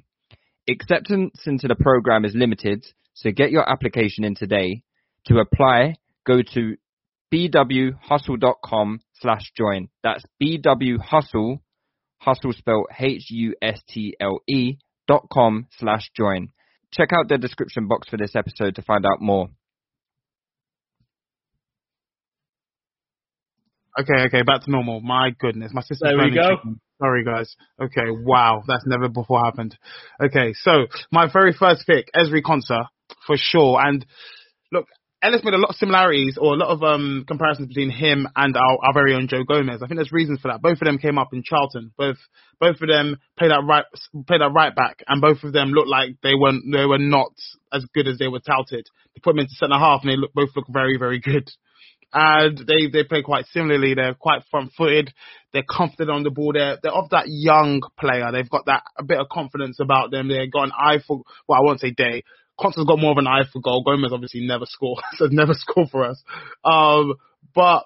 Acceptance 0.69 1.41
into 1.45 1.67
the 1.67 1.75
program 1.75 2.25
is 2.25 2.35
limited, 2.35 2.85
so 3.13 3.31
get 3.31 3.51
your 3.51 3.69
application 3.69 4.23
in 4.23 4.35
today. 4.35 4.83
To 5.27 5.39
apply, 5.39 5.95
go 6.25 6.41
to 6.53 6.75
bwhustle.com 7.33 8.99
slash 9.23 9.51
join. 9.57 9.87
That's 10.03 10.23
BW 10.39 10.99
hustle 10.99 11.63
hustle 12.23 12.53
spelled 12.53 12.87
H-U-S-T-L-E 12.97 14.77
dot 15.07 15.27
com 15.31 15.67
slash 15.77 16.09
join. 16.15 16.49
Check 16.91 17.09
out 17.11 17.27
the 17.27 17.37
description 17.37 17.87
box 17.87 18.07
for 18.07 18.17
this 18.17 18.35
episode 18.35 18.75
to 18.75 18.81
find 18.81 19.05
out 19.05 19.21
more. 19.21 19.49
Okay, 23.99 24.25
okay, 24.27 24.41
back 24.41 24.63
to 24.63 24.71
normal. 24.71 25.01
My 25.01 25.31
goodness, 25.37 25.71
my 25.73 25.81
sister's 25.81 25.99
There 26.01 26.17
we 26.17 26.33
go. 26.33 26.55
Chicken. 26.57 26.79
Sorry, 26.99 27.23
guys. 27.23 27.55
Okay, 27.81 28.09
wow, 28.09 28.63
that's 28.67 28.85
never 28.87 29.09
before 29.09 29.43
happened. 29.43 29.77
Okay, 30.23 30.53
so 30.53 30.87
my 31.11 31.31
very 31.31 31.53
first 31.53 31.85
pick, 31.85 32.09
Ezri 32.15 32.41
Konsa, 32.41 32.85
for 33.27 33.35
sure. 33.37 33.79
And 33.83 34.05
look, 34.71 34.85
Ellis 35.23 35.41
made 35.45 35.53
a 35.53 35.57
lot 35.57 35.69
of 35.69 35.75
similarities 35.77 36.37
or 36.39 36.53
a 36.53 36.57
lot 36.57 36.67
of 36.67 36.83
um, 36.83 37.23
comparisons 37.25 37.69
between 37.69 37.89
him 37.89 38.27
and 38.35 38.57
our, 38.57 38.77
our 38.83 38.93
very 38.93 39.15
own 39.15 39.29
Joe 39.29 39.45
Gomez. 39.47 39.81
I 39.81 39.87
think 39.87 39.97
there's 39.97 40.11
reasons 40.11 40.41
for 40.41 40.49
that. 40.49 40.61
Both 40.61 40.81
of 40.81 40.85
them 40.85 40.97
came 40.97 41.17
up 41.17 41.29
in 41.31 41.43
Charlton. 41.43 41.93
Both 41.97 42.17
both 42.59 42.81
of 42.81 42.89
them 42.89 43.17
played 43.37 43.51
that 43.51 43.63
right 43.65 43.85
played 44.27 44.41
at 44.41 44.53
right 44.53 44.75
back, 44.75 45.01
and 45.07 45.21
both 45.21 45.43
of 45.43 45.53
them 45.53 45.69
looked 45.69 45.87
like 45.87 46.17
they 46.23 46.35
weren't 46.35 46.65
they 46.69 46.85
were 46.85 46.99
not 46.99 47.31
as 47.71 47.85
good 47.93 48.09
as 48.09 48.17
they 48.17 48.27
were 48.27 48.41
touted. 48.41 48.85
They 49.15 49.21
put 49.23 49.31
them 49.31 49.39
into 49.39 49.55
centre 49.55 49.79
half, 49.79 50.01
and 50.03 50.11
they 50.11 50.17
look, 50.17 50.33
both 50.33 50.49
look 50.57 50.67
very 50.69 50.97
very 50.99 51.19
good. 51.21 51.49
And 52.11 52.57
they 52.57 52.91
they 52.91 53.05
play 53.05 53.21
quite 53.23 53.45
similarly. 53.45 53.93
They're 53.93 54.15
quite 54.15 54.43
front 54.51 54.73
footed. 54.77 55.13
They're 55.53 55.63
confident 55.67 56.11
on 56.11 56.23
the 56.23 56.31
ball. 56.31 56.51
They're 56.53 56.77
they're 56.83 56.91
of 56.91 57.09
that 57.11 57.25
young 57.27 57.81
player. 57.97 58.29
They've 58.33 58.49
got 58.49 58.65
that 58.65 58.83
a 58.99 59.03
bit 59.03 59.19
of 59.19 59.29
confidence 59.31 59.79
about 59.81 60.11
them. 60.11 60.27
They've 60.27 60.51
got 60.51 60.65
an 60.65 60.73
eye 60.77 60.99
for 61.07 61.21
well, 61.47 61.59
I 61.59 61.63
won't 61.63 61.79
say 61.79 61.91
day. 61.91 62.23
Konsa's 62.59 62.85
got 62.85 62.99
more 62.99 63.11
of 63.11 63.17
an 63.17 63.27
eye 63.27 63.43
for 63.51 63.61
goal. 63.61 63.83
Gomez 63.83 64.13
obviously 64.13 64.41
never 64.45 64.65
score, 64.65 64.97
so 65.17 65.25
never 65.25 65.53
score 65.53 65.87
for 65.87 66.05
us. 66.05 66.21
Um, 66.63 67.15
but 67.53 67.85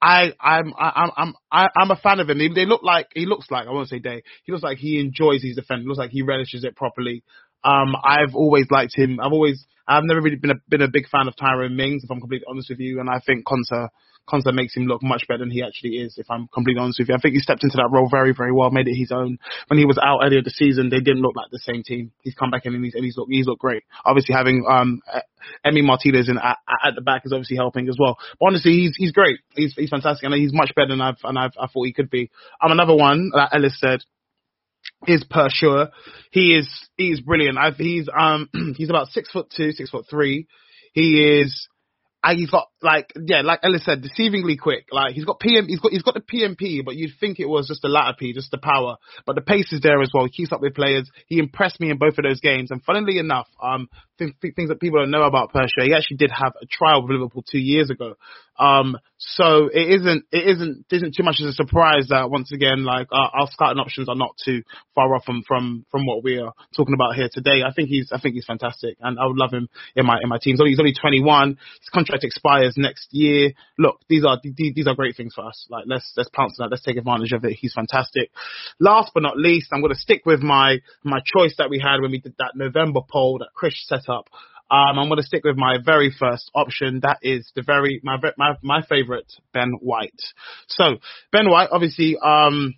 I, 0.00 0.32
I'm, 0.40 0.72
I, 0.78 1.10
I'm, 1.16 1.34
I, 1.50 1.66
I'm 1.76 1.90
a 1.90 1.96
fan 1.96 2.20
of 2.20 2.30
him. 2.30 2.38
They, 2.38 2.48
they 2.48 2.66
look 2.66 2.82
like 2.82 3.08
he 3.14 3.26
looks 3.26 3.50
like 3.50 3.66
I 3.66 3.70
won't 3.70 3.88
say 3.88 3.98
day. 3.98 4.22
He 4.44 4.52
looks 4.52 4.64
like 4.64 4.78
he 4.78 5.00
enjoys 5.00 5.42
his 5.42 5.56
defense. 5.56 5.82
Looks 5.84 5.98
like 5.98 6.10
he 6.10 6.22
relishes 6.22 6.64
it 6.64 6.76
properly. 6.76 7.24
Um, 7.64 7.94
I've 8.02 8.34
always 8.34 8.66
liked 8.70 8.96
him. 8.96 9.20
I've 9.20 9.32
always, 9.32 9.64
I've 9.86 10.04
never 10.04 10.20
really 10.20 10.36
been 10.36 10.52
a 10.52 10.60
been 10.68 10.82
a 10.82 10.88
big 10.88 11.08
fan 11.08 11.28
of 11.28 11.36
Tyrone 11.36 11.76
Mings, 11.76 12.04
if 12.04 12.10
I'm 12.10 12.20
completely 12.20 12.46
honest 12.48 12.70
with 12.70 12.80
you. 12.80 13.00
And 13.00 13.08
I 13.10 13.20
think 13.24 13.44
Konsa 13.46 13.88
Konsa 14.28 14.52
makes 14.54 14.76
him 14.76 14.84
look 14.84 15.02
much 15.02 15.24
better 15.26 15.38
than 15.38 15.50
he 15.50 15.62
actually 15.62 15.96
is, 15.96 16.18
if 16.18 16.30
I'm 16.30 16.48
completely 16.52 16.80
honest 16.80 16.98
with 16.98 17.08
you. 17.08 17.14
I 17.14 17.18
think 17.18 17.34
he 17.34 17.40
stepped 17.40 17.64
into 17.64 17.78
that 17.78 17.88
role 17.90 18.08
very, 18.10 18.34
very 18.36 18.52
well, 18.52 18.70
made 18.70 18.86
it 18.86 18.94
his 18.94 19.10
own. 19.10 19.38
When 19.68 19.78
he 19.78 19.86
was 19.86 19.98
out 19.98 20.20
earlier 20.22 20.42
this 20.42 20.56
season, 20.56 20.90
they 20.90 21.00
didn't 21.00 21.22
look 21.22 21.34
like 21.34 21.50
the 21.50 21.58
same 21.58 21.82
team. 21.82 22.12
He's 22.22 22.34
come 22.34 22.50
back 22.50 22.66
in 22.66 22.74
and 22.74 22.84
he's, 22.84 22.94
and 22.94 23.04
he's 23.04 23.16
looked, 23.16 23.32
he's 23.32 23.46
looked 23.46 23.62
great. 23.62 23.84
Obviously 24.04 24.34
having, 24.34 24.64
um, 24.68 25.00
Emi 25.64 25.82
Martinez 25.82 26.28
in 26.28 26.36
at, 26.36 26.58
at 26.84 26.94
the 26.94 27.00
back 27.00 27.22
is 27.24 27.32
obviously 27.32 27.56
helping 27.56 27.88
as 27.88 27.96
well. 27.98 28.18
But 28.38 28.46
honestly, 28.46 28.72
he's, 28.72 28.94
he's 28.96 29.12
great. 29.12 29.40
He's, 29.54 29.74
he's 29.74 29.90
fantastic 29.90 30.24
and 30.24 30.34
he's 30.34 30.52
much 30.52 30.74
better 30.76 30.88
than 30.88 31.00
I've, 31.00 31.18
and 31.24 31.38
I've, 31.38 31.52
I 31.58 31.66
thought 31.66 31.86
he 31.86 31.92
could 31.92 32.10
be. 32.10 32.30
Um, 32.62 32.72
another 32.72 32.94
one 32.94 33.30
that 33.34 33.50
Ellis 33.54 33.80
said, 33.80 34.00
is 35.06 35.24
Perr 35.24 35.48
Schuurs. 35.48 35.90
He 36.30 36.56
is 36.56 36.68
he 36.96 37.10
is 37.10 37.20
brilliant. 37.20 37.58
I've, 37.58 37.76
he's 37.76 38.08
um 38.16 38.48
he's 38.76 38.90
about 38.90 39.08
six 39.08 39.30
foot 39.30 39.52
two, 39.54 39.72
six 39.72 39.90
foot 39.90 40.06
three. 40.08 40.46
He 40.92 41.40
is. 41.40 41.68
And 42.22 42.38
he's 42.38 42.50
got 42.50 42.68
like 42.82 43.12
yeah, 43.16 43.42
like 43.42 43.60
Ellis 43.62 43.84
said, 43.84 44.02
deceivingly 44.02 44.58
quick. 44.58 44.86
Like 44.90 45.14
he's 45.14 45.24
got 45.24 45.38
PM, 45.38 45.66
he's 45.68 45.78
got 45.78 45.92
he's 45.92 46.02
got 46.02 46.14
the 46.14 46.20
PMP, 46.20 46.84
but 46.84 46.96
you'd 46.96 47.12
think 47.20 47.38
it 47.38 47.48
was 47.48 47.68
just 47.68 47.82
the 47.82 47.88
latter 47.88 48.16
P, 48.18 48.32
just 48.32 48.50
the 48.50 48.58
power. 48.58 48.96
But 49.24 49.36
the 49.36 49.42
pace 49.42 49.72
is 49.72 49.80
there 49.80 50.00
as 50.02 50.10
well. 50.12 50.24
He 50.24 50.30
keeps 50.30 50.52
up 50.52 50.60
with 50.60 50.74
players. 50.74 51.08
He 51.26 51.38
impressed 51.38 51.80
me 51.80 51.90
in 51.90 51.98
both 51.98 52.18
of 52.18 52.24
those 52.24 52.40
games. 52.40 52.70
And 52.70 52.82
funnily 52.82 53.18
enough, 53.18 53.46
um, 53.62 53.88
th- 54.18 54.34
th- 54.42 54.54
things 54.54 54.68
that 54.68 54.80
people 54.80 55.00
don't 55.00 55.10
know 55.10 55.22
about 55.22 55.52
Persha, 55.52 55.84
he 55.84 55.94
actually 55.94 56.16
did 56.16 56.30
have 56.30 56.54
a 56.60 56.66
trial 56.66 57.02
with 57.02 57.12
Liverpool 57.12 57.44
two 57.48 57.58
years 57.58 57.90
ago. 57.90 58.14
Um, 58.58 58.98
so 59.18 59.68
it 59.72 60.00
isn't 60.00 60.24
it 60.32 60.48
isn't 60.48 60.86
isn't 60.90 61.14
too 61.16 61.22
much 61.22 61.36
as 61.40 61.46
a 61.46 61.52
surprise 61.52 62.08
that 62.10 62.30
once 62.30 62.50
again 62.52 62.84
like 62.84 63.06
our, 63.12 63.30
our 63.32 63.48
scouting 63.50 63.78
options 63.78 64.08
are 64.08 64.16
not 64.16 64.34
too 64.44 64.62
far 64.94 65.14
off 65.14 65.24
from 65.24 65.42
from 65.46 65.84
from 65.90 66.06
what 66.06 66.24
we 66.24 66.38
are 66.38 66.52
talking 66.76 66.94
about 66.94 67.14
here 67.14 67.28
today. 67.32 67.62
I 67.64 67.72
think 67.72 67.88
he's 67.88 68.10
I 68.12 68.20
think 68.20 68.34
he's 68.34 68.46
fantastic, 68.46 68.96
and 69.00 69.18
I 69.18 69.26
would 69.26 69.36
love 69.36 69.52
him 69.52 69.68
in 69.94 70.06
my 70.06 70.18
in 70.22 70.28
my 70.28 70.38
team. 70.38 70.54
He's 70.54 70.60
only, 70.60 70.72
he's 70.72 70.80
only 70.80 70.94
21. 70.94 71.50
His 71.50 71.88
contract 72.08 72.24
expires 72.24 72.74
next 72.76 73.08
year. 73.10 73.52
Look, 73.78 74.00
these 74.08 74.24
are 74.24 74.38
these, 74.42 74.86
are 74.86 74.94
great 74.94 75.16
things 75.16 75.34
for 75.34 75.46
us. 75.46 75.66
Like 75.70 75.84
let's 75.86 76.12
let's 76.16 76.30
pounce 76.30 76.58
on 76.58 76.64
that. 76.64 76.70
Let's 76.70 76.84
take 76.84 76.96
advantage 76.96 77.32
of 77.32 77.44
it. 77.44 77.52
He's 77.52 77.74
fantastic. 77.74 78.30
Last 78.80 79.12
but 79.14 79.22
not 79.22 79.36
least, 79.36 79.68
I'm 79.72 79.80
going 79.80 79.92
to 79.92 79.98
stick 79.98 80.22
with 80.24 80.40
my 80.40 80.78
my 81.04 81.20
choice 81.24 81.54
that 81.58 81.70
we 81.70 81.78
had 81.78 82.00
when 82.00 82.10
we 82.10 82.20
did 82.20 82.34
that 82.38 82.52
November 82.54 83.00
poll 83.10 83.38
that 83.38 83.48
Chris 83.54 83.74
set 83.86 84.08
up. 84.08 84.28
Um, 84.70 84.98
I'm 84.98 85.08
going 85.08 85.16
to 85.16 85.22
stick 85.22 85.44
with 85.44 85.56
my 85.56 85.78
very 85.82 86.14
first 86.18 86.50
option. 86.54 87.00
That 87.02 87.18
is 87.22 87.50
the 87.54 87.62
very 87.62 88.00
my 88.02 88.16
my 88.36 88.54
my 88.62 88.82
favorite 88.82 89.32
Ben 89.52 89.72
White. 89.80 90.20
So 90.68 90.96
Ben 91.32 91.48
White, 91.48 91.68
obviously, 91.72 92.16
um, 92.22 92.74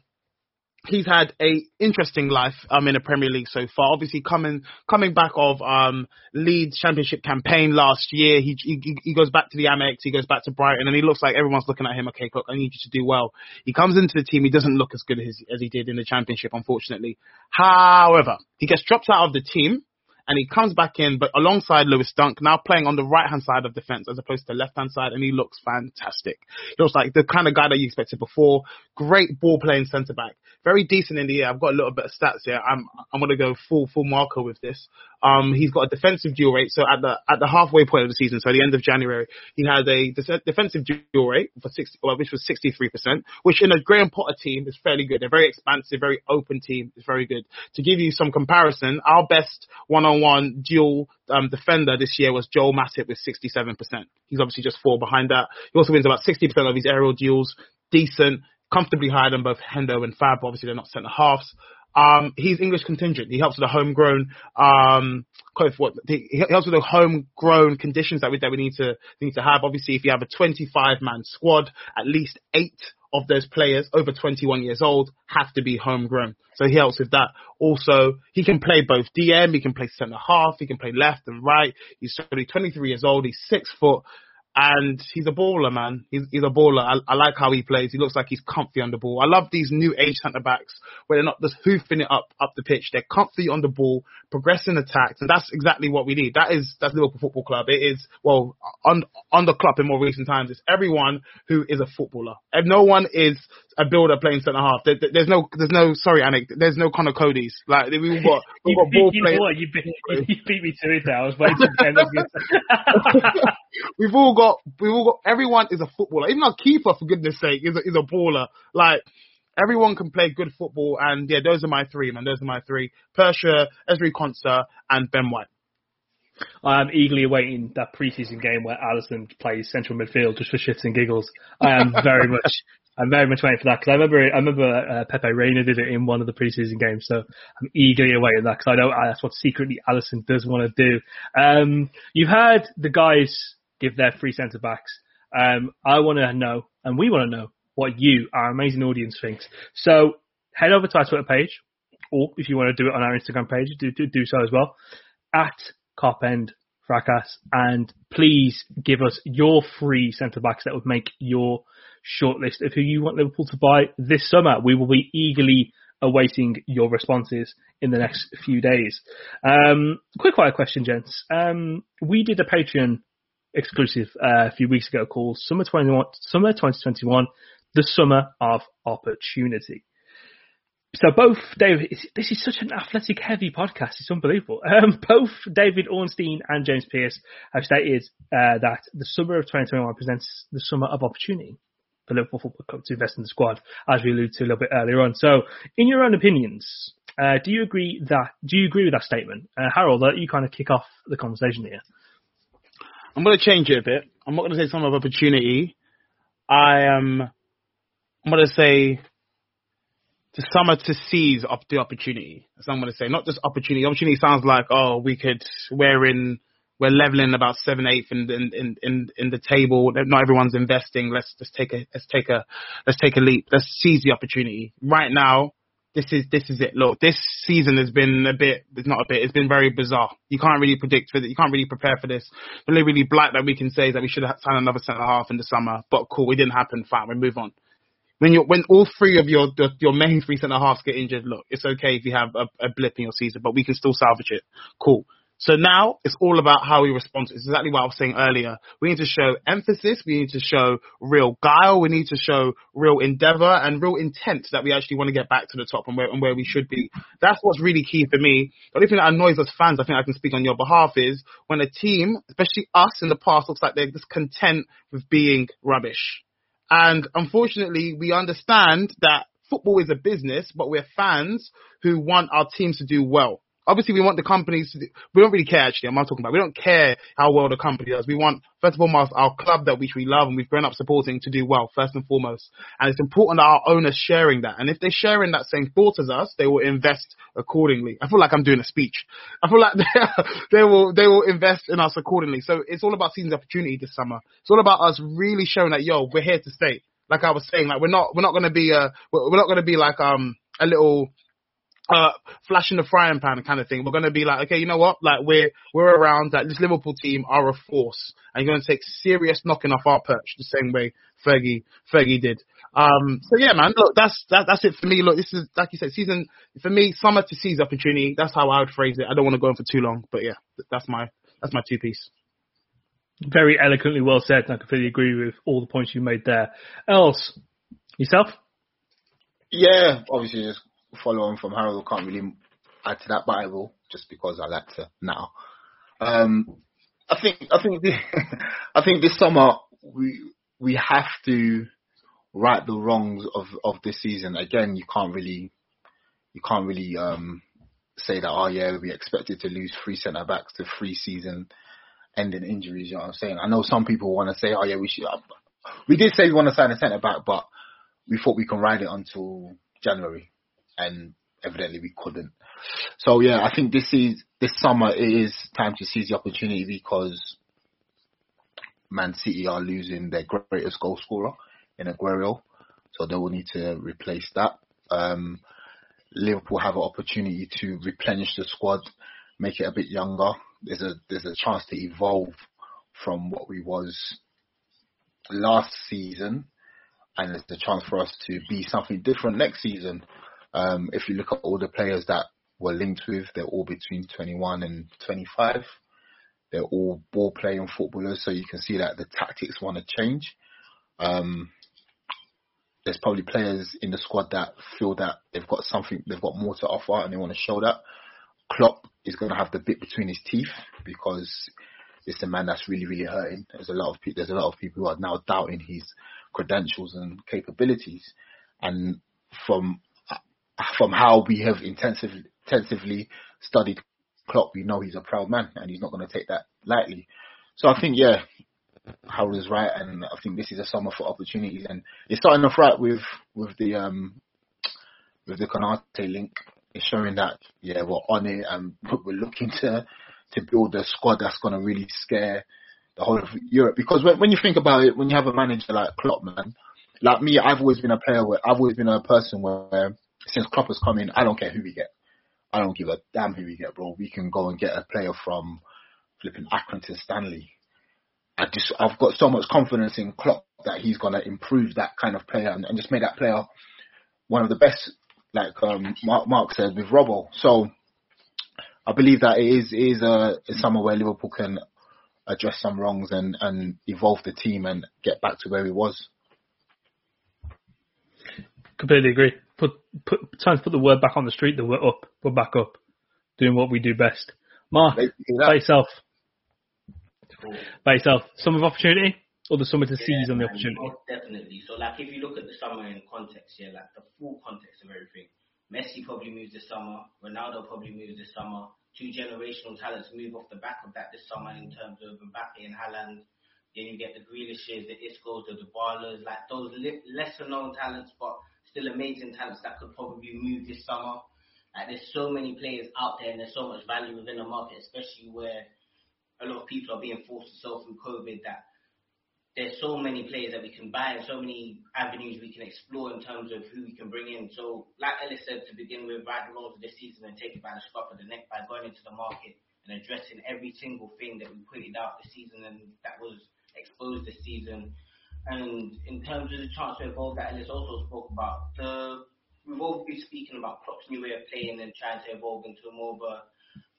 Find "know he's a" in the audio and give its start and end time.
424.62-425.00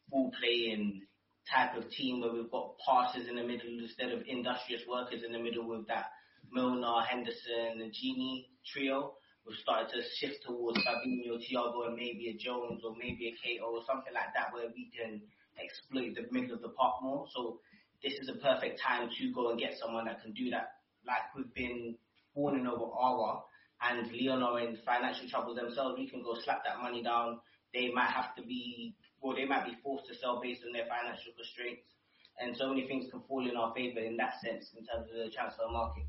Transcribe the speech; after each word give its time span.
ball 0.10 0.32
playing 0.39 1.02
type 1.50 1.76
of 1.76 1.89
team 1.89 2.22
where 2.22 2.34
we've 2.34 2.52
got 2.52 2.76
passers 2.86 3.28
in 3.28 3.36
the 3.36 3.44
middle 3.44 3.80
instead 3.80 4.12
of 4.12 4.22
industrious 4.28 4.82
workers 4.88 5.24
in 5.26 5.32
the 5.32 5.39
middle 5.39 5.68
with 5.68 5.88
that 5.88 6.12
Milner, 6.52 7.02
Henderson, 7.08 7.82
and 7.82 7.92
Gini 7.92 8.46
trio. 8.74 9.14
We've 9.48 9.58
started 9.58 9.89
to 9.89 10.02
shift 10.20 10.44
towards 10.46 10.78
Fabinho, 10.86 11.39
Thiago, 11.42 11.88
and 11.88 11.96
maybe 11.96 12.30
a 12.30 12.38
Jones 12.38 12.82
or 12.86 12.94
maybe 12.94 13.34
a 13.34 13.34
Keita 13.42 13.66
or 13.66 13.82
something 13.88 14.14
like 14.14 14.34
that 14.36 14.54
where 14.54 14.68
we 14.70 14.92
can 14.94 15.22
exploit 15.58 16.14
the 16.14 16.30
middle 16.32 16.56
of 16.56 16.62
the 16.62 16.70
park 16.70 17.02
more. 17.02 17.26
So 17.34 17.60
this 18.04 18.14
is 18.14 18.30
a 18.30 18.38
perfect 18.38 18.80
time 18.80 19.10
to 19.10 19.34
go 19.34 19.50
and 19.50 19.60
get 19.60 19.74
someone 19.82 20.06
that 20.06 20.22
can 20.22 20.34
do 20.34 20.52
that. 20.52 20.81
Like 21.06 21.34
we've 21.36 21.54
been 21.54 21.95
fawning 22.34 22.68
over 22.68 22.86
Aouar 22.86 23.41
and 23.82 24.06
Lyon 24.14 24.43
are 24.43 24.60
in 24.60 24.78
financial 24.86 25.28
trouble 25.28 25.56
themselves. 25.56 25.97
We 25.97 26.10
can 26.10 26.22
go 26.22 26.38
slap 26.43 26.64
that 26.66 26.82
money 26.82 27.02
down. 27.02 27.39
They 27.74 27.89
might 27.89 28.12
have 28.14 28.36
to 28.36 28.43
be, 28.43 28.95
well, 29.22 29.36
they 29.36 29.45
might 29.45 29.66
be 29.66 29.78
forced 29.82 30.08
to 30.08 30.16
sell 30.16 30.39
based 30.41 30.62
on 30.66 30.74
their 30.74 30.86
financial 30.86 31.34
constraints. 31.34 31.89
And 32.38 32.56
so 32.56 32.70
many 32.70 32.88
things 32.88 33.10
can 33.10 33.22
fall 33.28 33.43
in 33.47 33.58
our 33.58 33.74
favour 33.74 33.99
in 33.99 34.18
that 34.18 34.38
sense 34.41 34.70
in 34.78 34.86
terms 34.86 35.10
of 35.10 35.18
the 35.18 35.34
transfer 35.34 35.68
market. 35.70 36.06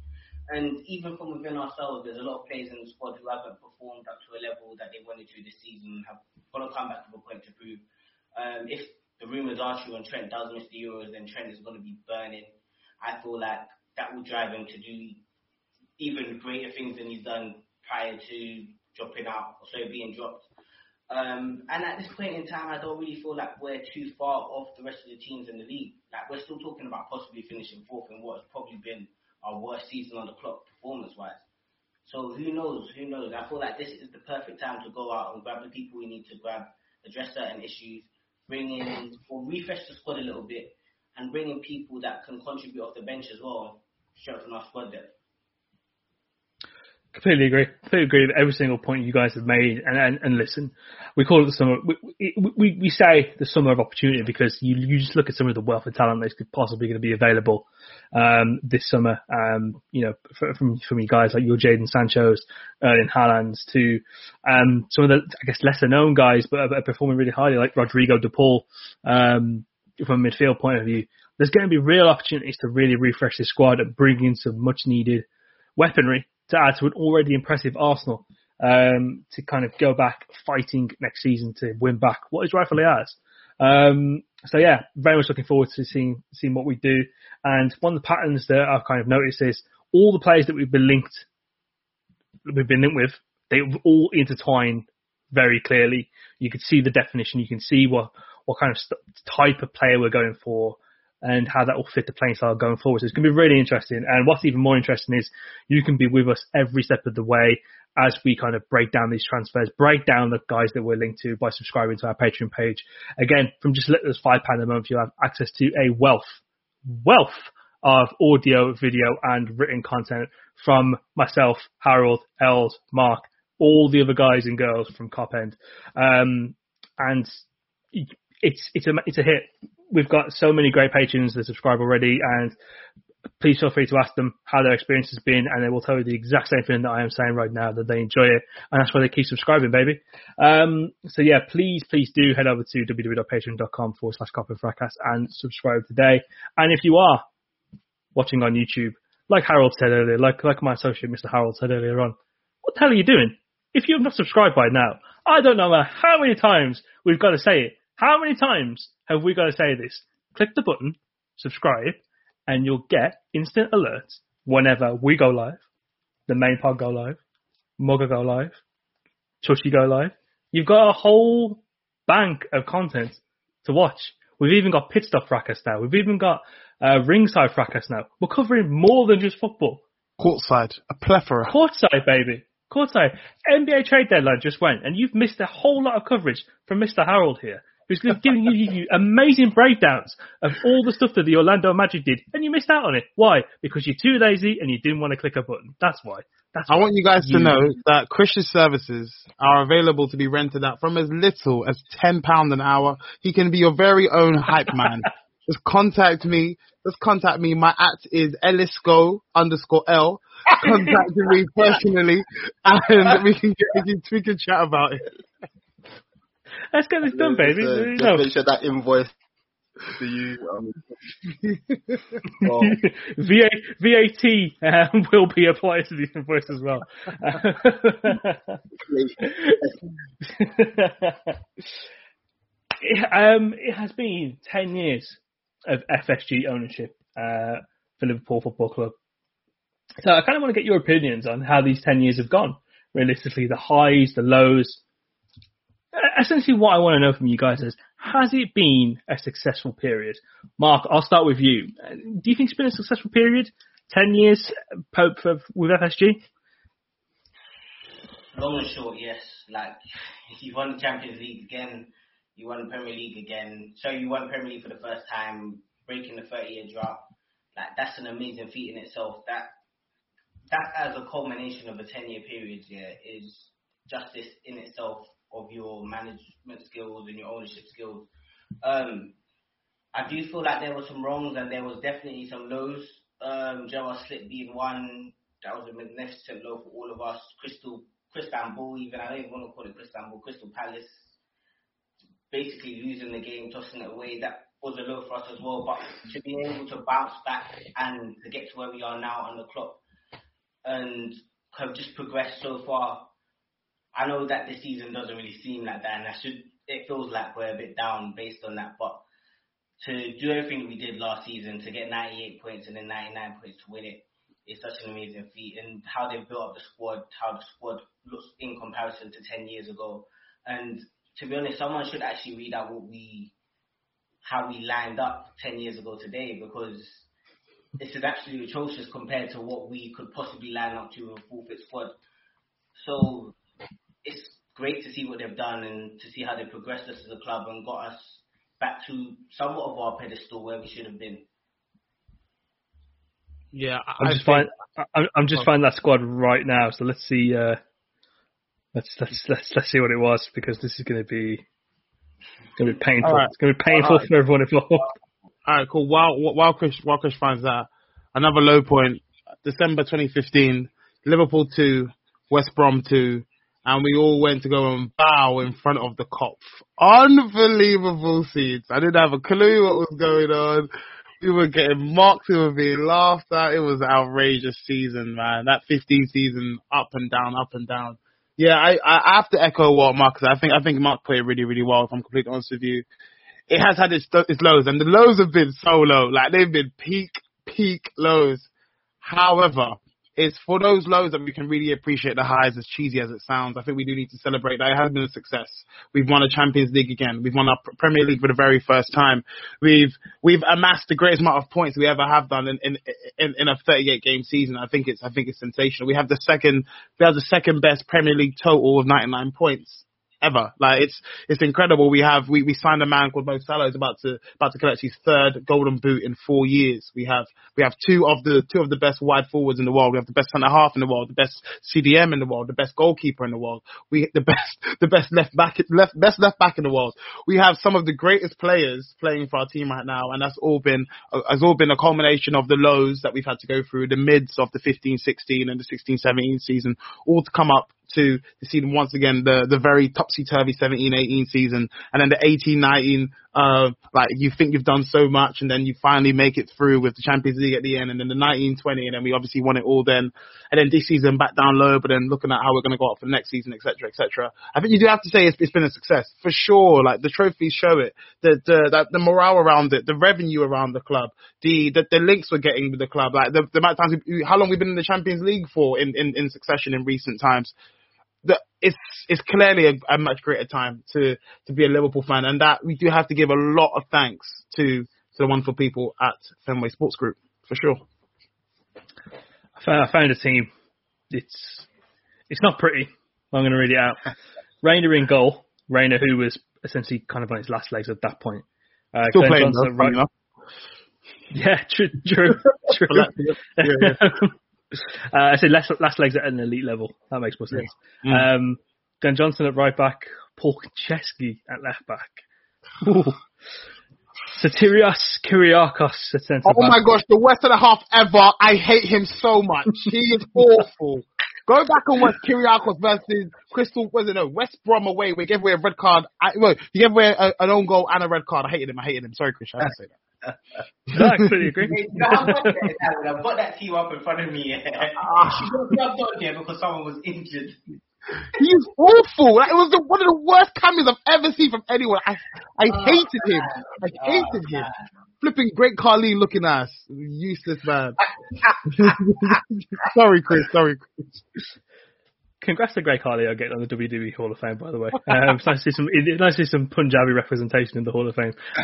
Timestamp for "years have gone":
242.00-242.56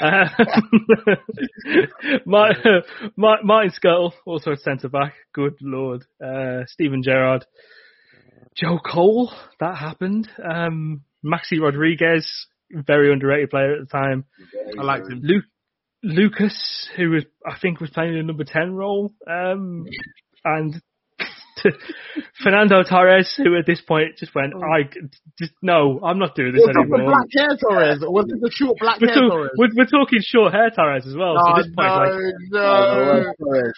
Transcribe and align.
Uh, 2.11 2.21
Martin, 2.27 2.83
Martin 3.17 3.71
Skrtel, 3.71 4.13
also 4.25 4.53
at 4.53 4.61
centre 4.61 4.89
back. 4.89 5.15
Good 5.35 5.57
lord. 5.61 6.05
Uh, 6.25 6.65
Steven 6.67 7.03
Gerrard. 7.03 7.45
Joe 8.57 8.79
Cole, 8.79 9.33
that 9.61 9.77
happened. 9.77 10.29
Um, 10.43 11.03
Maxi 11.25 11.61
Rodriguez, 11.61 12.47
very 12.71 13.13
underrated 13.13 13.51
player 13.51 13.75
at 13.75 13.81
the 13.81 13.87
time. 13.87 14.25
I 14.79 14.83
liked 14.83 15.11
him. 15.11 15.21
Luke, 15.23 15.45
Lucas, 16.03 16.89
who 16.97 17.11
was 17.11 17.25
I 17.47 17.59
think 17.61 17.81
was 17.81 17.91
playing 17.91 18.13
in 18.13 18.19
the 18.19 18.23
number 18.25 18.45
ten 18.45 18.75
role, 18.75 19.15
um, 19.27 19.87
and 20.45 20.81
Fernando 22.43 22.83
Torres, 22.83 23.33
who 23.37 23.57
at 23.57 23.65
this 23.67 23.81
point 23.81 24.17
just 24.17 24.35
went, 24.35 24.53
oh. 24.55 24.61
I 24.61 24.91
just 25.39 25.53
no, 25.63 26.01
I'm 26.03 26.19
not 26.19 26.35
doing 26.35 26.53
this 26.53 26.67
was 26.67 26.77
anymore. 26.77 26.99
The 26.99 27.05
black 27.05 27.29
hair 27.35 27.57
Torres, 27.57 28.03
or 28.03 28.13
was 28.13 28.27
it 28.29 28.41
the 28.41 28.51
short 28.53 28.77
black 28.79 29.01
we're 29.01 29.09
hair 29.09 29.23
talk, 29.23 29.31
Torres? 29.31 29.51
We're, 29.57 29.71
we're, 29.77 29.87
talking 29.87 30.21
short 30.23 30.53
hair 30.53 30.71
Torres 30.71 31.07
as 31.07 31.17
well. 31.17 31.35
No, 31.35 31.41
so 31.45 31.53
this 31.63 31.73
point, 31.75 31.89
no, 31.89 31.99
like, 31.99 32.11
no. 32.51 33.33
Oh, 33.41 33.73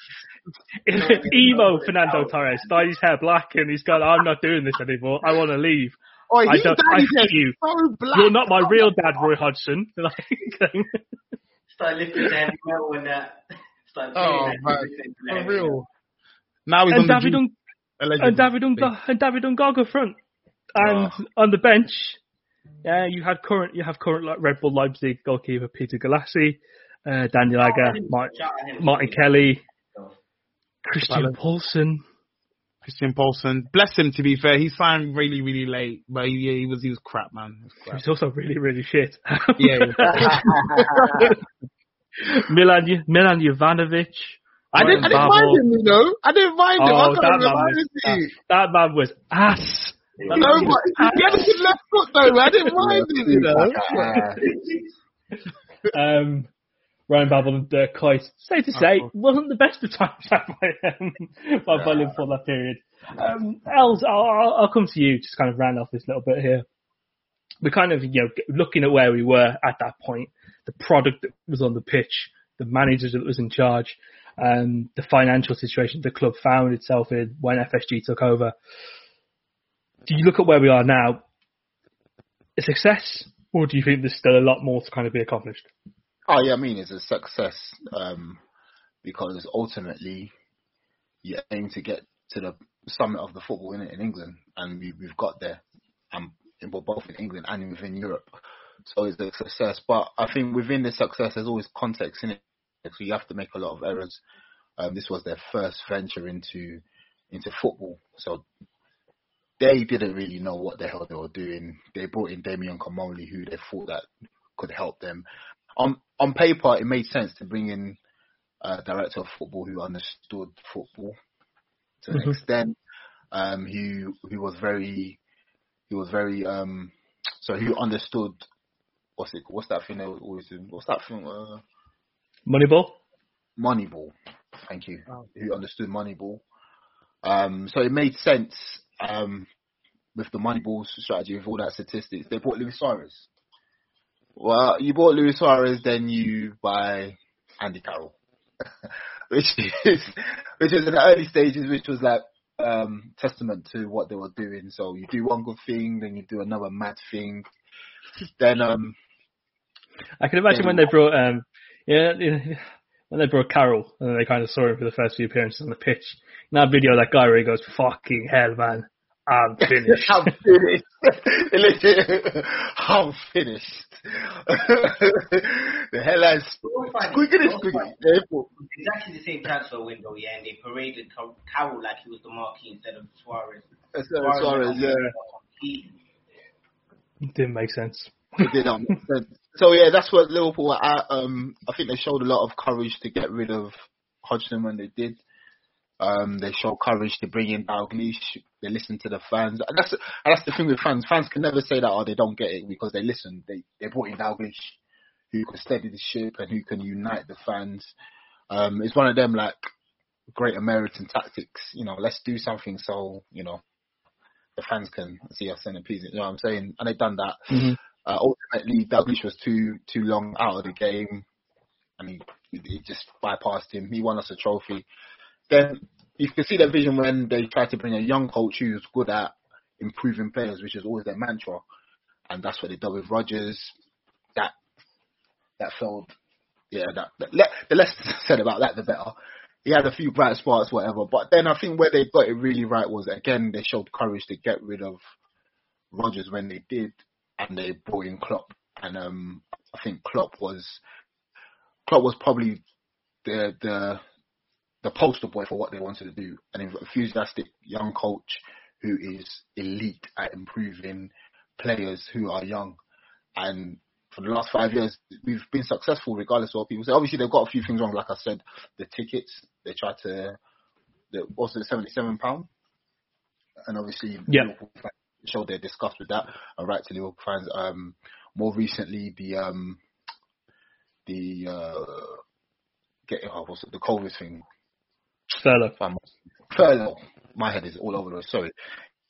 emo 1.35 1.79
Fernando 1.85 2.25
Torres 2.25 2.63
dyed 2.69 2.89
his 2.89 2.99
hair 3.03 3.19
black, 3.21 3.51
and 3.55 3.71
he's 3.71 3.83
gone. 3.83 4.03
I'm 4.03 4.25
not 4.25 4.41
doing 4.43 4.65
this 4.65 4.75
anymore. 4.81 5.21
I 5.25 5.33
want 5.33 5.51
to 5.51 5.59
leave. 5.59 5.93
Oh, 6.33 6.39
I 6.39 6.57
don't. 6.63 6.79
I 6.79 7.01
hate 7.01 7.31
you. 7.31 7.53
So 7.63 7.97
You're 8.17 8.31
not 8.31 8.49
my 8.49 8.63
real 8.69 8.91
dad, 8.91 9.15
Roy 9.21 9.35
Hodgson. 9.37 9.93
Start 9.97 10.15
lifting 11.97 12.25
the 12.25 12.37
heavy 12.37 12.53
metal 12.67 12.93
and 12.95 13.07
that. 13.07 13.45
Start 13.89 14.13
oh, 14.15 14.53
man. 14.63 15.45
For 15.45 15.49
real. 15.49 15.87
Now 16.67 16.87
he's 16.87 16.95
and 16.95 17.11
on 17.11 17.21
David 17.21 17.35
the 17.35 17.49
Allegedly. 18.01 18.29
And 18.29 18.37
David 18.37 18.65
Unga 18.65 19.03
and 19.09 19.19
David 19.19 19.45
Ungaga 19.45 19.91
front, 19.91 20.17
and 20.75 21.13
oh. 21.13 21.25
on 21.37 21.51
the 21.51 21.59
bench, 21.59 21.91
yeah, 22.85 23.07
you 23.09 23.23
had 23.23 23.43
current 23.43 23.75
you 23.75 23.85
have 23.85 23.99
current 23.99 24.25
like 24.25 24.39
Red 24.41 24.61
Bull 24.61 24.75
Leipzig 24.75 25.19
goalkeeper 25.25 25.69
Peter 25.69 25.99
Gulacsi, 25.99 26.59
uh, 27.07 27.27
Daniel 27.29 27.61
Agger, 27.61 27.95
oh, 27.97 28.07
Martin, 28.09 28.39
Martin 28.81 29.11
Kelly, 29.11 29.61
Christian 30.85 31.35
Poulsen. 31.35 31.99
Christian 32.83 33.13
Poulsen, 33.13 33.71
bless 33.73 33.95
him. 33.97 34.11
To 34.15 34.23
be 34.23 34.37
fair, 34.37 34.59
he 34.59 34.71
signed 34.71 35.15
really, 35.15 35.43
really 35.43 35.67
late, 35.67 36.03
but 36.09 36.25
he, 36.25 36.61
he 36.61 36.67
was 36.67 36.83
he 36.83 36.89
was 36.89 36.99
crap, 37.05 37.29
man. 37.35 37.59
Was 37.63 37.73
crap. 37.85 37.97
He's 37.97 38.09
also 38.09 38.31
really, 38.31 38.59
really 38.59 38.83
shit. 38.83 39.19
yeah. 39.59 39.79
Milan 42.51 43.05
Milan 43.07 43.41
Jovanovic, 43.41 44.13
I 44.73 44.85
didn't, 44.85 45.05
I 45.05 45.09
didn't 45.09 45.29
mind 45.29 45.59
him, 45.59 45.73
you 45.73 45.83
know. 45.83 46.15
I 46.23 46.33
didn't 46.33 46.57
mind 46.57 46.81
him. 46.81 46.89
Oh, 46.89 46.97
I 46.97 47.09
that, 47.15 47.39
man 47.41 47.41
was, 47.43 47.89
that, 48.05 48.31
that 48.49 48.73
man 48.73 48.95
was 48.95 49.13
ass. 49.31 49.93
No, 50.19 50.37
but 50.37 50.81
he 50.87 50.93
had 50.99 51.35
a 51.35 51.45
good 51.45 51.61
left 51.61 51.81
foot 51.91 52.09
though. 52.15 52.39
I 52.39 52.51
didn't 52.51 52.75
mind 52.77 53.07
him, 53.17 53.29
you 53.29 53.41
know. 53.41 53.73
um, 56.01 56.49
Ryan 57.09 57.29
Babel 57.29 57.55
and 57.57 57.69
Dirk 57.69 57.97
Kuyt, 57.97 58.23
safe 58.39 58.67
to 58.67 58.73
say, 58.73 59.01
wasn't 59.13 59.49
the 59.49 59.57
best 59.57 59.83
of 59.83 59.91
times 59.91 60.29
by, 60.31 60.47
um, 60.89 61.13
by 61.67 61.85
Volume 61.85 62.13
for 62.15 62.29
that 62.29 62.47
period. 62.47 62.77
Um, 63.19 63.61
Els, 63.77 64.05
I'll, 64.07 64.23
I'll, 64.23 64.55
I'll 64.55 64.73
come 64.73 64.87
to 64.87 65.01
you, 65.01 65.19
just 65.19 65.37
kind 65.37 65.51
of 65.51 65.59
round 65.59 65.81
off 65.81 65.91
this 65.91 66.05
little 66.07 66.23
bit 66.23 66.39
here. 66.39 66.63
We're 67.61 67.71
kind 67.71 67.91
of, 67.93 68.05
you 68.05 68.23
know, 68.23 68.29
looking 68.49 68.85
at 68.85 68.93
where 68.93 69.11
we 69.13 69.25
were 69.25 69.57
at 69.65 69.77
that 69.81 69.95
point, 70.01 70.31
the 70.67 70.73
product 70.73 71.23
that 71.23 71.33
was 71.49 71.63
on 71.63 71.75
the 71.75 71.81
pitch, 71.81 72.31
the 72.61 72.65
manager 72.65 73.09
that 73.13 73.25
was 73.25 73.41
in 73.41 73.51
charge 73.51 73.97
um, 74.43 74.91
the 74.97 75.03
financial 75.11 75.55
situation 75.55 76.01
the 76.03 76.11
club 76.11 76.35
found 76.43 76.73
itself 76.75 77.09
in 77.11 77.37
when 77.41 77.59
FSG 77.59 78.03
took 78.05 78.23
over. 78.23 78.53
Do 80.07 80.15
you 80.17 80.25
look 80.25 80.41
at 80.41 80.47
where 80.47 80.61
we 80.61 80.69
are 80.69 80.85
now, 80.85 81.23
a 82.59 82.63
success, 82.63 83.25
or 83.53 83.67
do 83.67 83.77
you 83.77 83.83
think 83.85 84.01
there's 84.01 84.17
still 84.17 84.39
a 84.39 84.41
lot 84.41 84.63
more 84.63 84.83
to 84.83 84.91
kind 84.91 85.07
of 85.07 85.13
be 85.13 85.21
accomplished? 85.21 85.67
Oh 86.29 86.43
yeah, 86.43 86.55
I 86.55 86.57
mean 86.57 86.79
it's 86.79 86.91
a 86.91 87.01
success 87.01 87.57
um, 87.93 88.39
because 89.03 89.47
ultimately 89.53 90.33
you 91.23 91.39
aim 91.51 91.69
to 91.71 91.83
get 91.83 92.01
to 92.31 92.41
the 92.41 92.55
summit 92.89 93.21
of 93.21 93.35
the 93.35 93.41
football 93.41 93.73
in 93.73 93.83
in 93.83 94.01
England, 94.01 94.37
and 94.57 94.81
we, 94.81 94.93
we've 94.99 95.17
got 95.17 95.41
there. 95.41 95.61
and 96.13 96.31
well, 96.73 96.83
both 96.83 97.05
in 97.09 97.17
England 97.17 97.47
and 97.49 97.71
within 97.71 97.97
Europe. 97.97 98.29
So 98.85 99.05
it's 99.05 99.21
a 99.21 99.33
success. 99.33 99.81
But 99.87 100.09
I 100.19 100.33
think 100.33 100.55
within 100.55 100.83
the 100.83 100.93
success, 100.93 101.33
there's 101.35 101.47
always 101.47 101.69
context 101.77 102.25
in 102.25 102.31
it. 102.31 102.41
So 102.85 103.05
you 103.05 103.13
have 103.13 103.27
to 103.29 103.35
make 103.35 103.55
a 103.55 103.59
lot 103.59 103.77
of 103.77 103.83
errors. 103.83 104.21
Um, 104.79 104.95
this 104.95 105.09
was 105.11 105.23
their 105.25 105.37
first 105.53 105.83
venture 105.89 106.27
into 106.27 106.81
into 107.31 107.51
football, 107.63 108.01
so 108.17 108.45
they 109.61 109.85
didn't 109.85 110.15
really 110.15 110.39
know 110.39 110.57
what 110.57 110.79
the 110.79 110.89
hell 110.89 111.07
they 111.09 111.15
were 111.15 111.29
doing. 111.29 111.79
They 111.95 112.07
brought 112.07 112.31
in 112.31 112.43
Damien 112.43 112.79
Comolli, 112.79 113.29
who 113.29 113.45
they 113.45 113.59
thought 113.71 113.87
that 113.89 114.05
could 114.57 114.71
help 114.71 115.01
them. 115.01 115.25
On 115.77 116.01
on 116.19 116.33
paper, 116.35 116.77
it 116.77 116.87
made 116.87 117.07
sense 117.07 117.33
to 117.35 117.45
bring 117.45 117.69
in 117.69 117.97
a 118.63 118.83
director 118.83 119.21
of 119.21 119.27
football 119.39 119.67
who 119.67 119.81
understood 119.83 120.49
football 120.73 121.15
to 122.03 122.13
an 122.13 122.21
Mhm. 122.21 122.23
extent. 122.23 122.77
Um, 123.33 123.67
who 123.67 124.15
who 124.29 124.41
was 124.41 124.57
very 124.61 125.21
he 125.89 125.95
was 125.95 126.11
very 126.11 126.47
um 126.47 126.93
so 127.41 127.55
who 127.57 127.77
understood 127.77 128.33
what's 129.17 129.35
it 129.35 129.43
what's 129.49 129.69
that 129.69 129.83
thing 129.87 129.99
they 129.99 130.05
always 130.05 130.49
do? 130.49 130.67
What's 130.71 130.87
that 130.87 131.01
thing? 131.07 131.27
Uh, 131.27 131.61
Moneyball. 132.49 132.91
Moneyball. 133.59 134.13
Thank 134.69 134.89
you. 134.89 135.01
Who 135.37 135.55
understood 135.55 135.89
Moneyball. 135.89 136.41
Um, 137.23 137.69
so 137.73 137.81
it 137.81 137.93
made 137.93 138.15
sense 138.17 138.55
um, 139.01 139.47
with 140.17 140.31
the 140.33 140.39
Moneyball 140.39 140.87
strategy, 140.87 141.37
with 141.37 141.47
all 141.47 141.59
that 141.59 141.73
statistics. 141.73 142.27
They 142.31 142.39
bought 142.39 142.59
Luis 142.59 142.79
Suarez. 142.79 143.15
Well, 144.35 144.81
you 144.81 144.95
bought 144.95 145.15
Luis 145.15 145.39
Suarez, 145.39 145.81
then 145.85 146.09
you 146.09 146.55
buy 146.63 147.19
Andy 147.61 147.81
Carroll, 147.81 148.15
which 149.29 149.45
is 149.85 150.01
which 150.59 150.73
is 150.73 150.87
in 150.87 150.95
the 150.95 151.03
early 151.03 151.27
stages, 151.27 151.69
which 151.69 151.89
was 151.89 152.01
like 152.01 152.23
um, 152.59 153.13
testament 153.19 153.69
to 153.73 153.87
what 153.87 154.09
they 154.09 154.15
were 154.15 154.31
doing. 154.37 154.71
So 154.71 154.95
you 154.95 155.07
do 155.11 155.25
one 155.25 155.43
good 155.43 155.59
thing, 155.67 156.01
then 156.01 156.17
you 156.17 156.25
do 156.29 156.41
another 156.41 156.71
mad 156.71 156.97
thing, 157.11 157.45
then 158.39 158.63
um, 158.63 158.95
I 160.21 160.29
can 160.29 160.39
imagine 160.39 160.67
when 160.67 160.77
they 160.77 160.87
brought 160.91 161.15
um 161.15 161.43
yeah 161.91 162.13
yeah, 162.19 162.39
when 163.09 163.19
they 163.21 163.27
brought 163.27 163.51
Carroll 163.51 163.93
and 164.01 164.19
they 164.19 164.25
kind 164.25 164.43
of 164.43 164.51
saw 164.51 164.69
him 164.69 164.77
for 164.79 164.85
the 164.85 164.93
first 164.93 165.17
few 165.17 165.27
appearances 165.27 165.61
on 165.61 165.69
the 165.69 165.77
pitch. 165.77 166.05
In 166.53 166.57
that 166.57 166.71
video, 166.71 166.97
that 166.97 167.11
guy 167.13 167.27
where 167.27 167.39
he 167.39 167.45
goes, 167.45 167.63
"Fucking 167.77 168.29
hell, 168.31 168.55
man, 168.57 168.87
I'm 169.29 169.57
finished." 169.69 170.09
I'm 170.09 170.25
finished. 170.43 170.85
I'm 172.79 173.13
finished. 173.33 173.87
the 175.93 176.03
headlines. 176.03 176.45
Squiggity, 176.65 177.49
squiggity. 177.59 177.93
Therefore, 178.01 178.47
Exactly 178.79 179.19
the 179.19 179.25
same 179.25 179.43
transfer 179.45 179.83
window, 179.85 180.15
yeah, 180.17 180.37
and 180.37 180.47
they 180.47 180.59
paraded 180.65 181.15
Car- 181.15 181.35
Carroll 181.55 181.83
like 181.83 181.97
he 182.05 182.11
was 182.11 182.21
the 182.23 182.31
marquee 182.31 182.71
instead 182.73 182.95
of 182.95 183.07
Suarez. 183.23 183.63
Instead 183.95 184.25
of 184.25 184.35
Suarez, 184.41 184.77
yeah. 184.79 184.95
Didn't 187.35 187.53
make 187.53 187.71
sense. 187.71 188.11
It 188.39 188.51
did 188.53 188.65
not 188.65 188.81
make 188.81 188.99
sense. 189.07 189.40
So 189.57 189.73
yeah, 189.73 189.91
that's 189.93 190.13
what 190.13 190.31
Liverpool 190.31 190.69
were 190.69 190.85
at. 190.85 191.07
Um, 191.11 191.55
I 191.69 191.73
think 191.77 191.89
they 191.89 191.97
showed 191.97 192.23
a 192.23 192.27
lot 192.27 192.45
of 192.45 192.57
courage 192.57 192.97
to 193.03 193.11
get 193.11 193.31
rid 193.31 193.51
of 193.51 193.73
Hodgson 194.25 194.63
when 194.63 194.77
they 194.77 194.91
did. 194.97 195.17
Um, 195.99 196.39
they 196.39 196.53
showed 196.53 196.79
courage 196.81 197.19
to 197.21 197.27
bring 197.27 197.51
in 197.51 197.67
Dalglish. 197.67 198.39
They 198.63 198.71
listened 198.71 199.01
to 199.01 199.09
the 199.11 199.21
fans. 199.29 199.61
And 199.67 199.77
that's 199.77 199.93
and 199.93 200.01
that's 200.35 200.45
the 200.45 200.53
thing 200.57 200.67
with 200.67 200.81
fans. 200.81 201.05
Fans 201.09 201.29
can 201.29 201.43
never 201.43 201.61
say 201.61 201.81
that 201.81 201.91
oh 201.91 202.05
they 202.05 202.15
don't 202.15 202.39
get 202.39 202.51
it 202.51 202.69
because 202.69 202.93
they 202.93 203.03
listen. 203.03 203.45
They 203.47 203.65
they 203.81 203.89
brought 203.89 204.09
in 204.09 204.17
Dalglish, 204.17 204.61
who 205.33 205.45
can 205.45 205.57
steady 205.59 205.91
the 205.91 205.99
ship 205.99 206.37
and 206.39 206.51
who 206.51 206.63
can 206.65 206.81
unite 206.81 207.29
the 207.29 207.37
fans. 207.45 207.85
Um, 208.49 208.81
it's 208.83 208.97
one 208.97 209.09
of 209.09 209.17
them 209.17 209.35
like 209.35 209.55
great 210.35 210.57
American 210.57 211.07
tactics. 211.07 211.71
You 211.75 211.85
know, 211.85 211.97
let's 211.99 212.21
do 212.25 212.39
something 212.39 212.79
so 212.79 213.23
you 213.31 213.45
know 213.45 213.61
the 214.57 214.63
fans 214.69 214.89
can 214.91 215.19
see 215.33 215.51
us 215.51 215.61
centerpiece. 215.63 216.05
You 216.11 216.19
know 216.19 216.23
what 216.23 216.31
I'm 216.31 216.39
saying? 216.39 216.75
And 216.79 216.89
they've 216.89 216.97
done 216.97 217.17
that. 217.17 217.35
Mhm. 217.51 217.77
Uh, 218.07 218.19
ultimately, 218.19 218.87
Dalglish 218.87 219.25
was 219.25 219.37
too 219.45 219.79
too 219.93 220.03
long 220.03 220.35
out 220.39 220.57
of 220.57 220.65
the 220.65 220.73
game, 220.73 221.25
and 221.99 222.09
he 222.09 222.21
he 222.51 222.81
just 222.87 223.05
bypassed 223.23 223.73
him. 223.73 223.91
He 223.93 224.03
won 224.03 224.19
us 224.19 224.31
a 224.31 224.37
trophy. 224.37 224.87
Then 225.51 225.81
you 226.17 226.31
can 226.31 226.45
see 226.45 226.57
their 226.57 226.71
vision 226.71 226.97
when 226.97 227.29
they 227.29 227.47
tried 227.47 227.71
to 227.71 227.77
bring 227.77 227.95
a 227.95 228.01
young 228.01 228.29
coach 228.29 228.57
who's 228.59 228.87
good 228.95 229.11
at 229.11 229.33
improving 229.81 230.31
players, 230.31 230.63
which 230.63 230.77
is 230.77 230.85
always 230.85 231.05
their 231.05 231.17
mantra, 231.17 231.59
and 232.29 232.43
that's 232.43 232.63
what 232.63 232.71
they 232.71 232.77
did 232.77 232.93
with 232.93 233.11
Rodgers. 233.11 233.61
That 234.37 234.53
that 235.59 235.73
failed. 235.79 236.11
Yeah, 236.71 236.87
that, 236.95 237.09
that 237.19 237.35
le- 237.35 237.49
the 237.69 237.75
less 237.75 237.93
said 238.27 238.39
about 238.41 238.61
that, 238.61 238.77
the 238.77 238.83
better. 238.83 239.13
He 239.65 239.73
had 239.73 239.87
a 239.87 239.93
few 239.95 240.11
bright 240.13 240.37
spots, 240.37 240.73
whatever. 240.73 241.05
But 241.11 241.29
then 241.31 241.47
I 241.47 241.59
think 241.59 241.79
where 241.79 241.91
they 241.93 242.07
got 242.13 242.29
it 242.29 242.33
really 242.33 242.65
right 242.65 242.89
was 242.89 243.09
again 243.09 243.51
they 243.53 243.63
showed 243.63 243.93
courage 243.93 244.25
to 244.29 244.37
get 244.37 244.63
rid 244.63 244.81
of 244.81 244.97
Rodgers 245.93 246.29
when 246.31 246.49
they 246.49 246.63
did, 246.69 246.93
and 247.49 247.57
they 247.59 247.73
brought 247.73 248.07
in 248.07 248.19
Klopp. 248.19 248.53
And 248.83 248.97
um, 248.97 249.43
I 249.75 249.79
think 249.83 250.03
Klopp 250.03 250.41
was 250.41 250.67
Klopp 251.89 252.03
was 252.03 252.17
probably 252.21 252.63
the 253.25 253.55
the 253.61 254.01
the 254.83 254.91
poster 254.91 255.27
boy 255.27 255.45
for 255.45 255.59
what 255.59 255.73
they 255.73 255.79
wanted 255.79 256.05
to 256.05 256.13
do. 256.13 256.39
An 256.55 256.61
enthusiastic 256.63 257.47
young 257.63 257.93
coach 257.93 258.41
who 258.83 258.97
is 258.97 259.29
elite 259.57 260.07
at 260.19 260.33
improving 260.33 261.11
players 261.61 262.09
who 262.13 262.31
are 262.31 262.45
young. 262.45 262.77
And 263.37 263.77
for 264.15 264.23
the 264.23 264.31
last 264.31 264.51
five 264.51 264.73
years, 264.73 264.97
we've 265.23 265.45
been 265.53 265.63
successful 265.63 266.17
regardless 266.17 266.51
of 266.55 266.61
what 266.61 266.69
people 266.69 266.85
say. 266.85 266.93
Obviously, 266.93 267.19
they've 267.19 267.31
got 267.31 267.47
a 267.47 267.51
few 267.51 267.63
things 267.63 267.81
wrong. 267.81 267.93
Like 267.93 268.07
I 268.09 268.17
said, 268.17 268.43
the 268.79 268.87
tickets, 268.87 269.33
they 269.65 269.75
tried 269.75 269.99
to, 270.03 270.39
the, 271.13 271.27
what's 271.35 271.57
it, 271.57 271.67
£77? 271.71 272.19
And 273.67 273.79
obviously, 273.79 274.19
Yeah. 274.29 274.43
Showed 275.27 275.49
their 275.49 275.59
disgust 275.59 275.97
with 275.99 276.09
that. 276.09 276.27
And 276.57 276.69
right 276.69 276.83
to 276.83 276.95
Liverpool 276.95 277.17
fans. 277.25 277.49
Um, 277.55 277.95
more 278.35 278.55
recently, 278.55 279.15
the, 279.17 279.37
um, 279.37 279.79
the, 281.07 281.47
uh, 281.49 282.17
get, 283.09 283.21
oh, 283.31 283.45
what's 283.47 283.65
it, 283.65 283.73
the 283.73 283.79
COVID 283.79 284.17
thing. 284.19 284.43
Furlough. 285.43 285.75
Furlough. 286.57 286.97
My 287.35 287.53
head 287.53 287.65
is 287.65 287.77
all 287.77 287.97
over 287.97 288.11
the 288.11 288.23
sorry. 288.23 288.53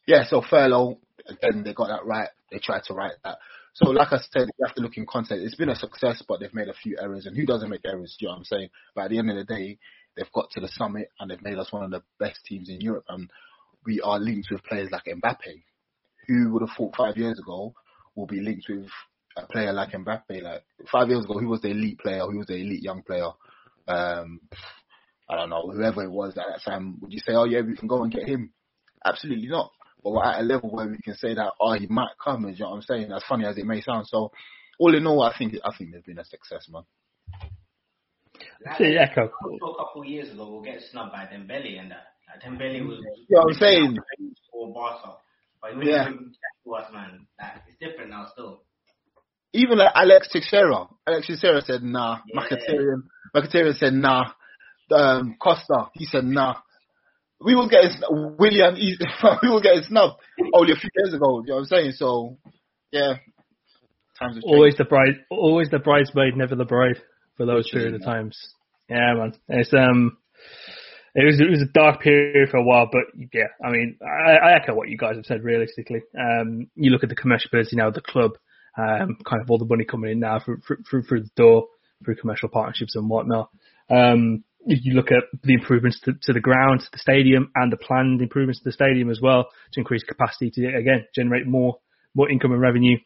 Yeah, 0.06 0.24
so 0.28 0.42
furlough, 0.42 0.98
again, 1.26 1.62
they 1.64 1.72
got 1.72 1.88
that 1.88 2.04
right. 2.04 2.28
They 2.50 2.58
tried 2.58 2.82
to 2.84 2.94
write 2.94 3.12
that. 3.24 3.38
So, 3.74 3.90
like 3.90 4.08
I 4.12 4.18
said, 4.18 4.48
you 4.58 4.66
have 4.66 4.74
to 4.74 4.82
look 4.82 4.96
in 4.96 5.06
context. 5.06 5.44
It's 5.44 5.54
been 5.54 5.68
a 5.68 5.76
success, 5.76 6.22
but 6.26 6.40
they've 6.40 6.52
made 6.52 6.68
a 6.68 6.74
few 6.74 6.96
errors. 7.00 7.26
And 7.26 7.36
who 7.36 7.46
doesn't 7.46 7.70
make 7.70 7.82
errors? 7.84 8.16
Do 8.18 8.24
you 8.24 8.28
know 8.28 8.32
what 8.32 8.38
I'm 8.38 8.44
saying? 8.44 8.68
But 8.94 9.04
at 9.04 9.10
the 9.10 9.18
end 9.18 9.30
of 9.30 9.36
the 9.36 9.44
day, 9.44 9.78
they've 10.16 10.32
got 10.32 10.50
to 10.50 10.60
the 10.60 10.68
summit 10.68 11.08
and 11.20 11.30
they've 11.30 11.42
made 11.42 11.58
us 11.58 11.72
one 11.72 11.84
of 11.84 11.90
the 11.90 12.02
best 12.18 12.40
teams 12.44 12.68
in 12.68 12.80
Europe. 12.80 13.04
And 13.08 13.30
we 13.86 14.00
are 14.00 14.18
linked 14.18 14.48
with 14.50 14.64
players 14.64 14.90
like 14.90 15.04
Mbappe. 15.04 15.62
Who 16.28 16.52
would 16.52 16.62
have 16.62 16.76
thought 16.76 16.96
five 16.96 17.16
years 17.16 17.38
ago 17.38 17.74
will 18.14 18.26
be 18.26 18.40
linked 18.40 18.66
with 18.68 18.86
a 19.36 19.46
player 19.46 19.72
like 19.72 19.92
Mbappe? 19.92 20.42
Like 20.42 20.62
five 20.90 21.08
years 21.08 21.24
ago, 21.24 21.38
who 21.38 21.48
was 21.48 21.60
the 21.60 21.70
elite 21.70 21.98
player? 21.98 22.20
Who 22.20 22.38
was 22.38 22.46
the 22.46 22.56
elite 22.56 22.82
young 22.82 23.02
player? 23.02 23.30
Um, 23.88 24.40
I 25.28 25.36
don't 25.36 25.50
know, 25.50 25.70
whoever 25.70 26.02
it 26.02 26.10
was 26.10 26.36
at 26.36 26.44
that 26.48 26.62
time, 26.64 26.98
would 27.00 27.12
you 27.12 27.20
say, 27.20 27.32
oh 27.34 27.44
yeah, 27.44 27.60
we 27.60 27.76
can 27.76 27.88
go 27.88 28.02
and 28.02 28.12
get 28.12 28.28
him? 28.28 28.52
Absolutely 29.04 29.46
not. 29.48 29.70
But 30.02 30.12
we're 30.12 30.24
at 30.24 30.40
a 30.40 30.42
level 30.42 30.70
where 30.70 30.88
we 30.88 30.98
can 30.98 31.14
say 31.14 31.34
that, 31.34 31.52
oh, 31.60 31.74
he 31.74 31.86
might 31.86 32.16
come. 32.22 32.48
You 32.48 32.56
know 32.58 32.70
what 32.70 32.76
I'm 32.76 32.82
saying? 32.82 33.12
As 33.12 33.22
funny 33.28 33.46
as 33.46 33.58
it 33.58 33.66
may 33.66 33.80
sound. 33.80 34.06
So, 34.06 34.32
all 34.78 34.94
in 34.94 35.06
all, 35.06 35.22
I 35.22 35.36
think 35.36 35.54
I 35.62 35.76
think 35.76 35.92
they've 35.92 36.04
been 36.04 36.18
a 36.18 36.24
success, 36.24 36.66
man. 36.70 36.82
See, 38.78 38.96
echo. 38.96 39.26
A 39.26 39.28
couple 39.28 40.02
of 40.02 40.06
years 40.08 40.30
ago, 40.32 40.50
we'll 40.50 40.62
get 40.62 40.80
snubbed 40.90 41.12
by 41.12 41.24
Dembele 41.24 41.78
and 41.78 41.90
that. 41.90 42.14
Like, 42.28 42.42
Dembele 42.42 42.86
was. 42.86 42.98
You 43.28 43.36
know 43.36 43.42
what 43.42 43.54
I'm 43.54 43.60
saying? 43.60 43.98
For 44.50 44.72
Barca. 44.72 45.16
But 45.62 45.76
when 45.76 45.86
Yeah. 45.86 46.08
you 46.08 46.14
bring 46.16 46.32
Jack 46.32 46.64
to 46.64 46.74
us, 46.74 46.92
man, 46.92 47.26
like, 47.40 47.62
it's 47.68 47.78
different 47.78 48.10
now 48.10 48.26
still. 48.32 48.62
Even 49.52 49.78
like 49.78 49.92
Alex 49.94 50.28
Teixeira. 50.32 50.86
Alex 51.06 51.26
Teixeira 51.26 51.60
said 51.62 51.82
nah. 51.82 52.18
Yeah. 52.32 52.40
Mkhitaryan, 52.40 53.02
Mkhitaryan 53.34 53.74
said 53.78 53.92
nah. 53.94 54.32
Um, 54.92 55.36
Costa, 55.40 55.88
he 55.94 56.04
said 56.06 56.24
nah. 56.24 56.56
We 57.40 57.54
will 57.54 57.68
get 57.68 57.84
Willian. 58.10 58.76
he- 58.76 58.98
we 59.42 59.48
will 59.48 59.62
get 59.62 59.84
snubbed 59.84 60.14
only 60.54 60.72
a 60.72 60.76
few 60.76 60.90
years 60.96 61.14
ago. 61.14 61.40
You 61.44 61.50
know 61.50 61.54
what 61.56 61.58
I'm 61.60 61.64
saying? 61.66 61.92
So, 61.92 62.38
yeah, 62.92 63.14
times 64.18 64.36
have. 64.36 64.44
Always 64.44 64.76
the 64.76 64.84
bride, 64.84 65.24
always 65.30 65.68
the 65.70 65.78
bridesmaid, 65.78 66.36
never 66.36 66.54
the 66.54 66.64
bride 66.64 67.00
for 67.36 67.46
those 67.46 67.70
period 67.70 67.94
of 67.94 68.02
times. 68.04 68.36
Yeah, 68.88 69.14
man. 69.14 69.32
It's 69.48 69.72
um, 69.72 70.18
it 71.14 71.24
was 71.24 71.40
it 71.40 71.50
was 71.50 71.62
a 71.62 71.72
dark 71.72 72.00
period 72.00 72.50
for 72.50 72.58
a 72.58 72.62
while, 72.62 72.88
but 72.90 73.02
yeah, 73.32 73.48
I 73.64 73.70
mean, 73.70 73.98
I, 74.02 74.32
I 74.32 74.56
echo 74.56 74.74
what 74.74 74.88
you 74.88 74.96
guys 74.96 75.16
have 75.16 75.26
said. 75.26 75.42
Realistically, 75.42 76.02
um, 76.18 76.68
you 76.74 76.90
look 76.90 77.02
at 77.02 77.08
the 77.08 77.16
commerciality 77.16 77.74
now 77.74 77.90
the 77.90 78.00
club, 78.00 78.32
um, 78.78 79.16
kind 79.28 79.42
of 79.42 79.50
all 79.50 79.58
the 79.58 79.64
money 79.64 79.84
coming 79.84 80.12
in 80.12 80.20
now 80.20 80.38
through 80.38 80.60
through, 80.88 81.02
through 81.02 81.22
the 81.22 81.30
door 81.36 81.66
through 82.04 82.16
commercial 82.16 82.48
partnerships 82.48 82.96
and 82.96 83.08
whatnot. 83.08 83.50
Um, 83.90 84.44
you 84.66 84.76
you 84.82 84.94
look 84.94 85.10
at 85.10 85.24
the 85.42 85.54
improvements 85.54 86.00
to, 86.04 86.12
to 86.22 86.32
the 86.32 86.40
ground, 86.40 86.80
to 86.80 86.86
the 86.92 86.98
stadium, 86.98 87.50
and 87.54 87.72
the 87.72 87.76
planned 87.76 88.20
improvements 88.20 88.60
to 88.60 88.64
the 88.64 88.72
stadium 88.72 89.10
as 89.10 89.20
well 89.20 89.48
to 89.72 89.80
increase 89.80 90.02
capacity 90.04 90.50
to 90.50 90.66
again 90.76 91.06
generate 91.14 91.46
more 91.46 91.78
more 92.14 92.30
income 92.30 92.52
and 92.52 92.60
revenue. 92.60 92.98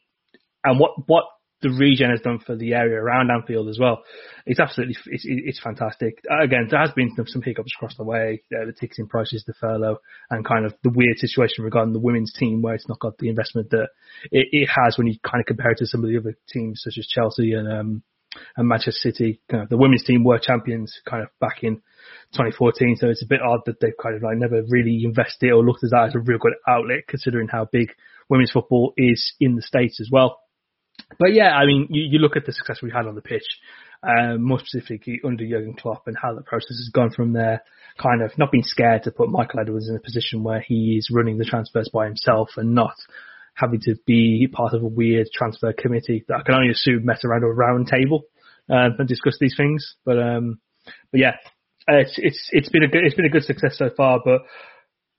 And 0.65 0.79
what 0.79 0.93
what 1.07 1.25
the 1.63 1.71
region 1.71 2.11
has 2.11 2.21
done 2.21 2.39
for 2.39 2.57
the 2.57 2.75
area 2.75 3.01
around 3.01 3.31
Anfield 3.31 3.69
as 3.69 3.79
well. 3.79 4.03
It's 4.45 4.61
absolutely 4.61 4.97
it's, 5.07 5.25
it's 5.27 5.61
fantastic. 5.61 6.23
Again, 6.29 6.69
there 6.71 6.81
has 6.81 6.93
been 6.93 7.11
some, 7.17 7.27
some 7.27 7.43
hiccups 7.43 7.73
across 7.77 7.97
the 7.97 8.05
way, 8.05 8.43
uh, 8.55 8.67
the 8.67 8.73
ticketing 8.73 9.09
prices, 9.09 9.45
the 9.47 9.55
furlough, 9.59 9.99
and 10.31 10.45
kind 10.45 10.67
of 10.67 10.75
the 10.83 10.91
weird 10.91 11.19
situation 11.19 11.65
regarding 11.65 11.95
the 11.95 12.01
women's 12.01 12.33
team 12.33 12.61
where 12.61 12.75
it's 12.75 12.89
not 12.89 13.01
got 13.01 13.17
the 13.19 13.29
investment 13.29 13.71
that 13.71 13.89
it, 14.31 14.49
it 14.53 14.69
has 14.69 14.99
when 14.99 15.07
you 15.07 15.17
kind 15.25 15.41
of 15.41 15.47
compare 15.47 15.71
it 15.71 15.79
to 15.79 15.87
some 15.87 16.05
of 16.05 16.11
the 16.11 16.19
other 16.19 16.37
teams 16.49 16.83
such 16.85 16.99
as 16.99 17.07
Chelsea 17.07 17.55
and 17.55 17.73
um, 17.73 18.03
and 18.57 18.69
Manchester 18.69 19.11
City. 19.11 19.41
Kind 19.51 19.63
of 19.63 19.69
the 19.69 19.77
women's 19.77 20.05
team 20.05 20.25
were 20.25 20.39
champions 20.39 20.93
kind 21.09 21.23
of 21.23 21.29
back 21.41 21.63
in 21.63 21.77
2014, 22.33 22.97
so 22.97 23.09
it's 23.09 23.23
a 23.23 23.29
bit 23.29 23.41
odd 23.41 23.61
that 23.67 23.81
they've 23.81 23.97
kind 24.03 24.17
of 24.17 24.23
like 24.23 24.37
never 24.37 24.63
really 24.69 25.03
invested 25.05 25.51
or 25.51 25.65
looked 25.65 25.85
at 25.85 25.91
that 25.91 26.09
as 26.09 26.15
a 26.15 26.21
real 26.21 26.39
good 26.39 26.55
outlet 26.69 27.07
considering 27.09 27.49
how 27.49 27.67
big 27.71 27.89
women's 28.29 28.51
football 28.51 28.93
is 28.97 29.35
in 29.41 29.55
the 29.55 29.63
States 29.63 30.01
as 30.01 30.09
well. 30.11 30.41
But 31.19 31.35
yeah, 31.35 31.51
I 31.51 31.67
mean, 31.67 31.87
you, 31.91 32.03
you 32.03 32.19
look 32.19 32.37
at 32.37 32.47
the 32.47 32.53
success 32.53 32.81
we 32.83 32.91
had 32.91 33.07
on 33.07 33.15
the 33.15 33.23
pitch, 33.23 33.47
um, 34.03 34.43
more 34.43 34.59
specifically 34.59 35.21
under 35.25 35.47
Jurgen 35.47 35.75
Klopp 35.75 36.07
and 36.07 36.17
how 36.21 36.35
the 36.35 36.43
process 36.43 36.77
has 36.77 36.91
gone 36.93 37.11
from 37.11 37.33
there. 37.33 37.63
Kind 37.97 38.23
of 38.23 38.37
not 38.37 38.51
being 38.51 38.65
scared 38.65 39.05
to 39.05 39.13
put 39.13 39.31
Michael 39.31 39.61
Edwards 39.61 39.89
in 39.89 39.95
a 39.95 40.01
position 40.01 40.43
where 40.43 40.61
he 40.61 40.97
is 40.99 41.11
running 41.13 41.39
the 41.39 41.45
transfers 41.45 41.89
by 41.93 42.07
himself 42.07 42.51
and 42.57 42.75
not 42.75 42.95
having 43.55 43.81
to 43.83 43.95
be 44.05 44.49
part 44.53 44.75
of 44.75 44.83
a 44.83 44.87
weird 44.89 45.29
transfer 45.33 45.73
committee 45.73 46.25
that 46.27 46.39
I 46.39 46.43
can 46.43 46.57
only 46.57 46.71
assume 46.71 47.05
met 47.05 47.25
around 47.25 47.45
a 47.45 47.47
round 47.47 47.87
table 47.87 48.25
um, 48.69 48.97
and 48.99 49.07
discuss 49.09 49.37
these 49.41 49.55
things. 49.57 49.95
But 50.05 50.19
um, 50.19 50.59
but 51.13 51.21
yeah, 51.21 51.37
it's 51.87 52.15
it's 52.19 52.49
it's 52.51 52.69
been 52.69 52.83
a 52.83 52.89
good 52.89 53.05
it's 53.05 53.15
been 53.15 53.27
a 53.27 53.31
good 53.31 53.45
success 53.45 53.77
so 53.79 53.91
far. 53.97 54.21
But 54.25 54.43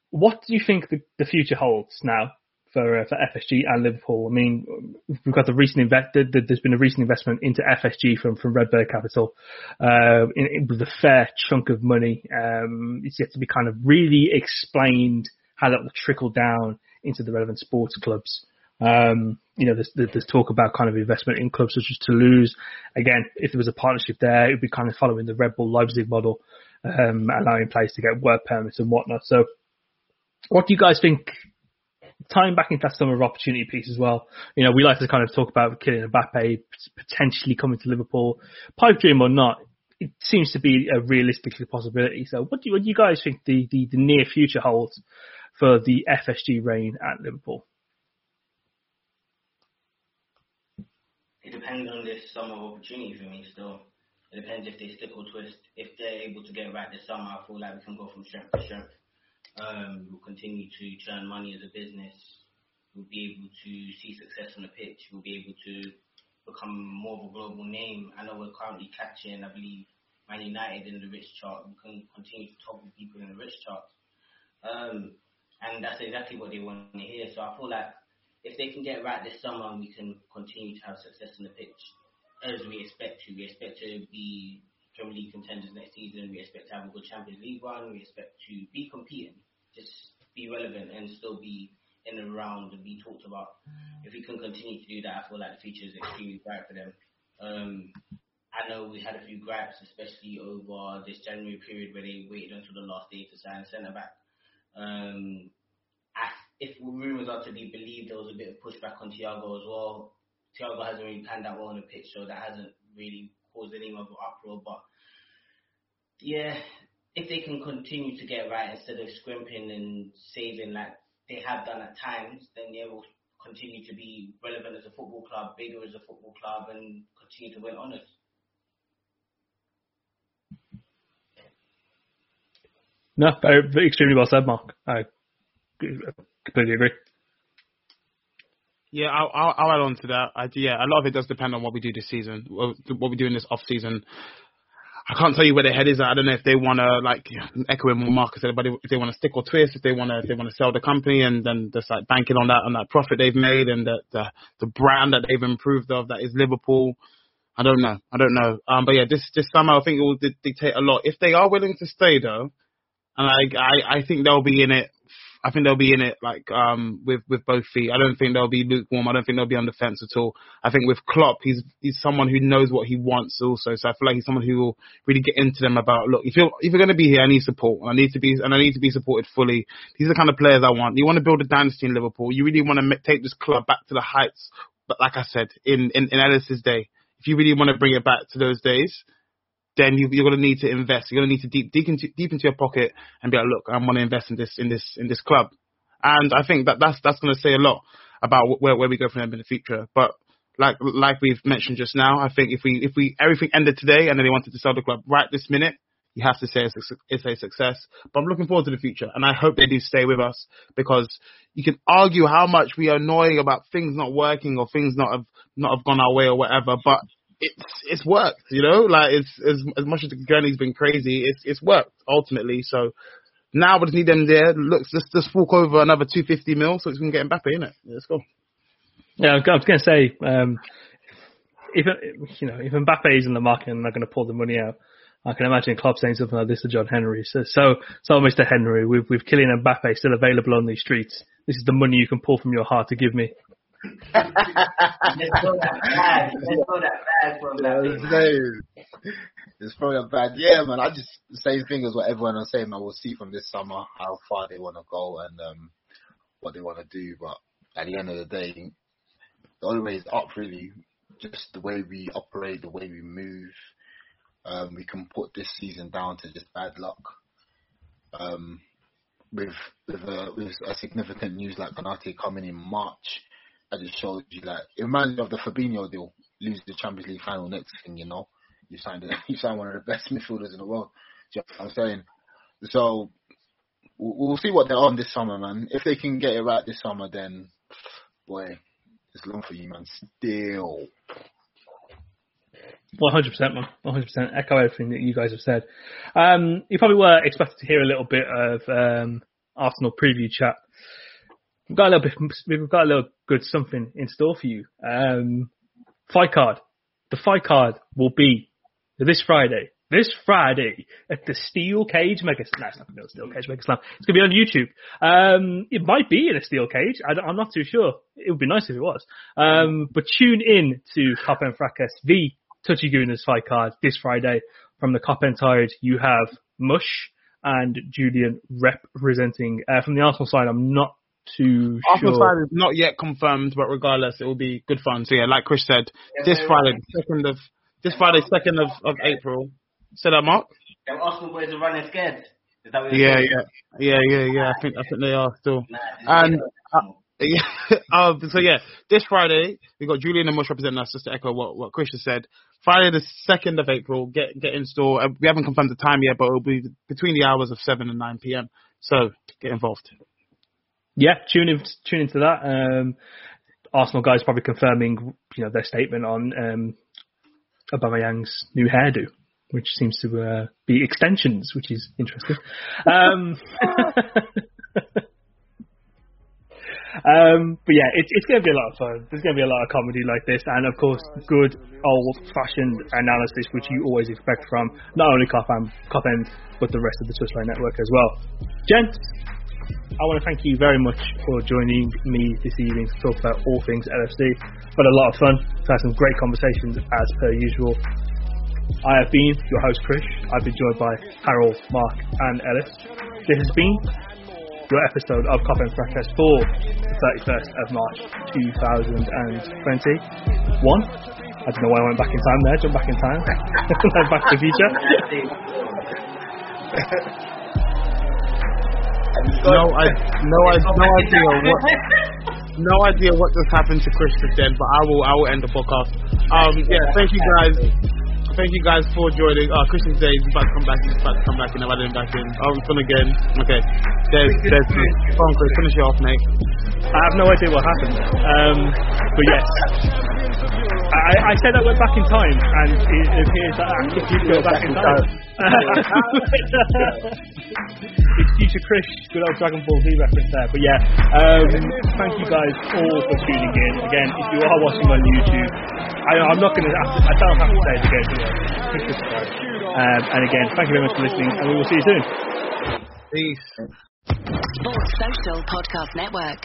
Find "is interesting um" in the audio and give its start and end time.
371.71-373.35